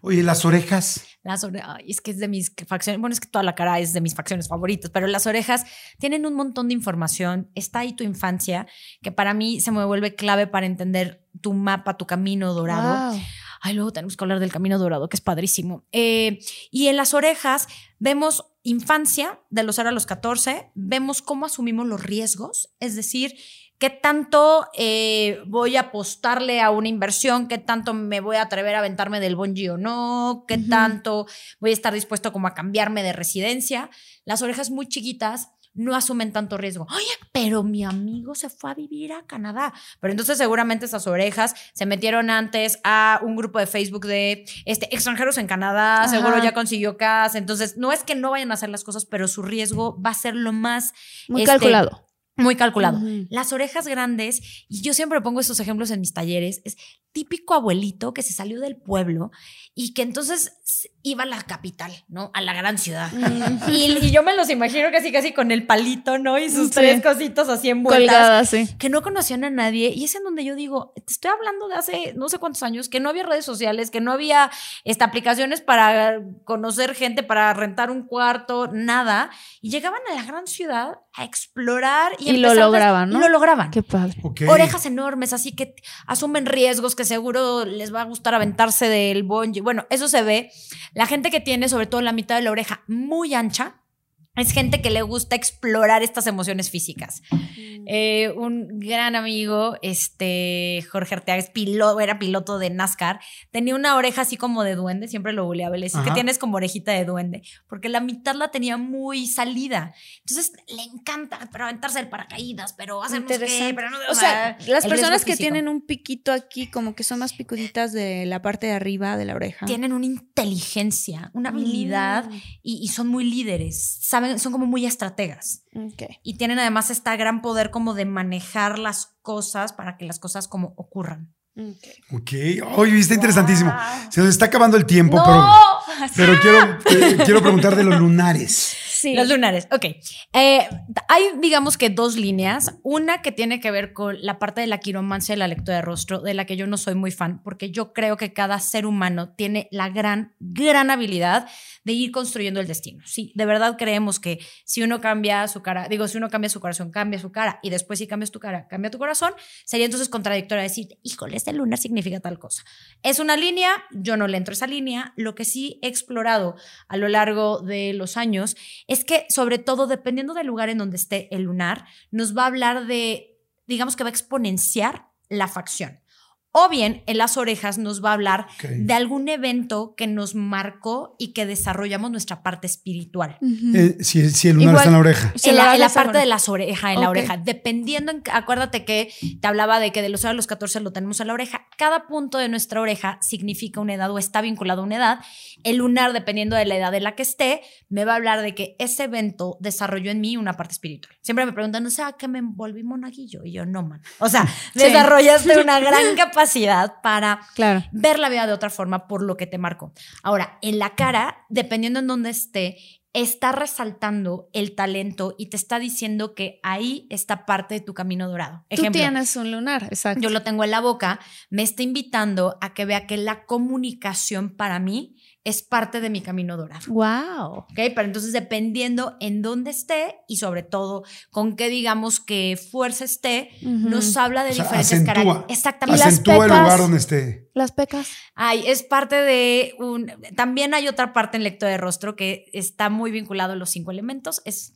Oye, 0.02 0.24
las 0.24 0.44
orejas. 0.44 1.06
Las 1.24 1.44
orejas, 1.44 1.78
es 1.88 2.02
que 2.02 2.12
es 2.12 2.18
de 2.18 2.28
mis 2.28 2.54
facciones, 2.68 3.00
bueno, 3.00 3.14
es 3.14 3.20
que 3.20 3.28
toda 3.28 3.44
la 3.44 3.56
cara 3.56 3.80
es 3.80 3.94
de 3.94 4.02
mis 4.02 4.16
facciones 4.16 4.48
favoritas, 4.48 4.90
pero 4.92 5.08
las 5.08 5.28
orejas 5.28 5.66
tienen 6.00 6.26
un 6.26 6.34
montón 6.34 6.68
de 6.68 6.74
información. 6.74 7.50
Está 7.54 7.80
ahí 7.80 7.94
tu 7.94 8.04
infancia, 8.04 8.68
que 9.02 9.12
para 9.12 9.34
mí 9.34 9.62
se 9.62 9.72
me 9.72 9.86
vuelve 9.86 10.16
clave 10.16 10.48
para 10.48 10.66
entender 10.66 11.28
tu 11.42 11.54
mapa, 11.54 11.98
tu 11.98 12.08
camino 12.08 12.54
dorado. 12.54 13.12
Wow. 13.12 13.22
Ay, 13.62 13.76
luego 13.76 13.94
tenemos 13.94 14.18
que 14.18 14.24
hablar 14.26 14.40
del 14.40 14.52
camino 14.52 14.78
dorado, 14.78 15.08
que 15.08 15.16
es 15.16 15.22
padrísimo. 15.22 15.86
Eh, 15.92 16.40
y 16.70 16.88
en 16.88 16.98
las 16.98 17.14
orejas 17.14 17.68
vemos 18.00 18.46
infancia, 18.64 19.40
de 19.50 19.64
los 19.64 19.76
0 19.76 19.90
a 19.90 19.92
los 19.92 20.06
14, 20.06 20.72
vemos 20.74 21.22
cómo 21.22 21.46
asumimos 21.46 21.86
los 21.86 22.02
riesgos, 22.02 22.74
es 22.80 22.96
decir, 22.96 23.36
qué 23.84 23.90
tanto 23.90 24.70
eh, 24.78 25.42
voy 25.46 25.76
a 25.76 25.82
apostarle 25.82 26.62
a 26.62 26.70
una 26.70 26.88
inversión, 26.88 27.50
qué 27.50 27.58
tanto 27.58 27.94
me 27.94 28.22
voy 28.22 28.38
a 28.38 28.44
atrever 28.44 28.76
a 28.76 28.80
aventarme 28.80 29.20
del 29.20 29.36
bungee 29.36 29.72
o 29.72 29.78
no, 29.78 30.46
qué 30.48 30.58
tanto 30.58 31.26
voy 31.60 31.72
a 31.72 31.74
estar 31.74 31.94
dispuesto 31.94 32.32
como 32.32 32.48
a 32.48 32.54
cambiarme 32.54 33.04
de 33.04 33.12
residencia. 33.12 33.90
Las 34.24 34.42
orejas 34.42 34.70
muy 34.70 34.88
chiquitas 34.88 35.50
no 35.74 35.96
asumen 35.98 36.32
tanto 36.32 36.58
riesgo. 36.58 36.88
Oye, 36.96 37.12
pero 37.34 37.62
mi 37.64 37.84
amigo 37.84 38.36
se 38.36 38.50
fue 38.50 38.72
a 38.72 38.74
vivir 38.74 39.12
a 39.12 39.26
Canadá. 39.26 39.74
Pero 40.00 40.14
entonces 40.14 40.38
seguramente 40.38 40.86
esas 40.86 41.06
orejas 41.06 41.54
se 41.74 41.86
metieron 41.86 42.30
antes 42.30 42.80
a 42.86 43.20
un 43.22 43.36
grupo 43.36 43.60
de 43.60 43.68
Facebook 43.68 44.06
de 44.06 44.46
este, 44.64 44.96
extranjeros 44.96 45.38
en 45.38 45.48
Canadá, 45.48 46.04
Ajá. 46.04 46.08
seguro 46.08 46.42
ya 46.42 46.54
consiguió 46.54 46.96
casa. 46.96 47.38
Entonces, 47.38 47.76
no 47.76 47.92
es 47.92 48.06
que 48.06 48.16
no 48.16 48.32
vayan 48.32 48.52
a 48.52 48.54
hacer 48.54 48.70
las 48.70 48.86
cosas, 48.86 49.06
pero 49.06 49.28
su 49.28 49.42
riesgo 49.42 50.02
va 50.02 50.12
a 50.12 50.14
ser 50.14 50.36
lo 50.36 50.54
más 50.54 50.94
Muy 51.28 51.42
Este, 51.42 51.52
calculado. 51.52 52.13
Muy 52.36 52.56
calculado. 52.56 53.00
Las 53.30 53.54
orejas 53.54 53.88
grandes, 53.88 54.66
y 54.68 54.82
yo 54.82 54.94
siempre 54.94 55.22
pongo 55.22 55.40
estos 55.40 55.60
ejemplos 55.60 55.92
en 55.92 56.00
mis 56.00 56.14
talleres, 56.14 56.62
es 56.66 56.78
típico 57.14 57.54
abuelito 57.54 58.14
que 58.14 58.24
se 58.24 58.34
salió 58.34 58.60
del 58.60 58.76
pueblo 58.76 59.32
y 59.76 59.94
que 59.94 60.02
entonces 60.02 60.58
iba 61.04 61.24
a 61.24 61.26
la 61.28 61.42
capital, 61.44 61.92
¿no? 62.08 62.32
A 62.34 62.42
la 62.42 62.54
gran 62.54 62.78
ciudad. 62.78 63.12
Y, 63.68 63.98
y 64.02 64.12
yo 64.12 64.24
me 64.24 64.36
los 64.36 64.50
imagino 64.50 64.90
casi 64.92 65.12
casi 65.12 65.32
con 65.34 65.52
el 65.52 65.66
palito, 65.68 66.18
¿no? 66.18 66.38
Y 66.40 66.50
sus 66.50 66.68
Sí. 66.70 66.74
tres 66.76 67.02
cositos 67.04 67.50
así 67.50 67.70
envueltas. 67.70 68.16
Colgada, 68.16 68.46
sí. 68.46 68.68
Que 68.80 68.90
no 68.90 69.02
conocían 69.02 69.44
a 69.44 69.50
nadie. 69.50 69.90
Y 69.96 70.06
es 70.06 70.16
en 70.16 70.24
donde 70.24 70.44
yo 70.44 70.56
digo, 70.56 70.94
te 70.96 71.14
estoy 71.14 71.32
hablando 71.32 71.68
de 71.68 71.76
hace 71.76 72.14
no 72.16 72.30
sé 72.30 72.38
cuántos 72.40 72.64
años, 72.64 72.90
que 72.90 73.00
no 73.00 73.10
había 73.10 73.24
redes 73.24 73.46
sociales, 73.46 73.92
que 73.92 74.02
no 74.02 74.12
había 74.12 74.50
este, 74.84 75.04
aplicaciones 75.04 75.62
para 75.62 76.20
conocer 76.46 76.96
gente, 76.96 77.22
para 77.24 77.54
rentar 77.54 77.92
un 77.92 78.04
cuarto, 78.04 78.68
nada. 78.72 79.30
Y 79.62 79.70
llegaban 79.70 80.02
a 80.12 80.16
la 80.16 80.24
gran 80.24 80.48
ciudad 80.48 81.00
a 81.14 81.24
explorar 81.24 82.14
y, 82.18 82.32
Y 82.32 82.38
lo 82.38 82.52
a- 82.52 82.56
lograban, 82.56 83.10
y 83.12 83.14
¿no? 83.14 83.20
lo 83.20 83.30
lograban. 83.30 83.70
Qué 83.72 83.84
padre. 83.84 84.16
Orejas 84.48 84.86
enormes, 84.88 85.32
así 85.34 85.52
que 85.56 85.76
asumen 86.08 86.46
riesgos 86.48 86.96
que 86.96 87.03
seguro 87.06 87.66
les 87.66 87.94
va 87.94 88.02
a 88.02 88.06
gustar 88.06 88.34
aventarse 88.34 88.88
del 88.88 89.24
bungee. 89.24 89.62
Bueno, 89.62 89.86
eso 89.90 90.08
se 90.08 90.24
ve. 90.24 90.52
La 90.94 91.06
gente 91.06 91.32
que 91.32 91.40
tiene, 91.40 91.70
sobre 91.70 91.88
todo 91.88 92.02
la 92.02 92.14
mitad 92.14 92.36
de 92.36 92.42
la 92.42 92.52
oreja 92.52 92.84
muy 92.88 93.34
ancha, 93.34 93.83
es 94.36 94.52
gente 94.52 94.82
que 94.82 94.90
le 94.90 95.02
gusta 95.02 95.36
explorar 95.36 96.02
estas 96.04 96.28
emociones 96.28 96.70
físicas. 96.70 97.22
Eh, 97.86 98.34
un 98.36 98.80
gran 98.80 99.16
amigo, 99.16 99.78
este 99.82 100.84
Jorge 100.90 101.16
Arteaga, 101.16 101.40
es 101.40 101.50
piloto, 101.50 102.00
era 102.00 102.18
piloto 102.18 102.58
de 102.58 102.70
NASCAR, 102.70 103.20
tenía 103.52 103.76
una 103.76 103.96
oreja 103.96 104.22
así 104.22 104.38
como 104.38 104.64
de 104.64 104.76
duende, 104.76 105.08
siempre 105.08 105.34
lo 105.34 105.46
buleaba, 105.46 105.76
le 105.78 105.88
decía 105.88 106.04
que 106.04 106.12
tienes 106.12 106.40
como 106.40 106.58
orejita 106.58 106.94
de 106.94 107.06
duende, 107.06 107.44
porque 107.68 107.90
la 107.90 108.00
mitad 108.00 108.36
la 108.36 108.52
tenía 108.52 108.78
muy 108.78 109.28
salida. 109.28 109.94
Entonces 110.20 110.54
le 110.68 110.84
encanta, 110.84 111.50
pero 111.52 111.66
aventarse 111.66 112.00
el 112.00 112.10
paracaídas, 112.10 112.74
pero 112.74 113.04
hacer 113.04 113.22
no 113.22 113.28
sé 113.28 113.40
qué, 113.40 113.74
pero 113.76 113.90
no, 113.90 113.98
O 114.10 114.16
sea, 114.16 114.58
las 114.68 114.88
personas 114.88 115.26
que 115.26 115.34
físico. 115.34 115.50
tienen 115.50 115.68
un 115.68 115.86
piquito 115.86 116.32
aquí, 116.32 116.68
como 116.68 116.96
que 116.96 117.04
son 117.04 117.20
más 117.20 117.34
picuditas 117.34 117.92
de 117.92 118.26
la 118.26 118.42
parte 118.42 118.68
de 118.68 118.74
arriba 118.74 119.18
de 119.18 119.26
la 119.26 119.36
oreja. 119.36 119.66
tienen 119.66 119.94
una 119.94 120.06
inteligencia, 120.06 121.32
una 121.34 121.50
habilidad 121.50 121.84
Mm, 121.94 122.42
y, 122.62 122.80
y 122.84 122.88
son 122.90 123.08
muy 123.08 123.24
líderes, 123.24 123.98
saben, 124.02 124.23
son 124.38 124.52
como 124.52 124.66
muy 124.66 124.86
estrategas. 124.86 125.64
y 126.24 126.38
tienen 126.38 126.60
además 126.60 126.90
este 126.90 127.16
gran 127.18 127.42
poder 127.42 127.72
como 127.72 127.94
de 127.94 128.06
manejar 128.06 128.80
las 128.80 129.16
cosas 129.22 129.74
para 129.74 129.98
que 129.98 130.06
las 130.06 130.20
cosas 130.20 130.48
como 130.48 130.74
ocurran. 130.78 131.34
Ok. 132.12 132.32
Oye, 132.78 133.00
está 133.00 133.14
interesantísimo. 133.14 133.72
Se 134.10 134.22
nos 134.22 134.30
está 134.32 134.46
acabando 134.46 134.76
el 134.76 134.86
tiempo, 134.86 135.18
¡No! 135.18 135.24
pero, 135.24 135.44
pero 136.16 136.40
quiero, 136.42 136.78
eh, 136.90 137.18
quiero 137.24 137.42
preguntar 137.42 137.76
de 137.76 137.84
los 137.84 138.00
lunares. 138.00 138.76
Sí. 139.04 139.16
Los 139.16 139.28
lunares, 139.28 139.68
ok. 139.70 139.84
Eh, 140.32 140.70
hay, 141.10 141.24
digamos 141.42 141.78
que 141.78 141.90
dos 141.90 142.16
líneas. 142.16 142.80
Una 142.84 143.22
que 143.22 143.34
tiene 143.34 143.60
que 143.60 143.70
ver 143.70 143.92
con 143.92 144.16
la 144.22 144.40
parte 144.40 144.62
de 144.62 144.68
la 144.68 144.78
quiromancia 144.78 145.36
y 145.36 145.38
la 145.38 145.50
lectura 145.50 145.76
de 145.76 145.82
rostro, 145.82 146.22
de 146.22 146.34
la 146.34 146.46
que 146.46 146.56
yo 146.56 146.68
no 146.68 146.78
soy 146.78 146.96
muy 146.96 147.12
fan, 147.12 147.44
porque 147.44 147.70
yo 147.70 147.92
creo 147.92 148.16
que 148.16 148.32
cada 148.32 148.62
ser 148.62 148.86
humano 148.86 149.34
tiene 149.36 149.68
la 149.72 149.90
gran, 149.90 150.36
gran 150.40 150.90
habilidad 150.90 151.50
de 151.84 151.92
ir 151.92 152.12
construyendo 152.12 152.62
el 152.62 152.68
destino. 152.68 153.04
Sí, 153.06 153.34
de 153.36 153.46
verdad 153.46 153.76
creemos 153.78 154.22
que 154.22 154.40
si 154.64 154.84
uno 154.84 155.02
cambia 155.02 155.50
su 155.50 155.62
cara, 155.62 155.90
digo, 155.90 156.08
si 156.08 156.18
uno 156.18 156.30
cambia 156.30 156.50
su 156.50 156.62
corazón, 156.62 156.90
cambia 156.90 157.20
su 157.20 157.34
cara, 157.34 157.60
y 157.62 157.72
después 157.72 158.00
si 158.00 158.08
cambias 158.08 158.32
tu 158.32 158.40
cara, 158.40 158.70
cambia 158.70 158.90
tu 158.90 159.00
corazón, 159.00 159.34
sería 159.66 159.86
entonces 159.86 160.08
contradictorio 160.08 160.64
decir, 160.64 160.98
híjole, 161.04 161.36
este 161.36 161.52
lunar 161.52 161.78
significa 161.78 162.22
tal 162.22 162.40
cosa. 162.40 162.64
Es 163.02 163.20
una 163.20 163.36
línea, 163.36 163.84
yo 163.92 164.16
no 164.16 164.30
le 164.30 164.38
entro 164.38 164.54
a 164.54 164.56
esa 164.56 164.68
línea. 164.68 165.12
Lo 165.18 165.36
que 165.36 165.44
sí 165.44 165.78
he 165.82 165.90
explorado 165.90 166.56
a 166.88 166.96
lo 166.96 167.10
largo 167.10 167.60
de 167.60 167.92
los 167.92 168.16
años 168.16 168.56
que, 169.06 169.26
sobre 169.30 169.58
todo, 169.60 169.88
dependiendo 169.88 170.34
del 170.34 170.48
lugar 170.48 170.70
en 170.70 170.78
donde 170.78 170.98
esté 170.98 171.34
el 171.36 171.44
lunar, 171.44 171.86
nos 172.12 172.38
va 172.38 172.44
a 172.44 172.48
hablar 172.48 172.86
de, 172.86 173.40
digamos 173.66 173.96
que 173.96 174.04
va 174.04 174.10
a 174.10 174.12
exponenciar 174.12 175.10
la 175.30 175.48
facción. 175.48 176.00
O 176.56 176.70
bien 176.70 177.02
en 177.08 177.18
las 177.18 177.36
orejas 177.36 177.80
nos 177.80 178.06
va 178.06 178.12
a 178.12 178.14
hablar 178.14 178.46
de 178.62 178.94
algún 178.94 179.28
evento 179.28 179.96
que 179.98 180.06
nos 180.06 180.36
marcó 180.36 181.16
y 181.18 181.34
que 181.34 181.48
desarrollamos 181.48 182.12
nuestra 182.12 182.44
parte 182.44 182.68
espiritual. 182.68 183.40
Eh, 183.74 183.98
si, 184.02 184.30
si 184.30 184.50
el 184.50 184.58
lunar 184.58 184.70
Igual- 184.70 184.78
está 184.78 184.90
en 184.90 184.94
la 184.94 185.00
oreja. 185.00 185.34
En 185.44 185.56
la, 185.56 185.62
en 185.62 185.68
la 185.68 185.72
hagas 185.72 185.94
parte 185.94 186.18
de 186.20 186.28
las 186.28 186.50
orejas, 186.50 186.94
en 186.94 187.02
la 187.02 187.10
oreja. 187.10 187.38
Dependiendo, 187.38 188.12
en, 188.12 188.22
acuérdate 188.32 188.86
que 188.86 189.12
te 189.42 189.48
hablaba 189.48 189.80
de 189.80 189.92
que 189.92 190.04
de 190.04 190.10
los 190.10 190.22
0 190.22 190.30
a 190.30 190.34
los 190.36 190.46
14 190.46 190.80
lo 190.82 190.94
tenemos 190.94 191.20
en 191.22 191.28
la 191.28 191.34
oreja. 191.34 191.66
Cada 191.76 192.06
punto 192.06 192.38
de 192.38 192.50
nuestra 192.50 192.82
oreja 192.82 193.18
significa 193.22 193.80
una 193.80 193.96
edad 193.96 194.12
o 194.12 194.20
está 194.20 194.42
vinculado 194.42 194.82
a 194.82 194.86
una 194.86 194.98
edad. 194.98 195.20
El 195.64 195.78
lunar, 195.78 196.14
dependiendo 196.14 196.56
de 196.56 196.66
la 196.66 196.76
edad 196.76 196.94
en 196.94 197.04
la 197.04 197.16
que 197.16 197.24
esté, 197.24 197.62
me 197.90 198.06
va 198.06 198.14
a 198.14 198.18
hablar 198.18 198.44
de 198.44 198.54
que 198.54 198.76
ese 198.78 199.06
evento 199.06 199.58
desarrolló 199.60 200.12
en 200.12 200.22
mí 200.22 200.38
una 200.38 200.54
parte 200.54 200.74
espiritual. 200.74 201.16
Siempre 201.22 201.48
me 201.48 201.54
preguntan, 201.54 201.84
o 201.84 201.90
sea, 201.90 202.12
que 202.12 202.28
me 202.28 202.38
envolví 202.38 202.84
monaguillo. 202.84 203.44
Y 203.44 203.54
yo, 203.54 203.66
no, 203.66 203.82
man. 203.82 204.04
O 204.20 204.30
sea, 204.30 204.48
desarrollaste 204.76 205.60
una 205.60 205.80
gran 205.80 206.16
capacidad 206.16 206.43
para 207.02 207.40
Claro. 207.56 207.84
ver 207.92 208.20
la 208.20 208.30
vida 208.30 208.48
de 208.48 208.54
otra 208.54 208.70
forma 208.70 209.08
por 209.08 209.24
lo 209.24 209.38
que 209.38 209.48
te 209.48 209.58
marcó. 209.58 209.94
Ahora, 210.24 210.58
en 210.62 210.80
la 210.80 210.96
cara, 210.96 211.46
dependiendo 211.50 212.00
en 212.00 212.08
dónde 212.08 212.30
esté, 212.30 212.78
está 213.14 213.52
resaltando 213.52 214.50
el 214.54 214.74
talento 214.74 215.36
y 215.38 215.48
te 215.48 215.58
está 215.58 215.78
diciendo 215.78 216.34
que 216.34 216.60
ahí 216.64 217.06
está 217.12 217.46
parte 217.46 217.76
de 217.76 217.82
tu 217.82 217.94
camino 217.94 218.28
dorado. 218.28 218.66
Tú 218.76 218.84
tienes 218.92 219.36
un 219.36 219.52
lunar, 219.52 219.84
exacto. 219.84 220.20
yo 220.22 220.30
lo 220.32 220.42
tengo 220.42 220.64
en 220.64 220.72
la 220.72 220.82
boca, 220.82 221.20
me 221.52 221.62
está 221.62 221.84
invitando 221.84 222.58
a 222.60 222.74
que 222.74 222.86
vea 222.86 223.06
que 223.06 223.18
la 223.18 223.46
comunicación 223.46 224.56
para 224.56 224.80
mí 224.80 225.16
es 225.46 225.62
parte 225.62 226.00
de 226.00 226.10
mi 226.10 226.22
camino 226.22 226.56
dorado. 226.56 226.86
Wow. 226.88 227.54
¿Ok? 227.60 227.74
Pero 227.76 228.02
entonces 228.04 228.32
dependiendo 228.32 229.18
en 229.20 229.42
dónde 229.42 229.72
esté 229.72 230.16
y 230.28 230.38
sobre 230.38 230.64
todo 230.64 231.04
con 231.32 231.56
qué 231.56 231.70
digamos 231.70 232.20
que 232.20 232.58
fuerza 232.72 233.04
esté, 233.06 233.50
nos 233.62 234.16
habla 234.16 234.44
de 234.44 234.52
O 234.52 234.54
sea, 234.54 234.64
diferentes 234.64 234.94
acentúa. 234.94 235.14
características. 235.14 235.58
Exactamente. 235.58 236.00
las 236.00 236.08
Acentúa 236.14 236.36
el 236.36 236.42
pecas. 236.44 236.60
lugar 236.62 236.80
donde 236.80 236.98
esté. 236.98 237.50
Las 237.54 237.72
pecas. 237.72 238.08
Ay, 238.36 238.64
es 238.68 238.84
parte 238.84 239.16
de 239.18 239.76
un. 239.80 240.12
También 240.36 240.74
hay 240.74 240.88
otra 240.88 241.14
parte 241.14 241.38
en 241.38 241.44
lectura 241.44 241.72
de 241.72 241.78
rostro 241.78 242.16
que 242.16 242.46
está 242.54 242.90
muy 242.90 243.12
vinculado 243.12 243.54
a 243.54 243.56
los 243.56 243.70
cinco 243.70 243.92
elementos. 243.92 244.42
Es 244.46 244.76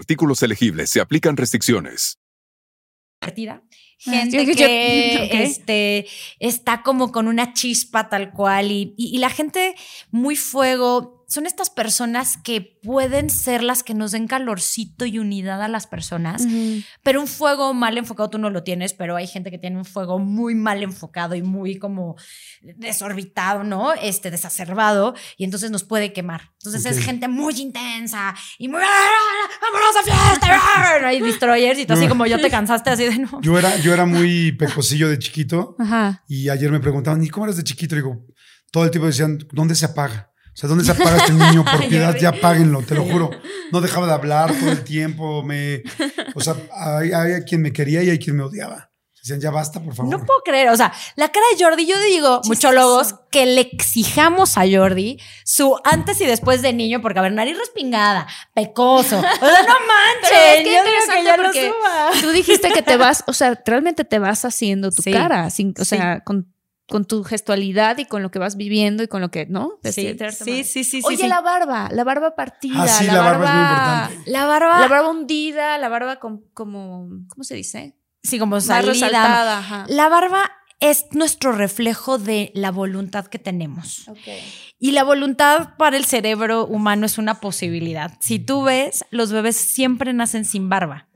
artículos 0.01 0.41
elegibles 0.43 0.89
se 0.89 0.99
aplican 0.99 1.37
restricciones. 1.37 2.17
divertida. 3.21 3.61
Ah, 4.07 4.11
Gente 4.11 4.45
yo- 4.47 4.53
yo- 4.53 4.55
que 4.65 5.29
este, 5.43 6.07
está 6.39 6.81
como 6.81 7.11
con 7.11 7.27
una 7.27 7.53
chispa 7.53 8.09
tal 8.09 8.31
cual 8.31 8.71
y, 8.71 8.95
y- 8.97 9.15
y 9.15 9.19
la 9.19 9.29
gente 9.29 9.75
muy 10.09 10.35
fuego. 10.35 11.20
Son 11.31 11.45
estas 11.45 11.69
personas 11.69 12.35
que 12.35 12.59
pueden 12.83 13.29
ser 13.29 13.63
las 13.63 13.83
que 13.83 13.93
nos 13.93 14.11
den 14.11 14.27
calorcito 14.27 15.05
y 15.05 15.17
unidad 15.17 15.61
a 15.61 15.69
las 15.69 15.87
personas, 15.87 16.45
pero 17.03 17.21
un 17.21 17.27
fuego 17.27 17.73
mal 17.73 17.97
enfocado 17.97 18.29
tú 18.31 18.37
no 18.37 18.49
lo 18.49 18.63
tienes, 18.63 18.91
pero 18.91 19.15
hay 19.15 19.27
gente 19.27 19.49
que 19.49 19.57
tiene 19.57 19.77
un 19.77 19.85
fuego 19.85 20.19
muy 20.19 20.55
mal 20.55 20.83
enfocado 20.83 21.33
y 21.35 21.41
muy 21.41 21.79
como 21.79 22.17
desorbitado, 22.61 23.63
¿no? 23.63 23.93
Este, 23.93 24.29
desacerbado 24.29 25.15
y 25.37 25.45
entonces 25.45 25.71
nos 25.71 25.85
puede 25.85 26.11
quemar. 26.11 26.51
Entonces 26.57 26.85
es 26.85 26.99
gente 26.99 27.29
muy 27.29 27.53
intensa 27.61 28.35
y 28.57 28.67
muy, 28.67 28.81
"Ah, 28.83 29.49
vámonos 29.61 29.95
a 30.01 30.03
fiesta, 30.03 30.47
ah", 30.51 31.07
hay 31.07 31.21
destroyers 31.21 31.79
y 31.79 31.85
tú 31.85 31.93
así 31.93 32.09
como 32.09 32.25
yo 32.25 32.41
te 32.41 32.49
cansaste 32.49 32.89
así 32.89 33.05
de 33.05 33.19
no. 33.19 33.39
Yo 33.41 33.57
era, 33.57 33.77
yo 33.77 33.93
era 33.93 34.05
muy 34.05 34.51
pecosillo 34.51 35.07
de 35.07 35.17
chiquito 35.17 35.77
Ajá. 35.79 36.25
y 36.27 36.49
ayer 36.49 36.69
me 36.71 36.81
preguntaban, 36.81 37.23
¿y 37.23 37.29
cómo 37.29 37.45
eres 37.45 37.55
de 37.55 37.63
chiquito? 37.63 37.95
Digo, 37.95 38.25
todo 38.69 38.83
el 38.83 38.91
tiempo 38.91 39.07
decían, 39.07 39.39
¿dónde 39.53 39.75
se 39.75 39.85
apaga? 39.85 40.30
O 40.53 40.57
sea, 40.57 40.67
¿dónde 40.69 40.83
se 40.83 40.91
apaga 40.91 41.17
este 41.17 41.31
niño? 41.33 41.63
Por 41.63 41.87
piedad, 41.89 42.15
ya 42.19 42.29
apáguenlo, 42.29 42.81
te 42.81 42.95
lo 42.95 43.03
juro. 43.05 43.29
No 43.71 43.79
dejaba 43.79 44.05
de 44.05 44.11
hablar 44.11 44.53
todo 44.53 44.69
el 44.69 44.83
tiempo. 44.83 45.43
Me, 45.43 45.81
o 46.35 46.41
sea, 46.41 46.55
hay, 46.77 47.13
hay 47.13 47.41
quien 47.43 47.61
me 47.61 47.71
quería 47.71 48.03
y 48.03 48.09
hay 48.09 48.19
quien 48.19 48.35
me 48.35 48.43
odiaba. 48.43 48.91
Decían, 49.23 49.39
ya 49.39 49.49
basta, 49.49 49.79
por 49.79 49.95
favor. 49.95 50.11
No 50.11 50.25
puedo 50.25 50.41
creer, 50.43 50.67
o 50.69 50.75
sea, 50.75 50.91
la 51.15 51.29
cara 51.31 51.45
de 51.55 51.63
Jordi, 51.63 51.85
yo 51.85 51.97
digo, 52.01 52.41
muchólogos, 52.45 53.15
que 53.31 53.45
le 53.45 53.61
exijamos 53.61 54.57
a 54.57 54.63
Jordi 54.69 55.19
su 55.45 55.77
antes 55.85 56.19
y 56.19 56.25
después 56.25 56.61
de 56.63 56.73
niño, 56.73 57.01
porque 57.01 57.19
a 57.19 57.21
ver, 57.21 57.31
nariz 57.31 57.57
respingada, 57.57 58.27
pecoso. 58.53 59.19
O 59.19 59.21
sea, 59.21 59.29
no 59.29 59.39
manches. 59.87 60.31
Pero 60.31 60.57
es 60.57 60.63
que 60.63 60.73
yo 60.73 60.79
interesante 60.79 61.37
lo 61.37 61.43
porque 61.43 61.67
suba. 61.69 62.09
tú 62.21 62.29
dijiste 62.31 62.71
que 62.73 62.81
te 62.81 62.97
vas, 62.97 63.23
o 63.27 63.31
sea, 63.33 63.57
realmente 63.65 64.03
te 64.03 64.19
vas 64.19 64.43
haciendo 64.43 64.89
tu 64.91 65.01
Sí. 65.03 65.11
cara, 65.13 65.49
sin, 65.49 65.73
o 65.79 65.85
Sí. 65.85 65.95
sea, 65.95 66.21
con, 66.25 66.53
con 66.87 67.05
tu 67.05 67.23
gestualidad 67.23 67.97
y 67.99 68.05
con 68.05 68.21
lo 68.21 68.31
que 68.31 68.39
vas 68.39 68.57
viviendo 68.57 69.01
y 69.03 69.07
con 69.07 69.21
lo 69.21 69.31
que, 69.31 69.45
¿no? 69.45 69.79
Sí, 69.83 70.07
Este, 70.07 70.31
sí, 70.31 70.63
sí, 70.63 70.83
sí, 70.83 71.01
Oye, 71.05 71.17
sí. 71.17 71.27
la 71.27 71.39
barba, 71.41 71.89
la 71.91 72.03
barba 72.03 72.35
partida, 72.35 72.83
Ah, 72.83 72.87
sí, 72.87 73.05
la, 73.05 73.13
la 73.13 73.21
barba, 73.21 73.37
barba 73.39 73.45
es 73.45 73.53
muy 73.53 73.61
importante. 74.15 74.31
La 74.31 74.45
barba, 74.45 74.79
La 74.81 74.87
barba 74.87 75.09
hundida, 75.09 75.77
la 75.77 75.89
barba 75.89 76.15
con, 76.19 76.41
como, 76.53 77.07
¿cómo 77.29 77.43
se 77.43 77.55
dice? 77.55 77.95
sí, 78.23 78.37
como 78.39 78.59
salida. 78.61 78.91
resaltada. 78.93 79.59
Ajá. 79.59 79.85
La 79.87 80.09
barba 80.09 80.51
es 80.79 81.05
nuestro 81.11 81.51
reflejo 81.51 82.17
de 82.17 82.51
la 82.55 82.71
voluntad 82.71 83.27
que 83.27 83.37
tenemos. 83.39 84.07
Ok. 84.09 84.17
Y 84.79 84.91
la 84.91 85.03
voluntad 85.03 85.75
para 85.77 85.95
el 85.95 86.05
cerebro 86.05 86.65
humano 86.65 87.05
es 87.05 87.17
una 87.19 87.39
posibilidad. 87.39 88.13
Si 88.19 88.39
tú 88.39 88.63
ves, 88.63 89.05
los 89.11 89.31
bebés 89.31 89.55
siempre 89.55 90.11
nacen 90.13 90.43
sin 90.43 90.69
barba. 90.69 91.07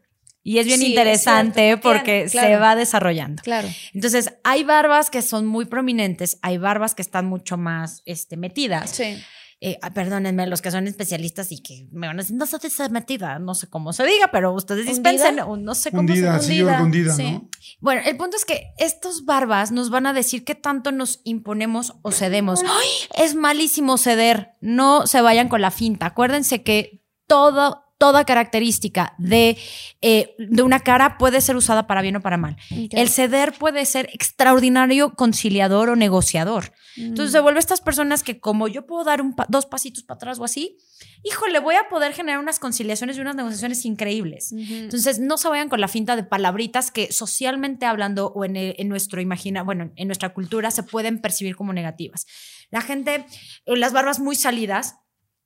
Y 0.47 0.59
es 0.59 0.67
bien 0.67 0.77
Sí, 0.79 0.85
es 0.85 0.89
interesante 0.91 1.61
cierto. 1.61 1.89
porque 1.89 2.29
se 2.29 2.55
va 2.57 2.75
desarrollando. 2.75 3.41
Claro. 3.41 3.67
Entonces, 3.95 4.31
hay 4.43 4.63
barbas 4.63 5.09
que 5.09 5.23
son 5.23 5.47
muy 5.47 5.65
prominentes, 5.65 6.37
hay 6.43 6.59
barbas 6.59 6.93
que 6.93 7.01
están 7.01 7.25
mucho 7.25 7.57
más 7.57 8.03
este, 8.05 8.37
metidas. 8.37 8.91
Sí. 8.91 9.17
Eh, 9.59 9.79
ah, 9.81 9.91
perdónenme, 9.91 10.45
los 10.45 10.61
que 10.61 10.69
son 10.69 10.85
especialistas 10.85 11.51
y 11.51 11.63
que 11.63 11.87
me 11.91 12.05
van 12.05 12.19
a 12.19 12.21
decir, 12.21 12.35
no 12.35 12.45
sé 12.45 12.59
si 12.59 12.67
está 12.67 12.87
metida, 12.89 13.39
no 13.39 13.55
sé 13.55 13.67
cómo 13.67 13.91
se 13.91 14.05
diga, 14.05 14.29
pero 14.31 14.53
ustedes 14.53 14.85
dispensen, 14.85 15.39
o 15.39 15.57
no 15.57 15.73
sé 15.73 15.89
cómo 15.89 16.01
Hundida, 16.01 16.39
se 16.39 16.47
sí, 16.47 16.61
hundida, 16.61 17.15
sí. 17.15 17.31
¿no? 17.31 17.49
Bueno, 17.79 18.01
el 18.05 18.15
punto 18.15 18.37
es 18.37 18.45
que 18.45 18.67
estos 18.77 19.25
barbas 19.25 19.71
nos 19.71 19.89
van 19.89 20.05
a 20.05 20.13
decir 20.13 20.43
qué 20.45 20.53
tanto 20.53 20.91
nos 20.91 21.21
imponemos 21.23 21.95
o 22.03 22.11
cedemos. 22.11 22.61
¡Ay! 22.63 23.23
Es 23.23 23.33
malísimo 23.33 23.97
ceder, 23.97 24.51
no 24.61 25.07
se 25.07 25.21
vayan 25.21 25.49
con 25.49 25.61
la 25.61 25.71
finta. 25.71 26.05
Acuérdense 26.05 26.61
que 26.61 27.01
todo, 27.25 27.84
toda 27.97 28.25
característica 28.25 29.13
de, 29.17 29.57
eh, 30.01 30.35
de 30.37 30.61
una 30.63 30.81
cara 30.81 31.17
puede 31.17 31.39
ser 31.41 31.55
usada 31.55 31.87
para 31.87 32.01
bien 32.01 32.17
o 32.17 32.21
para 32.21 32.37
mal. 32.37 32.57
El 32.91 33.09
ceder 33.09 33.53
puede 33.53 33.85
ser 33.85 34.09
extraordinario 34.13 35.13
conciliador 35.15 35.89
o 35.89 35.95
negociador. 35.95 36.73
Entonces 36.97 37.31
se 37.31 37.39
vuelve 37.39 37.59
estas 37.59 37.81
personas 37.81 38.21
que 38.23 38.39
como 38.39 38.67
yo 38.67 38.85
puedo 38.85 39.03
dar 39.05 39.21
un 39.21 39.33
pa- 39.35 39.45
dos 39.49 39.65
pasitos 39.65 40.03
para 40.03 40.15
atrás 40.15 40.39
o 40.39 40.43
así, 40.43 40.77
híjole, 41.23 41.59
voy 41.59 41.75
a 41.75 41.89
poder 41.89 42.13
generar 42.13 42.39
unas 42.39 42.59
conciliaciones 42.59 43.17
y 43.17 43.21
unas 43.21 43.35
negociaciones 43.35 43.83
increíbles. 43.85 44.51
Entonces 44.53 45.19
no 45.19 45.37
se 45.37 45.47
vayan 45.49 45.69
con 45.69 45.79
la 45.81 45.87
finta 45.87 46.15
de 46.15 46.23
palabritas 46.23 46.91
que 46.91 47.11
socialmente 47.11 47.85
hablando 47.85 48.27
o 48.27 48.45
en, 48.45 48.55
el- 48.57 48.75
en 48.77 48.87
nuestro 48.89 49.21
imagina, 49.21 49.63
bueno, 49.63 49.91
en 49.95 50.07
nuestra 50.07 50.33
cultura 50.33 50.69
se 50.71 50.83
pueden 50.83 51.19
percibir 51.21 51.55
como 51.55 51.73
negativas. 51.73 52.25
La 52.71 52.81
gente, 52.81 53.25
eh, 53.65 53.77
las 53.77 53.93
barbas 53.93 54.19
muy 54.19 54.35
salidas, 54.35 54.95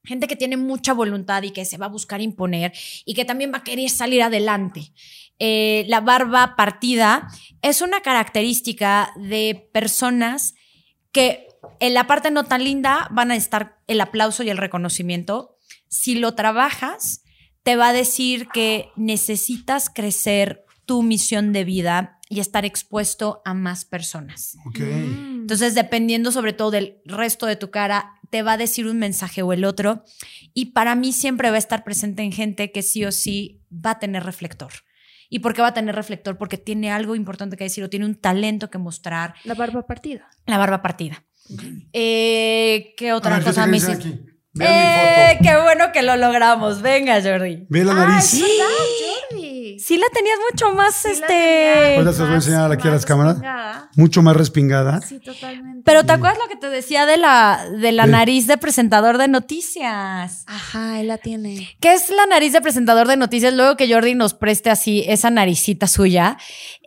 gente 0.03 0.27
que 0.27 0.35
tiene 0.35 0.57
mucha 0.57 0.93
voluntad 0.93 1.43
y 1.43 1.51
que 1.51 1.65
se 1.65 1.77
va 1.77 1.87
a 1.87 1.89
buscar 1.89 2.21
imponer 2.21 2.73
y 3.05 3.13
que 3.13 3.25
también 3.25 3.51
va 3.53 3.59
a 3.59 3.63
querer 3.63 3.89
salir 3.89 4.23
adelante. 4.23 4.93
Eh, 5.39 5.85
la 5.87 6.01
barba 6.01 6.55
partida 6.55 7.27
es 7.61 7.81
una 7.81 8.01
característica 8.01 9.11
de 9.15 9.69
personas 9.73 10.55
que 11.11 11.47
en 11.79 11.93
la 11.93 12.07
parte 12.07 12.31
no 12.31 12.45
tan 12.45 12.63
linda 12.63 13.07
van 13.11 13.31
a 13.31 13.35
estar 13.35 13.79
el 13.87 14.01
aplauso 14.01 14.43
y 14.43 14.49
el 14.49 14.57
reconocimiento. 14.57 15.57
Si 15.87 16.15
lo 16.15 16.35
trabajas, 16.35 17.23
te 17.63 17.75
va 17.75 17.89
a 17.89 17.93
decir 17.93 18.47
que 18.47 18.89
necesitas 18.95 19.89
crecer 19.89 20.65
tu 20.85 21.03
misión 21.03 21.53
de 21.53 21.63
vida 21.63 22.19
y 22.29 22.39
estar 22.39 22.65
expuesto 22.65 23.41
a 23.45 23.53
más 23.53 23.85
personas. 23.85 24.57
Ok. 24.67 24.79
Entonces, 25.49 25.73
dependiendo 25.73 26.31
sobre 26.31 26.53
todo 26.53 26.69
del 26.69 27.01
resto 27.05 27.47
de 27.47 27.55
tu 27.55 27.71
cara, 27.71 28.19
te 28.29 28.43
va 28.43 28.51
a 28.51 28.57
decir 28.57 28.85
un 28.85 28.99
mensaje 28.99 29.41
o 29.41 29.51
el 29.51 29.65
otro. 29.65 30.03
Y 30.53 30.73
para 30.73 30.93
mí 30.93 31.11
siempre 31.11 31.49
va 31.49 31.55
a 31.55 31.57
estar 31.57 31.83
presente 31.83 32.21
en 32.21 32.31
gente 32.31 32.71
que 32.71 32.83
sí 32.83 33.03
o 33.03 33.11
sí 33.11 33.59
va 33.73 33.91
a 33.91 33.99
tener 33.99 34.23
reflector. 34.25 34.71
¿Y 35.27 35.39
por 35.39 35.55
qué 35.55 35.63
va 35.63 35.69
a 35.69 35.73
tener 35.73 35.95
reflector? 35.95 36.37
Porque 36.37 36.59
tiene 36.59 36.91
algo 36.91 37.15
importante 37.15 37.57
que 37.57 37.63
decir 37.63 37.83
o 37.83 37.89
tiene 37.89 38.05
un 38.05 38.13
talento 38.13 38.69
que 38.69 38.77
mostrar. 38.77 39.33
La 39.43 39.55
barba 39.55 39.87
partida. 39.87 40.29
La 40.45 40.59
barba 40.59 40.83
partida. 40.83 41.23
Eh, 41.93 42.93
¿Qué 42.95 43.11
otra 43.11 43.37
ver, 43.37 43.43
cosa 43.43 43.65
me 43.65 43.77
dice 43.77 43.93
hiciste? 43.93 44.09
Eh, 44.09 44.19
mi 44.53 44.65
foto. 44.65 45.43
qué 45.49 45.63
bueno 45.63 45.91
que 45.91 46.03
lo 46.03 46.15
logramos. 46.15 46.83
Venga, 46.83 47.19
Jordi. 47.23 47.65
Ve 47.69 47.83
la 47.83 47.95
nariz. 47.95 48.39
Jordi. 48.39 49.48
Sí 49.77 49.97
la 49.97 50.07
tenías 50.13 50.37
mucho 50.51 50.73
más, 50.73 50.95
Sí 50.95 51.09
este... 51.11 51.95
Ahorita 51.97 52.13
se 52.13 52.19
los 52.19 52.27
voy 52.27 52.31
a 52.31 52.35
enseñar 52.35 52.71
aquí 52.71 52.87
a 52.87 52.91
las 52.91 53.05
cámaras. 53.05 53.33
respingada. 53.35 53.89
Mucho 53.95 54.21
más 54.21 54.35
respingada. 54.35 55.01
Sí, 55.01 55.19
totalmente. 55.19 55.81
Pero 55.85 56.03
¿te 56.05 56.11
acuerdas 56.13 56.39
lo 56.41 56.47
que 56.47 56.55
te 56.55 56.69
decía 56.69 57.05
de 57.05 57.17
la, 57.17 57.65
de 57.77 57.91
la 57.91 58.05
Sí. 58.05 58.11
nariz 58.11 58.47
de 58.47 58.57
presentador 58.57 59.17
de 59.17 59.27
noticias? 59.27 60.43
Ajá, 60.47 60.99
él 60.99 61.07
la 61.07 61.17
tiene. 61.17 61.75
¿Qué 61.79 61.93
es 61.93 62.09
la 62.09 62.25
nariz 62.25 62.53
de 62.53 62.61
presentador 62.61 63.07
de 63.07 63.17
noticias? 63.17 63.53
Luego 63.53 63.75
que 63.77 63.91
Jordi 63.91 64.15
nos 64.15 64.33
preste 64.33 64.69
así 64.69 65.03
esa 65.07 65.29
naricita 65.29 65.87
suya. 65.87 66.37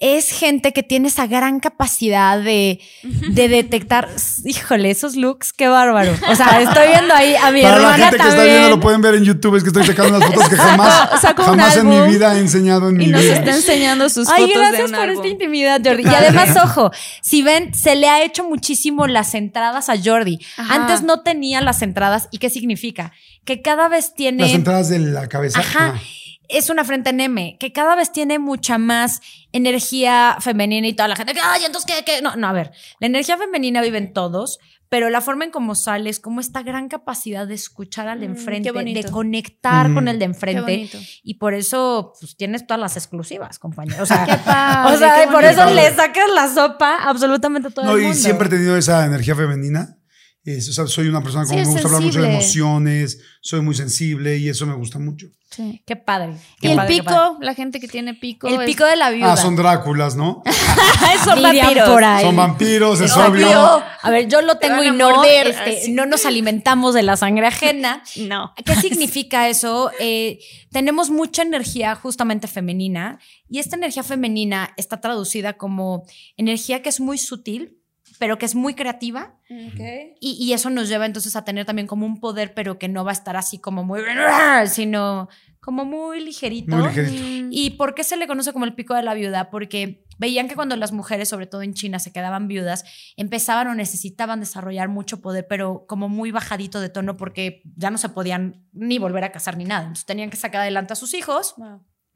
Es 0.00 0.30
gente 0.30 0.72
que 0.72 0.82
tiene 0.82 1.08
esa 1.08 1.26
gran 1.26 1.60
capacidad 1.60 2.38
de, 2.40 2.80
de 3.02 3.48
detectar. 3.48 4.08
Híjole, 4.44 4.90
esos 4.90 5.16
looks, 5.16 5.52
qué 5.52 5.68
bárbaro. 5.68 6.12
O 6.30 6.34
sea, 6.34 6.60
estoy 6.62 6.88
viendo 6.88 7.14
ahí 7.14 7.34
a 7.36 7.50
mi 7.50 7.62
Para 7.62 7.78
la 7.78 7.94
gente 7.94 8.16
que 8.16 8.28
está 8.28 8.44
viendo, 8.44 8.68
lo 8.70 8.80
pueden 8.80 9.00
ver 9.02 9.14
en 9.16 9.24
YouTube. 9.24 9.56
Es 9.56 9.62
que 9.62 9.68
estoy 9.68 9.84
sacando 9.84 10.16
unas 10.16 10.28
fotos 10.28 10.48
que 10.48 10.56
jamás, 10.56 11.10
jamás 11.36 11.76
en 11.76 11.88
mi 11.88 12.00
vida 12.12 12.34
he 12.36 12.40
enseñado 12.40 12.71
en 12.78 12.96
mi 12.96 13.04
Y 13.04 13.06
nos 13.08 13.22
vida. 13.22 13.34
está 13.34 13.50
enseñando 13.56 14.08
sus 14.08 14.28
Ay, 14.28 14.42
fotos 14.42 14.54
de 14.54 14.60
gracias 14.60 14.90
un 14.90 14.96
por 14.96 15.00
álbum. 15.04 15.16
esta 15.16 15.28
intimidad, 15.28 15.80
Jordi. 15.84 16.02
Y 16.04 16.14
además, 16.14 16.56
ojo, 16.64 16.90
si 17.22 17.42
ven, 17.42 17.74
se 17.74 17.94
le 17.94 18.08
ha 18.08 18.22
hecho 18.24 18.44
muchísimo 18.44 19.06
las 19.06 19.34
entradas 19.34 19.88
a 19.88 19.94
Jordi. 20.02 20.38
Ajá. 20.56 20.74
Antes 20.74 21.02
no 21.02 21.22
tenía 21.22 21.60
las 21.60 21.82
entradas. 21.82 22.28
¿Y 22.30 22.38
qué 22.38 22.50
significa? 22.50 23.12
Que 23.44 23.62
cada 23.62 23.88
vez 23.88 24.14
tiene. 24.14 24.42
Las 24.44 24.52
entradas 24.52 24.88
de 24.88 24.98
la 24.98 25.28
cabeza. 25.28 25.60
Ajá. 25.60 25.94
Ah. 25.96 26.00
Es 26.48 26.68
una 26.68 26.84
frente 26.84 27.10
en 27.10 27.20
M, 27.20 27.56
que 27.58 27.72
cada 27.72 27.94
vez 27.96 28.12
tiene 28.12 28.38
mucha 28.38 28.76
más 28.76 29.20
energía 29.52 30.36
femenina 30.40 30.86
y 30.86 30.92
toda 30.92 31.08
la 31.08 31.16
gente 31.16 31.32
que, 31.32 31.40
ay, 31.42 31.64
entonces, 31.64 31.90
¿qué? 31.94 32.04
qué?". 32.04 32.20
No, 32.20 32.36
no, 32.36 32.46
a 32.48 32.52
ver, 32.52 32.72
la 33.00 33.06
energía 33.06 33.38
femenina 33.38 33.80
vive 33.80 33.98
en 33.98 34.12
todos, 34.12 34.58
pero 34.92 35.08
la 35.08 35.22
forma 35.22 35.46
en 35.46 35.50
cómo 35.50 35.74
sales, 35.74 36.20
como 36.20 36.42
esta 36.42 36.62
gran 36.62 36.88
capacidad 36.88 37.46
de 37.46 37.54
escuchar 37.54 38.08
al 38.08 38.20
de 38.20 38.28
Mm, 38.28 38.32
enfrente, 38.32 38.70
bonito. 38.72 39.00
de 39.06 39.10
conectar 39.10 39.88
Mm. 39.88 39.94
con 39.94 40.06
el 40.06 40.18
de 40.18 40.26
enfrente. 40.26 40.86
Y 41.22 41.34
por 41.38 41.54
eso, 41.54 42.12
pues 42.20 42.36
tienes 42.36 42.66
todas 42.66 42.78
las 42.78 42.98
exclusivas, 42.98 43.58
compañero. 43.58 44.02
O 44.02 44.06
sea, 44.06 44.26
Qué 44.26 44.36
padre, 44.44 44.94
o 44.94 44.98
sea, 44.98 45.14
qué 45.16 45.24
y 45.30 45.32
por 45.32 45.44
eso 45.44 45.64
le 45.70 45.90
sacas 45.94 46.28
la 46.34 46.46
sopa 46.46 46.96
absolutamente 47.04 47.68
a 47.68 47.70
todo 47.70 47.86
No, 47.86 47.92
el 47.96 48.02
y 48.02 48.06
mundo. 48.08 48.18
siempre 48.18 48.48
he 48.48 48.50
tenido 48.50 48.76
esa 48.76 49.06
energía 49.06 49.34
femenina. 49.34 49.96
Es- 50.44 50.68
o 50.68 50.72
sea, 50.72 50.86
soy 50.86 51.06
una 51.08 51.22
persona 51.22 51.44
Sí, 51.44 51.50
como 51.52 51.62
me 51.62 51.70
gusta 51.70 51.86
hablar 51.86 52.02
mucho 52.02 52.20
de 52.22 52.32
emociones, 52.32 53.20
soy 53.40 53.60
muy 53.60 53.74
sensible 53.76 54.36
y 54.38 54.48
eso 54.48 54.66
me 54.66 54.74
gusta 54.74 54.98
mucho. 54.98 55.28
Sí. 55.50 55.82
Qué 55.86 55.96
padre. 55.96 56.32
Y 56.56 56.60
qué 56.62 56.70
el 56.70 56.76
padre, 56.76 56.96
pico, 56.96 57.36
la 57.40 57.54
gente 57.54 57.78
que 57.78 57.86
tiene 57.86 58.14
pico. 58.14 58.48
El 58.48 58.60
es- 58.62 58.66
pico 58.66 58.84
de 58.86 58.96
la 58.96 59.10
viuda. 59.10 59.34
Ah, 59.34 59.36
son 59.36 59.54
Dráculas, 59.54 60.16
¿no? 60.16 60.42
son 61.24 61.42
vampiros. 61.42 61.88
por 61.90 62.02
ahí. 62.02 62.24
Son 62.24 62.34
vampiros, 62.36 63.00
es 63.02 63.16
obvio. 63.16 63.82
A 64.02 64.10
ver, 64.10 64.28
yo 64.28 64.40
lo 64.42 64.56
tengo 64.56 64.82
y 64.82 64.90
no, 64.90 65.10
morder, 65.10 65.48
este, 65.48 65.90
no 65.92 66.06
nos 66.06 66.24
alimentamos 66.26 66.94
de 66.94 67.02
la 67.02 67.16
sangre 67.16 67.46
ajena. 67.46 68.02
No. 68.16 68.52
¿Qué 68.64 68.74
significa 68.76 69.48
eso? 69.48 69.90
Eh, 70.00 70.38
tenemos 70.70 71.10
mucha 71.10 71.42
energía 71.42 71.94
justamente 71.94 72.48
femenina 72.48 73.18
y 73.48 73.58
esta 73.58 73.76
energía 73.76 74.02
femenina 74.02 74.72
está 74.76 75.00
traducida 75.00 75.52
como 75.54 76.04
energía 76.36 76.82
que 76.82 76.88
es 76.88 76.98
muy 77.00 77.18
sutil, 77.18 77.78
pero 78.18 78.38
que 78.38 78.46
es 78.46 78.54
muy 78.54 78.74
creativa 78.74 79.38
y, 80.20 80.36
y 80.40 80.52
eso 80.52 80.70
nos 80.70 80.88
lleva 80.88 81.06
entonces 81.06 81.36
a 81.36 81.44
tener 81.44 81.64
también 81.64 81.86
como 81.86 82.06
un 82.06 82.20
poder, 82.20 82.54
pero 82.54 82.78
que 82.78 82.88
no 82.88 83.04
va 83.04 83.10
a 83.10 83.14
estar 83.14 83.36
así 83.36 83.58
como 83.58 83.84
muy, 83.84 84.00
sino 84.66 85.28
como 85.60 85.84
muy 85.84 86.20
ligerito. 86.20 86.76
Muy 86.76 86.88
ligerito. 86.88 87.48
¿Y 87.50 87.70
por 87.70 87.94
qué 87.94 88.02
se 88.02 88.16
le 88.16 88.26
conoce 88.26 88.52
como 88.52 88.64
el 88.64 88.74
pico 88.74 88.94
de 88.94 89.02
la 89.02 89.14
viuda? 89.14 89.48
Porque 89.48 90.04
veían 90.18 90.48
que 90.48 90.56
cuando 90.56 90.76
las 90.76 90.92
mujeres, 90.92 91.28
sobre 91.28 91.46
todo 91.46 91.62
en 91.62 91.74
China, 91.74 91.98
se 92.00 92.12
quedaban 92.12 92.48
viudas, 92.48 92.84
empezaban 93.16 93.68
o 93.68 93.74
necesitaban 93.74 94.40
desarrollar 94.40 94.88
mucho 94.88 95.20
poder, 95.20 95.46
pero 95.48 95.86
como 95.86 96.08
muy 96.08 96.32
bajadito 96.32 96.80
de 96.80 96.88
tono 96.88 97.16
porque 97.16 97.62
ya 97.76 97.90
no 97.90 97.98
se 97.98 98.08
podían 98.08 98.66
ni 98.72 98.98
volver 98.98 99.24
a 99.24 99.32
casar 99.32 99.56
ni 99.56 99.64
nada. 99.64 99.82
Entonces 99.82 100.06
tenían 100.06 100.30
que 100.30 100.36
sacar 100.36 100.62
adelante 100.62 100.94
a 100.94 100.96
sus 100.96 101.14
hijos, 101.14 101.54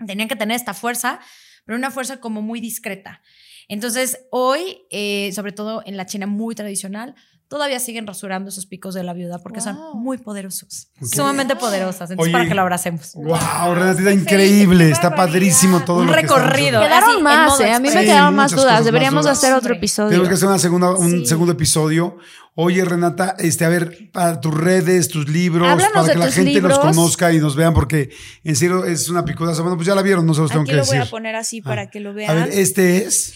tenían 0.06 0.28
que 0.28 0.36
tener 0.36 0.56
esta 0.56 0.74
fuerza, 0.74 1.20
pero 1.64 1.78
una 1.78 1.90
fuerza 1.90 2.20
como 2.20 2.42
muy 2.42 2.60
discreta. 2.60 3.22
Entonces, 3.68 4.26
hoy, 4.30 4.86
eh, 4.90 5.32
sobre 5.32 5.52
todo 5.52 5.82
en 5.84 5.96
la 5.96 6.06
China 6.06 6.26
muy 6.26 6.54
tradicional, 6.54 7.14
todavía 7.48 7.78
siguen 7.80 8.06
rasurando 8.06 8.48
esos 8.50 8.66
picos 8.66 8.94
de 8.94 9.02
la 9.04 9.12
viuda 9.12 9.38
porque 9.38 9.60
Wow. 9.60 9.64
son 9.74 10.02
muy 10.02 10.18
poderosos, 10.18 10.88
Ok. 11.00 11.08
sumamente 11.14 11.54
poderosas. 11.56 12.10
Entonces, 12.10 12.18
Oye, 12.24 12.32
para 12.32 12.48
que 12.48 12.54
lo 12.54 12.62
abracemos. 12.62 13.12
Wow, 13.14 13.74
Renatita, 13.74 14.12
increíble. 14.12 14.90
Está 14.90 15.14
padrísimo 15.14 15.80
todo 15.84 15.98
Un 16.00 16.06
lo 16.06 16.12
que 16.14 16.22
recorrido. 16.22 16.78
haciendo. 16.78 16.80
Quedaron 16.82 17.22
más, 17.22 17.60
eh. 17.60 17.72
A 17.72 17.78
mí 17.78 17.88
me 17.88 18.00
Sí, 18.00 18.06
quedaron 18.06 18.34
más 18.34 18.50
dudas. 18.52 18.64
cosas, 18.66 18.84
Deberíamos 18.84 19.24
más 19.24 19.24
dudas. 19.24 19.38
hacer 19.38 19.54
otro 19.54 19.74
episodio. 19.74 20.08
Tenemos 20.10 20.28
que 20.28 20.34
hacer 20.34 20.48
una 20.48 20.58
segunda, 20.58 20.90
un 20.96 21.10
Sí. 21.20 21.26
segundo 21.26 21.52
episodio. 21.52 22.18
Oye, 22.58 22.84
Renata, 22.86 23.36
este, 23.38 23.66
a 23.66 23.68
ver, 23.68 24.10
para 24.12 24.40
tus 24.40 24.54
redes, 24.54 25.08
tus 25.08 25.28
libros, 25.28 25.68
Háblanos 25.68 25.92
para 25.92 26.12
que 26.14 26.18
la 26.18 26.32
gente 26.32 26.52
libros. 26.52 26.70
los 26.70 26.78
conozca 26.78 27.30
y 27.32 27.38
nos 27.38 27.54
vean, 27.54 27.74
porque 27.74 28.08
en 28.44 28.56
serio 28.56 28.86
es 28.86 29.10
una 29.10 29.26
picudaza. 29.26 29.60
Bueno, 29.60 29.76
pues 29.76 29.86
ya 29.86 29.94
la 29.94 30.00
vieron, 30.00 30.24
no 30.24 30.32
se 30.32 30.40
los 30.40 30.50
tengo 30.50 30.62
Aquí 30.62 30.70
que 30.70 30.76
lo 30.78 30.82
voy 30.84 30.96
decir. 30.96 31.06
a 31.06 31.10
poner 31.10 31.36
así 31.36 31.60
Ah. 31.62 31.68
para 31.68 31.90
que 31.90 32.00
lo 32.00 32.10
A 32.10 32.12
vean. 32.14 32.34
ver, 32.34 32.48
este 32.52 33.04
es. 33.04 33.34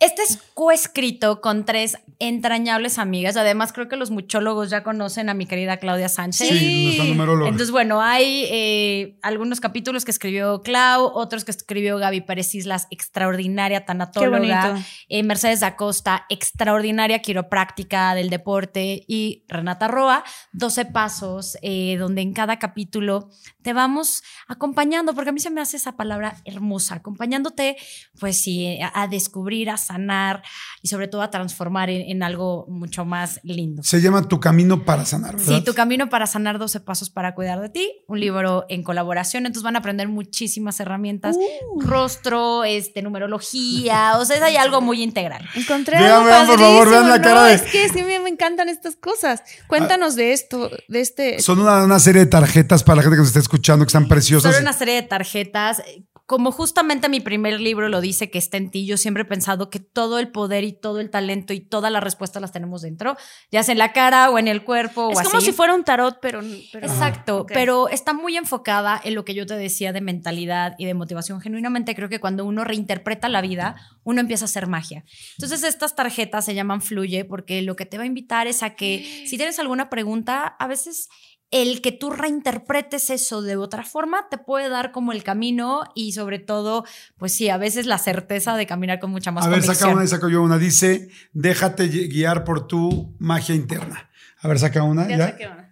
Este 0.00 0.22
es 0.22 0.38
coescrito 0.54 1.40
con 1.40 1.64
tres 1.64 1.98
entrañables 2.20 2.98
amigas. 2.98 3.36
Además, 3.36 3.72
creo 3.72 3.88
que 3.88 3.96
los 3.96 4.10
muchólogos 4.10 4.70
ya 4.70 4.82
conocen 4.82 5.28
a 5.28 5.34
mi 5.34 5.46
querida 5.46 5.78
Claudia 5.78 6.08
Sánchez. 6.08 6.48
Sí, 6.48 7.00
numeróloga. 7.08 7.48
Entonces, 7.48 7.70
bueno, 7.72 8.00
hay 8.00 8.44
eh, 8.50 9.18
algunos 9.22 9.60
capítulos 9.60 10.04
que 10.04 10.10
escribió 10.10 10.62
Clau, 10.62 11.04
otros 11.14 11.44
que 11.44 11.50
escribió 11.50 11.98
Gaby 11.98 12.20
Pérez 12.22 12.54
Islas, 12.54 12.86
extraordinaria 12.90 13.84
tanatóloga. 13.84 14.78
eh, 15.08 15.22
Mercedes 15.22 15.62
Acosta, 15.62 16.26
extraordinaria 16.28 17.20
quiropráctica 17.20 18.14
del 18.14 18.30
deporte, 18.30 19.04
y 19.08 19.44
Renata 19.48 19.88
Roa, 19.88 20.24
12 20.52 20.86
pasos, 20.86 21.56
eh, 21.62 21.96
donde 21.98 22.22
en 22.22 22.32
cada 22.32 22.58
capítulo 22.58 23.30
te 23.62 23.72
vamos 23.72 24.22
acompañando, 24.46 25.14
porque 25.14 25.30
a 25.30 25.32
mí 25.32 25.40
se 25.40 25.50
me 25.50 25.60
hace 25.60 25.76
esa 25.76 25.96
palabra 25.96 26.36
hermosa, 26.44 26.96
acompañándote, 26.96 27.76
pues 28.18 28.40
sí, 28.40 28.80
a, 28.80 29.02
a 29.02 29.08
descubrir, 29.08 29.70
a 29.70 29.76
sanar 29.88 30.42
y 30.82 30.88
sobre 30.88 31.08
todo 31.08 31.22
a 31.22 31.30
transformar 31.30 31.90
en, 31.90 32.02
en 32.10 32.22
algo 32.22 32.66
mucho 32.68 33.04
más 33.04 33.40
lindo. 33.42 33.82
Se 33.82 34.00
llama 34.00 34.28
Tu 34.28 34.38
Camino 34.40 34.84
para 34.84 35.04
Sanar, 35.04 35.36
¿verdad? 35.36 35.56
Sí, 35.58 35.64
Tu 35.64 35.74
Camino 35.74 36.08
para 36.08 36.26
Sanar 36.26 36.58
12 36.58 36.80
Pasos 36.80 37.10
para 37.10 37.34
Cuidar 37.34 37.60
de 37.60 37.68
Ti, 37.70 37.92
un 38.06 38.20
libro 38.20 38.64
en 38.68 38.82
colaboración, 38.82 39.46
entonces 39.46 39.62
van 39.62 39.76
a 39.76 39.80
aprender 39.80 40.08
muchísimas 40.08 40.78
herramientas, 40.80 41.36
Uh. 41.36 41.80
rostro, 41.80 42.64
este, 42.64 43.02
numerología, 43.02 44.12
o 44.18 44.24
sea, 44.24 44.44
hay 44.44 44.56
algo 44.56 44.80
muy 44.80 45.02
integral. 45.02 45.44
Encontré 45.54 45.98
Vean, 45.98 46.12
algo 46.12 46.26
vean, 46.26 46.46
por 46.46 46.58
favor, 46.60 46.90
vean 46.90 47.08
la 47.08 47.20
cara 47.20 47.40
No, 47.42 47.46
de- 47.46 47.54
es 47.54 47.62
que 47.62 47.88
sí 47.88 48.02
me, 48.02 48.18
me 48.20 48.28
encantan 48.30 48.68
estas 48.68 48.96
cosas. 48.96 49.42
Cuéntanos 49.66 50.14
de 50.16 50.32
esto, 50.32 50.70
de 50.88 51.00
este. 51.00 51.40
Son 51.40 51.58
una, 51.58 51.84
una 51.84 51.98
serie 51.98 52.20
de 52.22 52.26
tarjetas 52.26 52.84
para 52.84 52.96
la 52.96 53.02
gente 53.02 53.16
que 53.16 53.20
nos 53.20 53.28
está 53.28 53.40
escuchando 53.40 53.84
que 53.84 53.88
están 53.88 54.08
preciosas. 54.08 54.52
Son 54.54 54.62
una 54.62 54.72
serie 54.72 54.94
de 54.94 55.02
tarjetas. 55.02 55.82
Como 56.28 56.52
justamente 56.52 57.08
mi 57.08 57.20
primer 57.20 57.58
libro 57.58 57.88
lo 57.88 58.02
dice 58.02 58.30
que 58.30 58.36
está 58.36 58.58
en 58.58 58.70
ti, 58.70 58.84
yo 58.84 58.98
siempre 58.98 59.22
he 59.22 59.24
pensado 59.24 59.70
que 59.70 59.80
todo 59.80 60.18
el 60.18 60.28
poder 60.30 60.62
y 60.62 60.74
todo 60.74 61.00
el 61.00 61.08
talento 61.08 61.54
y 61.54 61.60
todas 61.60 61.90
las 61.90 62.04
respuestas 62.04 62.42
las 62.42 62.52
tenemos 62.52 62.82
dentro, 62.82 63.16
ya 63.50 63.62
sea 63.62 63.72
en 63.72 63.78
la 63.78 63.94
cara 63.94 64.28
o 64.28 64.38
en 64.38 64.46
el 64.46 64.62
cuerpo 64.62 65.10
es 65.10 65.18
o 65.18 65.22
como 65.22 65.38
así. 65.38 65.46
si 65.46 65.52
fuera 65.52 65.74
un 65.74 65.84
tarot, 65.84 66.18
pero. 66.20 66.42
pero- 66.70 66.86
Exacto, 66.86 67.46
pero 67.46 67.88
está 67.88 68.12
muy 68.12 68.36
enfocada 68.36 69.00
en 69.02 69.14
lo 69.14 69.24
que 69.24 69.32
yo 69.32 69.46
te 69.46 69.54
decía 69.56 69.94
de 69.94 70.02
mentalidad 70.02 70.74
y 70.76 70.84
de 70.84 70.92
motivación. 70.92 71.40
Genuinamente 71.40 71.94
creo 71.94 72.10
que 72.10 72.20
cuando 72.20 72.44
uno 72.44 72.62
reinterpreta 72.62 73.30
la 73.30 73.40
vida, 73.40 73.76
uno 74.04 74.20
empieza 74.20 74.44
a 74.44 74.48
hacer 74.52 74.66
magia. 74.66 75.06
Entonces 75.38 75.64
estas 75.64 75.96
tarjetas 75.96 76.44
se 76.44 76.54
llaman 76.54 76.82
Fluye 76.82 77.24
porque 77.24 77.62
lo 77.62 77.74
que 77.74 77.86
te 77.86 77.96
va 77.96 78.02
a 78.02 78.06
invitar 78.06 78.46
es 78.48 78.62
a 78.62 78.74
que 78.74 79.24
si 79.26 79.38
tienes 79.38 79.58
alguna 79.58 79.88
pregunta, 79.88 80.46
a 80.46 80.66
veces 80.66 81.08
el 81.50 81.80
que 81.80 81.92
tú 81.92 82.10
reinterpretes 82.10 83.10
eso 83.10 83.40
de 83.42 83.56
otra 83.56 83.82
forma 83.82 84.28
te 84.30 84.36
puede 84.38 84.68
dar 84.68 84.92
como 84.92 85.12
el 85.12 85.22
camino 85.22 85.82
y 85.94 86.12
sobre 86.12 86.38
todo, 86.38 86.84
pues 87.16 87.34
sí, 87.34 87.48
a 87.48 87.56
veces 87.56 87.86
la 87.86 87.98
certeza 87.98 88.56
de 88.56 88.66
caminar 88.66 88.98
con 89.00 89.10
mucha 89.10 89.30
más 89.32 89.46
A 89.46 89.48
ver, 89.48 89.60
convicción. 89.60 89.76
saca 89.76 89.92
una 89.94 90.04
y 90.04 90.08
saco 90.08 90.28
yo 90.28 90.42
una. 90.42 90.58
Dice, 90.58 91.08
déjate 91.32 91.88
guiar 91.88 92.44
por 92.44 92.66
tu 92.66 93.14
magia 93.18 93.54
interna. 93.54 94.10
A 94.40 94.48
ver, 94.48 94.58
saca 94.58 94.82
una. 94.82 95.08
Ya 95.08 95.16
Ya. 95.16 95.26
saqué 95.30 95.46
una. 95.46 95.64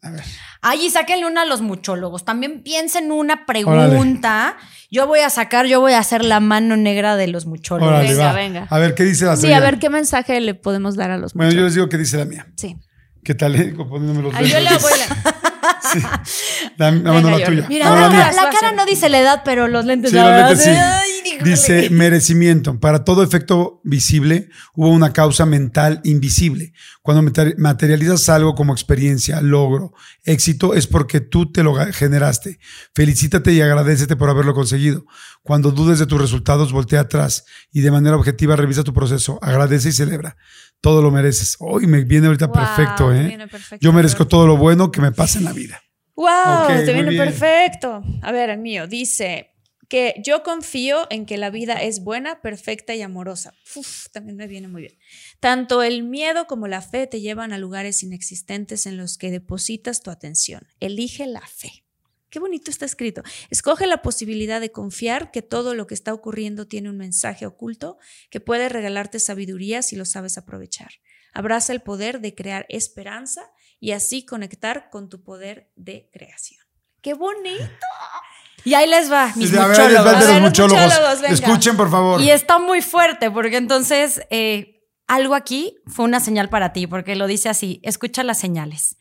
A 0.00 0.10
ver. 0.10 0.22
Ay, 0.62 0.86
y 0.86 0.90
sáquenle 0.90 1.26
una 1.26 1.42
a 1.42 1.44
los 1.44 1.60
muchólogos. 1.60 2.24
También 2.24 2.62
piensen 2.62 3.12
una 3.12 3.44
pregunta. 3.44 4.56
Yo 4.90 5.06
voy 5.06 5.20
a 5.20 5.28
sacar, 5.28 5.66
yo 5.66 5.80
voy 5.80 5.92
a 5.92 5.98
hacer 5.98 6.24
la 6.24 6.40
mano 6.40 6.78
negra 6.78 7.16
de 7.16 7.26
los 7.28 7.44
muchólogos. 7.44 7.92
Órale, 7.92 8.08
Venga, 8.12 8.24
va. 8.24 8.32
venga. 8.32 8.66
A 8.70 8.78
ver, 8.78 8.94
¿qué 8.94 9.04
dice 9.04 9.26
la 9.26 9.36
Sí, 9.36 9.42
suya? 9.42 9.58
a 9.58 9.60
ver 9.60 9.78
qué 9.78 9.90
mensaje 9.90 10.40
le 10.40 10.54
podemos 10.54 10.96
dar 10.96 11.10
a 11.10 11.18
los 11.18 11.34
Bueno, 11.34 11.52
yo 11.52 11.62
les 11.64 11.74
digo 11.74 11.90
qué 11.90 11.98
dice 11.98 12.16
la 12.16 12.24
mía. 12.24 12.46
Sí. 12.56 12.76
¿Qué 13.24 13.34
tal? 13.34 13.54
eh? 13.60 13.74
Poniéndome 13.76 14.22
los 14.22 14.34
Ay, 14.34 14.48
yo 14.48 14.58
lentes. 14.60 14.72
le 14.82 14.88
voy 14.88 14.92
a- 15.00 15.34
Sí. 15.92 15.98
La, 16.76 16.90
la 16.90 17.12
mano 17.12 17.30
la 17.30 17.44
tuya. 17.44 17.66
Mira, 17.68 17.90
la, 17.90 18.00
la 18.02 18.08
mía. 18.10 18.18
cara, 18.30 18.32
la 18.44 18.50
cara 18.50 18.72
no 18.72 18.86
dice 18.86 19.08
la 19.08 19.18
edad, 19.20 19.42
pero 19.44 19.66
los 19.66 19.84
lentes 19.84 20.10
Sí, 20.10 20.16
la 20.16 20.22
los 20.24 20.30
verdad, 20.32 20.48
lentes 20.50 20.64
sí. 20.64 20.70
ay, 20.70 21.10
híjole. 21.34 21.50
Dice 21.50 21.90
merecimiento. 21.90 22.78
Para 22.80 23.02
todo 23.04 23.22
efecto 23.22 23.80
visible 23.82 24.48
hubo 24.74 24.88
una 24.90 25.12
causa 25.12 25.46
mental 25.46 26.00
invisible. 26.04 26.72
Cuando 27.02 27.22
mate- 27.22 27.54
materializas 27.58 28.28
algo 28.28 28.54
como 28.54 28.72
experiencia, 28.72 29.40
logro, 29.40 29.92
éxito, 30.24 30.74
es 30.74 30.86
porque 30.86 31.20
tú 31.20 31.50
te 31.50 31.62
lo 31.62 31.74
generaste. 31.92 32.58
Felicítate 32.94 33.52
y 33.52 33.60
agradecete 33.60 34.16
por 34.16 34.30
haberlo 34.30 34.54
conseguido. 34.54 35.06
Cuando 35.42 35.70
dudes 35.72 35.98
de 35.98 36.06
tus 36.06 36.20
resultados, 36.20 36.72
voltea 36.72 37.00
atrás 37.00 37.44
y 37.72 37.80
de 37.80 37.90
manera 37.90 38.16
objetiva 38.16 38.54
revisa 38.56 38.84
tu 38.84 38.92
proceso. 38.94 39.38
Agradece 39.42 39.88
y 39.88 39.92
celebra. 39.92 40.36
Todo 40.80 41.02
lo 41.02 41.10
mereces. 41.10 41.56
Hoy 41.58 41.86
me 41.86 42.04
viene 42.04 42.28
ahorita 42.28 42.46
Wow, 42.46 42.54
perfecto, 42.54 43.12
¿eh? 43.12 43.26
viene 43.26 43.48
perfecto. 43.48 43.84
Yo 43.84 43.92
merezco 43.92 44.26
todo 44.26 44.46
lo 44.46 44.56
bueno 44.56 44.90
que 44.90 45.00
me 45.00 45.12
pasa 45.12 45.38
en 45.38 45.44
la 45.44 45.52
vida. 45.52 45.82
¡Wow! 46.16 46.26
Ok, 46.64 46.84
te 46.84 46.92
viene 46.92 47.12
perfecto. 47.12 48.02
A 48.22 48.32
ver, 48.32 48.50
el 48.50 48.58
mío 48.58 48.86
dice 48.86 49.50
que 49.90 50.14
yo 50.24 50.42
confío 50.44 51.06
en 51.10 51.26
que 51.26 51.36
la 51.36 51.50
vida 51.50 51.82
es 51.82 52.04
buena, 52.04 52.40
perfecta 52.40 52.94
y 52.94 53.02
amorosa. 53.02 53.52
Uf, 53.74 54.06
también 54.12 54.36
me 54.36 54.46
viene 54.46 54.68
muy 54.68 54.82
bien. 54.82 54.98
Tanto 55.40 55.82
el 55.82 56.04
miedo 56.04 56.46
como 56.46 56.68
la 56.68 56.80
fe 56.80 57.08
te 57.08 57.20
llevan 57.20 57.52
a 57.52 57.58
lugares 57.58 58.02
inexistentes 58.02 58.86
en 58.86 58.96
los 58.96 59.18
que 59.18 59.32
depositas 59.32 60.02
tu 60.02 60.10
atención. 60.10 60.62
Elige 60.78 61.26
la 61.26 61.40
fe. 61.40 61.84
Qué 62.30 62.38
bonito 62.38 62.70
está 62.70 62.84
escrito. 62.86 63.22
Escoge 63.50 63.86
la 63.86 64.02
posibilidad 64.02 64.60
de 64.60 64.70
confiar 64.70 65.30
que 65.30 65.42
todo 65.42 65.74
lo 65.74 65.86
que 65.86 65.94
está 65.94 66.14
ocurriendo 66.14 66.66
tiene 66.66 66.88
un 66.88 66.96
mensaje 66.96 67.44
oculto 67.44 67.98
que 68.30 68.40
puede 68.40 68.68
regalarte 68.68 69.18
sabiduría 69.18 69.82
si 69.82 69.96
lo 69.96 70.04
sabes 70.04 70.38
aprovechar. 70.38 70.90
Abraza 71.32 71.72
el 71.72 71.80
poder 71.80 72.20
de 72.20 72.34
crear 72.34 72.66
esperanza 72.68 73.42
y 73.80 73.92
así 73.92 74.24
conectar 74.24 74.90
con 74.90 75.08
tu 75.08 75.22
poder 75.22 75.70
de 75.76 76.08
creación. 76.12 76.60
¡Qué 77.02 77.14
bonito! 77.14 77.64
Y 78.64 78.74
ahí 78.74 78.88
les 78.88 79.10
va, 79.10 79.32
mis 79.36 79.52
A 79.54 79.66
ver, 79.66 79.68
muchólogos. 79.68 79.92
les 79.92 80.06
va 80.06 80.10
el 80.12 80.18
de 80.18 80.18
A 80.18 80.18
los 80.18 80.26
ver, 80.26 80.34
los 80.34 80.42
muchólogos. 80.50 80.84
muchólogos, 80.84 81.20
venga. 81.22 81.34
Escuchen, 81.34 81.76
por 81.76 81.90
favor. 81.90 82.20
Y 82.20 82.30
está 82.30 82.58
muy 82.58 82.82
fuerte, 82.82 83.30
porque 83.30 83.56
entonces 83.56 84.20
eh, 84.30 84.82
algo 85.06 85.34
aquí 85.34 85.78
fue 85.86 86.04
una 86.04 86.20
señal 86.20 86.48
para 86.50 86.72
ti, 86.72 86.86
porque 86.86 87.16
lo 87.16 87.26
dice 87.26 87.48
así, 87.48 87.80
escucha 87.82 88.22
las 88.22 88.38
señales. 88.38 88.96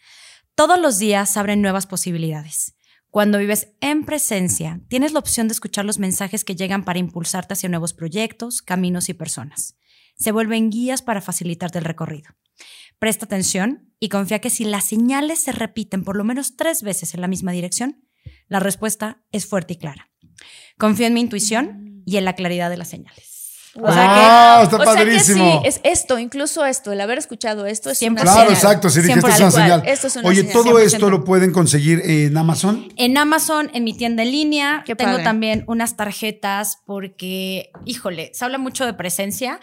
Todos 0.56 0.80
los 0.80 0.98
días 0.98 1.32
se 1.34 1.40
abren 1.40 1.62
nuevas 1.62 1.88
posibilidades. 1.88 2.74
Cuando 3.12 3.40
vives 3.40 3.72
en 3.82 4.06
presencia, 4.06 4.82
tienes 4.88 5.14
la 5.14 5.20
opción 5.20 5.48
de 5.48 5.54
escuchar 5.54 5.84
los 5.84 5.98
mensajes 5.98 6.44
que 6.44 6.56
llegan 6.56 6.86
para 6.86 7.00
impulsarte 7.00 7.54
hacia 7.54 7.68
nuevos 7.68 7.94
proyectos, 7.94 8.62
caminos 8.62 9.10
y 9.10 9.16
personas. 9.16 9.78
Se 10.16 10.32
vuelven 10.32 10.70
guías 10.70 11.02
para 11.02 11.22
facilitarte 11.22 11.80
el 11.80 11.86
recorrido. 11.86 12.36
Presta 13.00 13.26
atención 13.26 13.94
y 14.00 14.10
confía 14.10 14.40
que 14.40 14.52
si 14.52 14.64
las 14.64 14.84
señales 14.84 15.42
se 15.42 15.54
repiten 15.54 16.04
por 16.04 16.18
lo 16.18 16.24
menos 16.24 16.56
tres 16.56 16.84
veces 16.84 17.16
en 17.16 17.22
la 17.22 17.28
misma 17.28 17.52
dirección, 17.52 18.06
la 18.48 18.60
respuesta 18.60 19.24
es 19.32 19.48
fuerte 19.48 19.74
y 19.74 19.78
clara. 19.78 20.12
Confío 20.78 21.08
en 21.08 21.14
mi 21.14 21.22
intuición 21.22 22.04
y 22.06 22.18
en 22.18 22.26
la 22.26 22.36
claridad 22.36 22.70
de 22.70 22.78
las 22.78 22.90
señales. 22.90 23.39
O 23.82 23.92
sea 23.94 24.56
Wow, 24.60 24.64
está 24.64 24.76
o 24.76 24.80
sea 24.80 24.80
que 24.80 24.86
padrísimo. 24.86 25.62
sí, 25.64 25.68
es 25.68 25.82
esto, 25.84 26.20
incluso 26.20 26.66
esto, 26.66 26.92
el 26.92 27.02
haber 27.02 27.18
escuchado 27.18 27.66
esto 27.66 27.90
es 27.90 28.02
una 28.02 28.22
100%. 28.22 28.22
Claro, 28.24 28.40
señal. 28.42 28.54
exacto. 28.54 28.90
Si 28.90 29.02
dijiste 29.02 29.20
es 29.30 29.36
100%. 29.36 29.40
una 29.42 29.52
señal. 29.52 29.84
Esto 29.86 30.08
es 30.08 30.16
una 30.16 30.28
Oye, 30.30 30.40
señal. 30.42 30.54
todo 30.54 30.80
100%. 30.80 30.82
esto 30.86 31.10
lo 31.10 31.24
pueden 31.24 31.52
conseguir 31.52 32.02
en 32.04 32.38
Amazon. 32.38 32.88
En 32.98 33.18
Amazon, 33.18 33.70
en 33.74 33.84
mi 33.84 33.94
tienda 33.94 34.24
en 34.24 34.32
línea, 34.32 34.84
Qué 34.86 34.96
tengo 34.96 35.12
padre. 35.12 35.24
también 35.24 35.64
unas 35.68 35.96
tarjetas 35.96 36.80
porque, 36.86 37.72
híjole, 37.86 38.32
se 38.34 38.46
habla 38.46 38.58
mucho 38.58 38.86
de 38.86 38.94
presencia, 38.94 39.60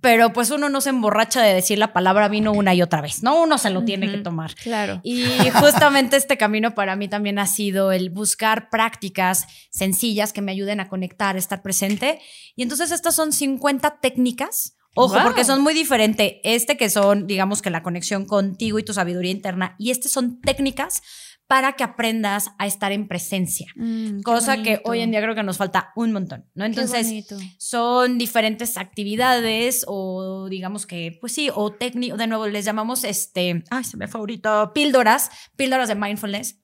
pero 0.00 0.32
pues 0.32 0.50
uno 0.50 0.68
no 0.68 0.80
se 0.80 0.90
emborracha 0.90 1.42
de 1.42 1.54
decir 1.54 1.78
la 1.78 1.92
palabra 1.92 2.28
vino 2.28 2.52
una 2.52 2.74
y 2.74 2.82
otra 2.82 3.00
vez, 3.00 3.22
¿no? 3.22 3.42
Uno 3.42 3.58
se 3.58 3.70
lo 3.70 3.84
tiene 3.84 4.10
que 4.10 4.18
tomar. 4.18 4.54
Claro. 4.54 5.00
Y 5.02 5.24
justamente 5.60 6.16
este 6.16 6.36
camino 6.36 6.74
para 6.74 6.94
mí 6.96 7.08
también 7.08 7.38
ha 7.38 7.46
sido 7.46 7.92
el 7.92 8.10
buscar 8.10 8.70
prácticas 8.70 9.46
sencillas 9.70 10.32
que 10.32 10.42
me 10.42 10.52
ayuden 10.52 10.80
a 10.80 10.88
conectar, 10.88 11.36
a 11.36 11.38
estar 11.38 11.62
presente. 11.62 12.20
Y 12.54 12.62
entonces 12.62 12.90
estas 12.92 13.14
son 13.14 13.32
50 13.32 13.98
técnicas. 14.00 14.74
Ojo, 14.94 15.14
Wow. 15.14 15.22
porque 15.24 15.44
son 15.44 15.62
muy 15.62 15.74
diferentes. 15.74 16.34
Este 16.42 16.76
que 16.76 16.90
son, 16.90 17.26
digamos 17.26 17.62
que 17.62 17.70
la 17.70 17.82
conexión 17.82 18.24
contigo 18.24 18.78
y 18.78 18.82
tu 18.84 18.92
sabiduría 18.92 19.30
interna. 19.30 19.76
Y 19.78 19.90
este 19.90 20.08
son 20.08 20.40
técnicas 20.40 21.02
para 21.48 21.72
que 21.72 21.82
aprendas 21.82 22.50
a 22.58 22.66
estar 22.66 22.92
en 22.92 23.08
presencia. 23.08 23.72
Mm, 23.74 24.20
Cosa 24.20 24.62
que 24.62 24.82
hoy 24.84 25.00
en 25.00 25.10
día 25.10 25.22
creo 25.22 25.34
que 25.34 25.42
nos 25.42 25.56
falta 25.56 25.92
un 25.96 26.12
montón, 26.12 26.44
¿no? 26.54 26.66
Entonces, 26.66 27.10
son 27.56 28.18
diferentes 28.18 28.76
actividades 28.76 29.84
o 29.88 30.48
digamos 30.50 30.86
que, 30.86 31.16
pues 31.20 31.32
sí, 31.32 31.48
o 31.52 31.72
técnico, 31.72 32.18
de 32.18 32.26
nuevo 32.26 32.46
les 32.46 32.66
llamamos 32.66 33.02
este, 33.02 33.64
ay, 33.70 33.82
se 33.82 33.96
me 33.96 34.08
fue 34.08 34.20
ahorita, 34.20 34.74
píldoras, 34.74 35.30
píldoras 35.56 35.88
de 35.88 35.94
mindfulness, 35.94 36.60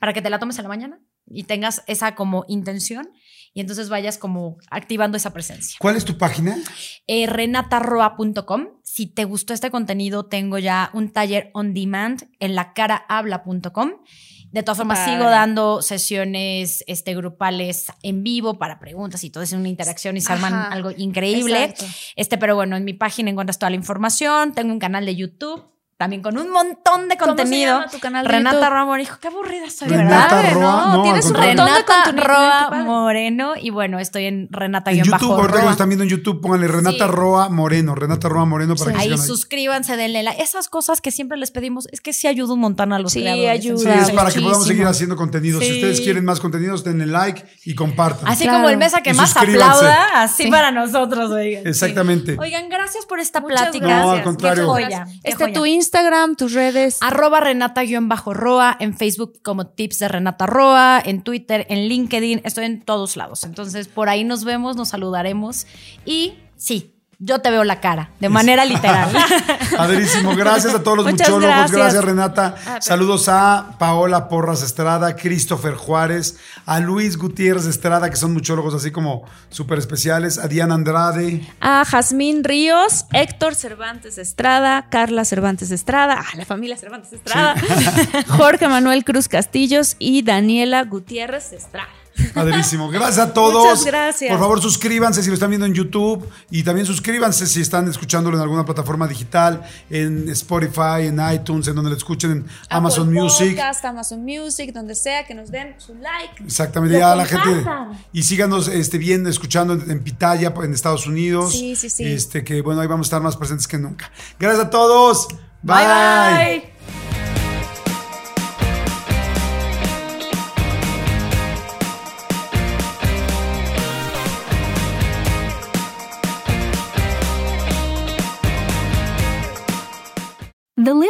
para 0.00 0.14
que 0.14 0.22
te 0.22 0.30
la 0.30 0.38
tomes 0.38 0.58
en 0.58 0.62
la 0.62 0.70
mañana 0.70 1.00
y 1.26 1.44
tengas 1.44 1.84
esa 1.86 2.14
como 2.14 2.46
intención 2.48 3.10
y 3.54 3.60
entonces 3.60 3.88
vayas 3.88 4.18
como 4.18 4.58
activando 4.70 5.16
esa 5.16 5.32
presencia. 5.32 5.76
¿Cuál 5.80 5.96
es 5.96 6.04
tu 6.04 6.16
página? 6.16 6.56
Eh, 7.06 7.26
renatarroa.com. 7.26 8.68
Si 8.82 9.06
te 9.06 9.24
gustó 9.24 9.52
este 9.52 9.70
contenido, 9.70 10.26
tengo 10.26 10.58
ya 10.58 10.90
un 10.94 11.12
taller 11.12 11.50
on 11.54 11.74
demand 11.74 12.28
en 12.40 12.54
lacarahabla.com. 12.54 13.92
De 14.50 14.62
todas 14.62 14.76
formas, 14.76 15.04
sigo 15.06 15.24
dando 15.24 15.80
sesiones 15.80 16.84
este, 16.86 17.14
grupales 17.14 17.86
en 18.02 18.22
vivo 18.22 18.58
para 18.58 18.78
preguntas 18.78 19.24
y 19.24 19.30
todo 19.30 19.42
es 19.42 19.52
una 19.52 19.68
interacción 19.68 20.16
y 20.18 20.20
se 20.20 20.30
arman 20.30 20.52
algo 20.52 20.90
increíble. 20.94 21.64
Exacto. 21.64 21.86
Este, 22.16 22.36
pero 22.36 22.54
bueno, 22.54 22.76
en 22.76 22.84
mi 22.84 22.92
página 22.92 23.30
encuentras 23.30 23.58
toda 23.58 23.70
la 23.70 23.76
información. 23.76 24.52
Tengo 24.52 24.72
un 24.72 24.78
canal 24.78 25.06
de 25.06 25.16
YouTube 25.16 25.71
también 26.02 26.20
con 26.20 26.36
un 26.36 26.50
montón 26.50 27.08
de 27.08 27.16
¿Cómo 27.16 27.32
se 27.32 27.36
contenido. 27.36 27.78
llama 27.78 27.90
tu 27.90 28.00
canal 28.00 28.24
de 28.24 28.32
Renata 28.32 28.56
YouTube? 28.56 28.70
Roa 28.70 28.84
Moreno. 28.84 29.10
Qué 29.20 29.28
aburrida 29.28 29.70
soy, 29.70 29.88
Renata 29.88 30.34
¿verdad? 30.36 30.52
Roa, 30.54 30.86
no, 30.96 31.02
Tienes 31.04 31.26
al 31.26 31.30
un 31.30 31.36
montón 31.38 31.56
de 31.56 31.62
Renata 31.62 31.94
contenido. 32.04 32.24
Roa. 32.26 32.82
Moreno. 32.82 33.52
Y 33.60 33.70
bueno, 33.70 33.98
estoy 34.00 34.24
en 34.26 34.48
Renata 34.50 34.90
En 34.90 35.04
YouTube, 35.04 35.30
ahorita 35.32 35.58
que 35.58 35.62
nos 35.62 35.70
están 35.72 35.88
viendo 35.88 36.02
en 36.02 36.10
YouTube, 36.10 36.40
pónganle 36.40 36.66
Renata 36.68 37.06
Sí. 37.06 37.10
Roa 37.12 37.48
Moreno, 37.48 37.94
Renata 37.94 38.28
Roa 38.28 38.44
Moreno 38.44 38.74
para 38.74 38.92
que 38.92 38.98
Ahí 38.98 39.04
sigan 39.04 39.20
ahí. 39.20 39.26
suscríbanse, 39.26 39.96
denle 39.96 40.22
like. 40.24 40.42
Esas 40.42 40.68
cosas 40.68 41.00
que 41.00 41.10
siempre 41.12 41.38
les 41.38 41.50
pedimos, 41.52 41.86
es 41.92 42.00
que 42.00 42.12
sí 42.12 42.26
ayuda 42.26 42.54
un 42.54 42.60
montón 42.60 42.92
a 42.92 42.98
los 42.98 43.12
Sí, 43.12 43.20
creadores. 43.20 43.50
ayuda. 43.50 43.78
Sí, 43.78 44.00
es 44.00 44.10
para 44.10 44.30
que 44.32 44.40
podamos 44.40 44.66
seguir 44.66 44.86
haciendo 44.86 45.16
contenido. 45.16 45.60
Si 45.60 45.66
Sí. 45.66 45.74
ustedes 45.74 46.00
quieren 46.00 46.24
más 46.24 46.40
contenidos, 46.40 46.82
denle 46.84 47.06
like 47.06 47.44
y 47.64 47.74
compartan. 47.76 48.26
Así 48.28 48.42
Claro. 48.42 48.58
como 48.58 48.68
el 48.70 48.76
mesa 48.76 49.02
que 49.02 49.10
Y 49.10 49.14
más 49.14 49.36
aplauda, 49.36 50.22
así 50.22 50.44
Sí. 50.44 50.50
para 50.50 50.70
nosotros, 50.72 51.30
oigan. 51.30 51.66
Exactamente. 51.66 52.32
Sí. 52.32 52.38
Oigan, 52.40 52.68
gracias 52.68 53.06
por 53.06 53.20
esta 53.20 53.40
Muchas 53.40 53.60
plática. 53.60 53.86
gracias. 53.86 54.06
No, 54.06 54.12
al 54.12 54.22
contrario. 54.22 54.62
Qué 54.64 54.68
joya. 54.84 55.04
qué 55.22 55.30
Este, 55.30 55.48
tu 55.52 55.66
Instagram, 55.66 55.91
tus 56.36 56.52
redes. 56.52 56.98
Arroba 57.00 57.40
Renata-Roa, 57.40 58.76
en 58.80 58.96
Facebook 58.96 59.40
como 59.42 59.66
Tips 59.66 59.98
de 60.00 60.08
Renata 60.08 60.46
Roa, 60.46 61.02
en 61.04 61.22
Twitter, 61.22 61.66
en 61.68 61.88
LinkedIn, 61.88 62.40
estoy 62.44 62.64
en 62.64 62.82
todos 62.82 63.16
lados. 63.16 63.44
Entonces, 63.44 63.88
por 63.88 64.08
ahí 64.08 64.24
nos 64.24 64.44
vemos, 64.44 64.76
nos 64.76 64.88
saludaremos 64.88 65.66
y 66.04 66.34
sí, 66.56 66.94
yo 67.24 67.38
te 67.38 67.52
veo 67.52 67.62
la 67.62 67.80
cara, 67.80 68.10
de 68.18 68.28
manera 68.28 68.64
literal. 68.64 69.08
Padrísimo. 69.76 70.34
Gracias 70.34 70.74
a 70.74 70.82
todos 70.82 70.96
los 70.96 71.06
Muchas 71.06 71.28
muchólogos. 71.28 71.54
Gracias. 71.54 71.78
gracias. 71.78 72.04
Renata. 72.04 72.80
Saludos 72.80 73.28
a 73.28 73.76
Paola 73.78 74.28
Porras 74.28 74.60
Estrada, 74.62 75.14
Christopher 75.14 75.74
Juárez, 75.74 76.38
a 76.66 76.80
Luis 76.80 77.16
Gutiérrez 77.16 77.66
Estrada, 77.66 78.10
que 78.10 78.16
son 78.16 78.32
muchólogos 78.32 78.74
así 78.74 78.90
como 78.90 79.22
súper 79.50 79.78
especiales, 79.78 80.36
a 80.36 80.48
Diana 80.48 80.74
Andrade. 80.74 81.48
a 81.60 81.84
Jazmín 81.84 82.42
Ríos, 82.42 83.06
Héctor 83.12 83.54
Cervantes 83.54 84.18
Estrada, 84.18 84.86
Carla 84.90 85.24
Cervantes 85.24 85.70
Estrada, 85.70 86.16
ah, 86.18 86.36
la 86.36 86.44
familia 86.44 86.76
Cervantes 86.76 87.12
Estrada, 87.12 87.54
Jorge 88.26 88.66
Manuel 88.66 89.04
Cruz 89.04 89.28
Castillos 89.28 89.94
y 90.00 90.22
Daniela 90.22 90.82
Gutiérrez 90.82 91.52
Estrada. 91.52 92.01
Padrísimo. 92.34 92.88
Gracias 92.90 93.18
a 93.18 93.32
todos. 93.32 93.64
Muchas 93.64 93.84
gracias. 93.84 94.30
Por 94.30 94.38
favor, 94.38 94.60
suscríbanse 94.60 95.22
si 95.22 95.28
lo 95.28 95.34
están 95.34 95.50
viendo 95.50 95.66
en 95.66 95.74
YouTube 95.74 96.28
y 96.50 96.62
también 96.62 96.86
suscríbanse 96.86 97.46
si 97.46 97.60
están 97.60 97.88
escuchándolo 97.88 98.36
en 98.36 98.42
alguna 98.42 98.64
plataforma 98.64 99.06
digital, 99.06 99.62
en 99.90 100.28
Spotify, 100.30 101.06
en 101.06 101.20
iTunes, 101.32 101.68
en 101.68 101.74
donde 101.74 101.90
lo 101.90 101.96
escuchen, 101.96 102.30
en 102.30 102.46
Amazon 102.68 103.08
Apple 103.08 103.20
Music. 103.20 103.56
Podcast, 103.56 103.84
Amazon 103.84 104.24
Music, 104.24 104.72
donde 104.72 104.94
sea, 104.94 105.24
que 105.26 105.34
nos 105.34 105.50
den 105.50 105.74
su 105.78 105.94
like. 105.94 106.42
Exactamente, 106.44 106.98
ya 106.98 107.14
la 107.14 107.26
gente. 107.26 107.64
Y 108.12 108.22
síganos 108.22 108.68
este, 108.68 108.98
viendo, 108.98 109.28
escuchando 109.28 109.74
en, 109.74 109.90
en 109.90 110.02
Pitaya, 110.02 110.52
en 110.62 110.72
Estados 110.72 111.06
Unidos. 111.06 111.52
Sí, 111.52 111.76
sí, 111.76 111.90
sí. 111.90 112.04
Este, 112.04 112.44
que 112.44 112.62
bueno, 112.62 112.80
ahí 112.80 112.86
vamos 112.86 113.06
a 113.06 113.08
estar 113.08 113.22
más 113.22 113.36
presentes 113.36 113.66
que 113.66 113.78
nunca. 113.78 114.10
Gracias 114.38 114.66
a 114.66 114.70
todos. 114.70 115.28
bye. 115.62 115.76
bye. 115.76 116.71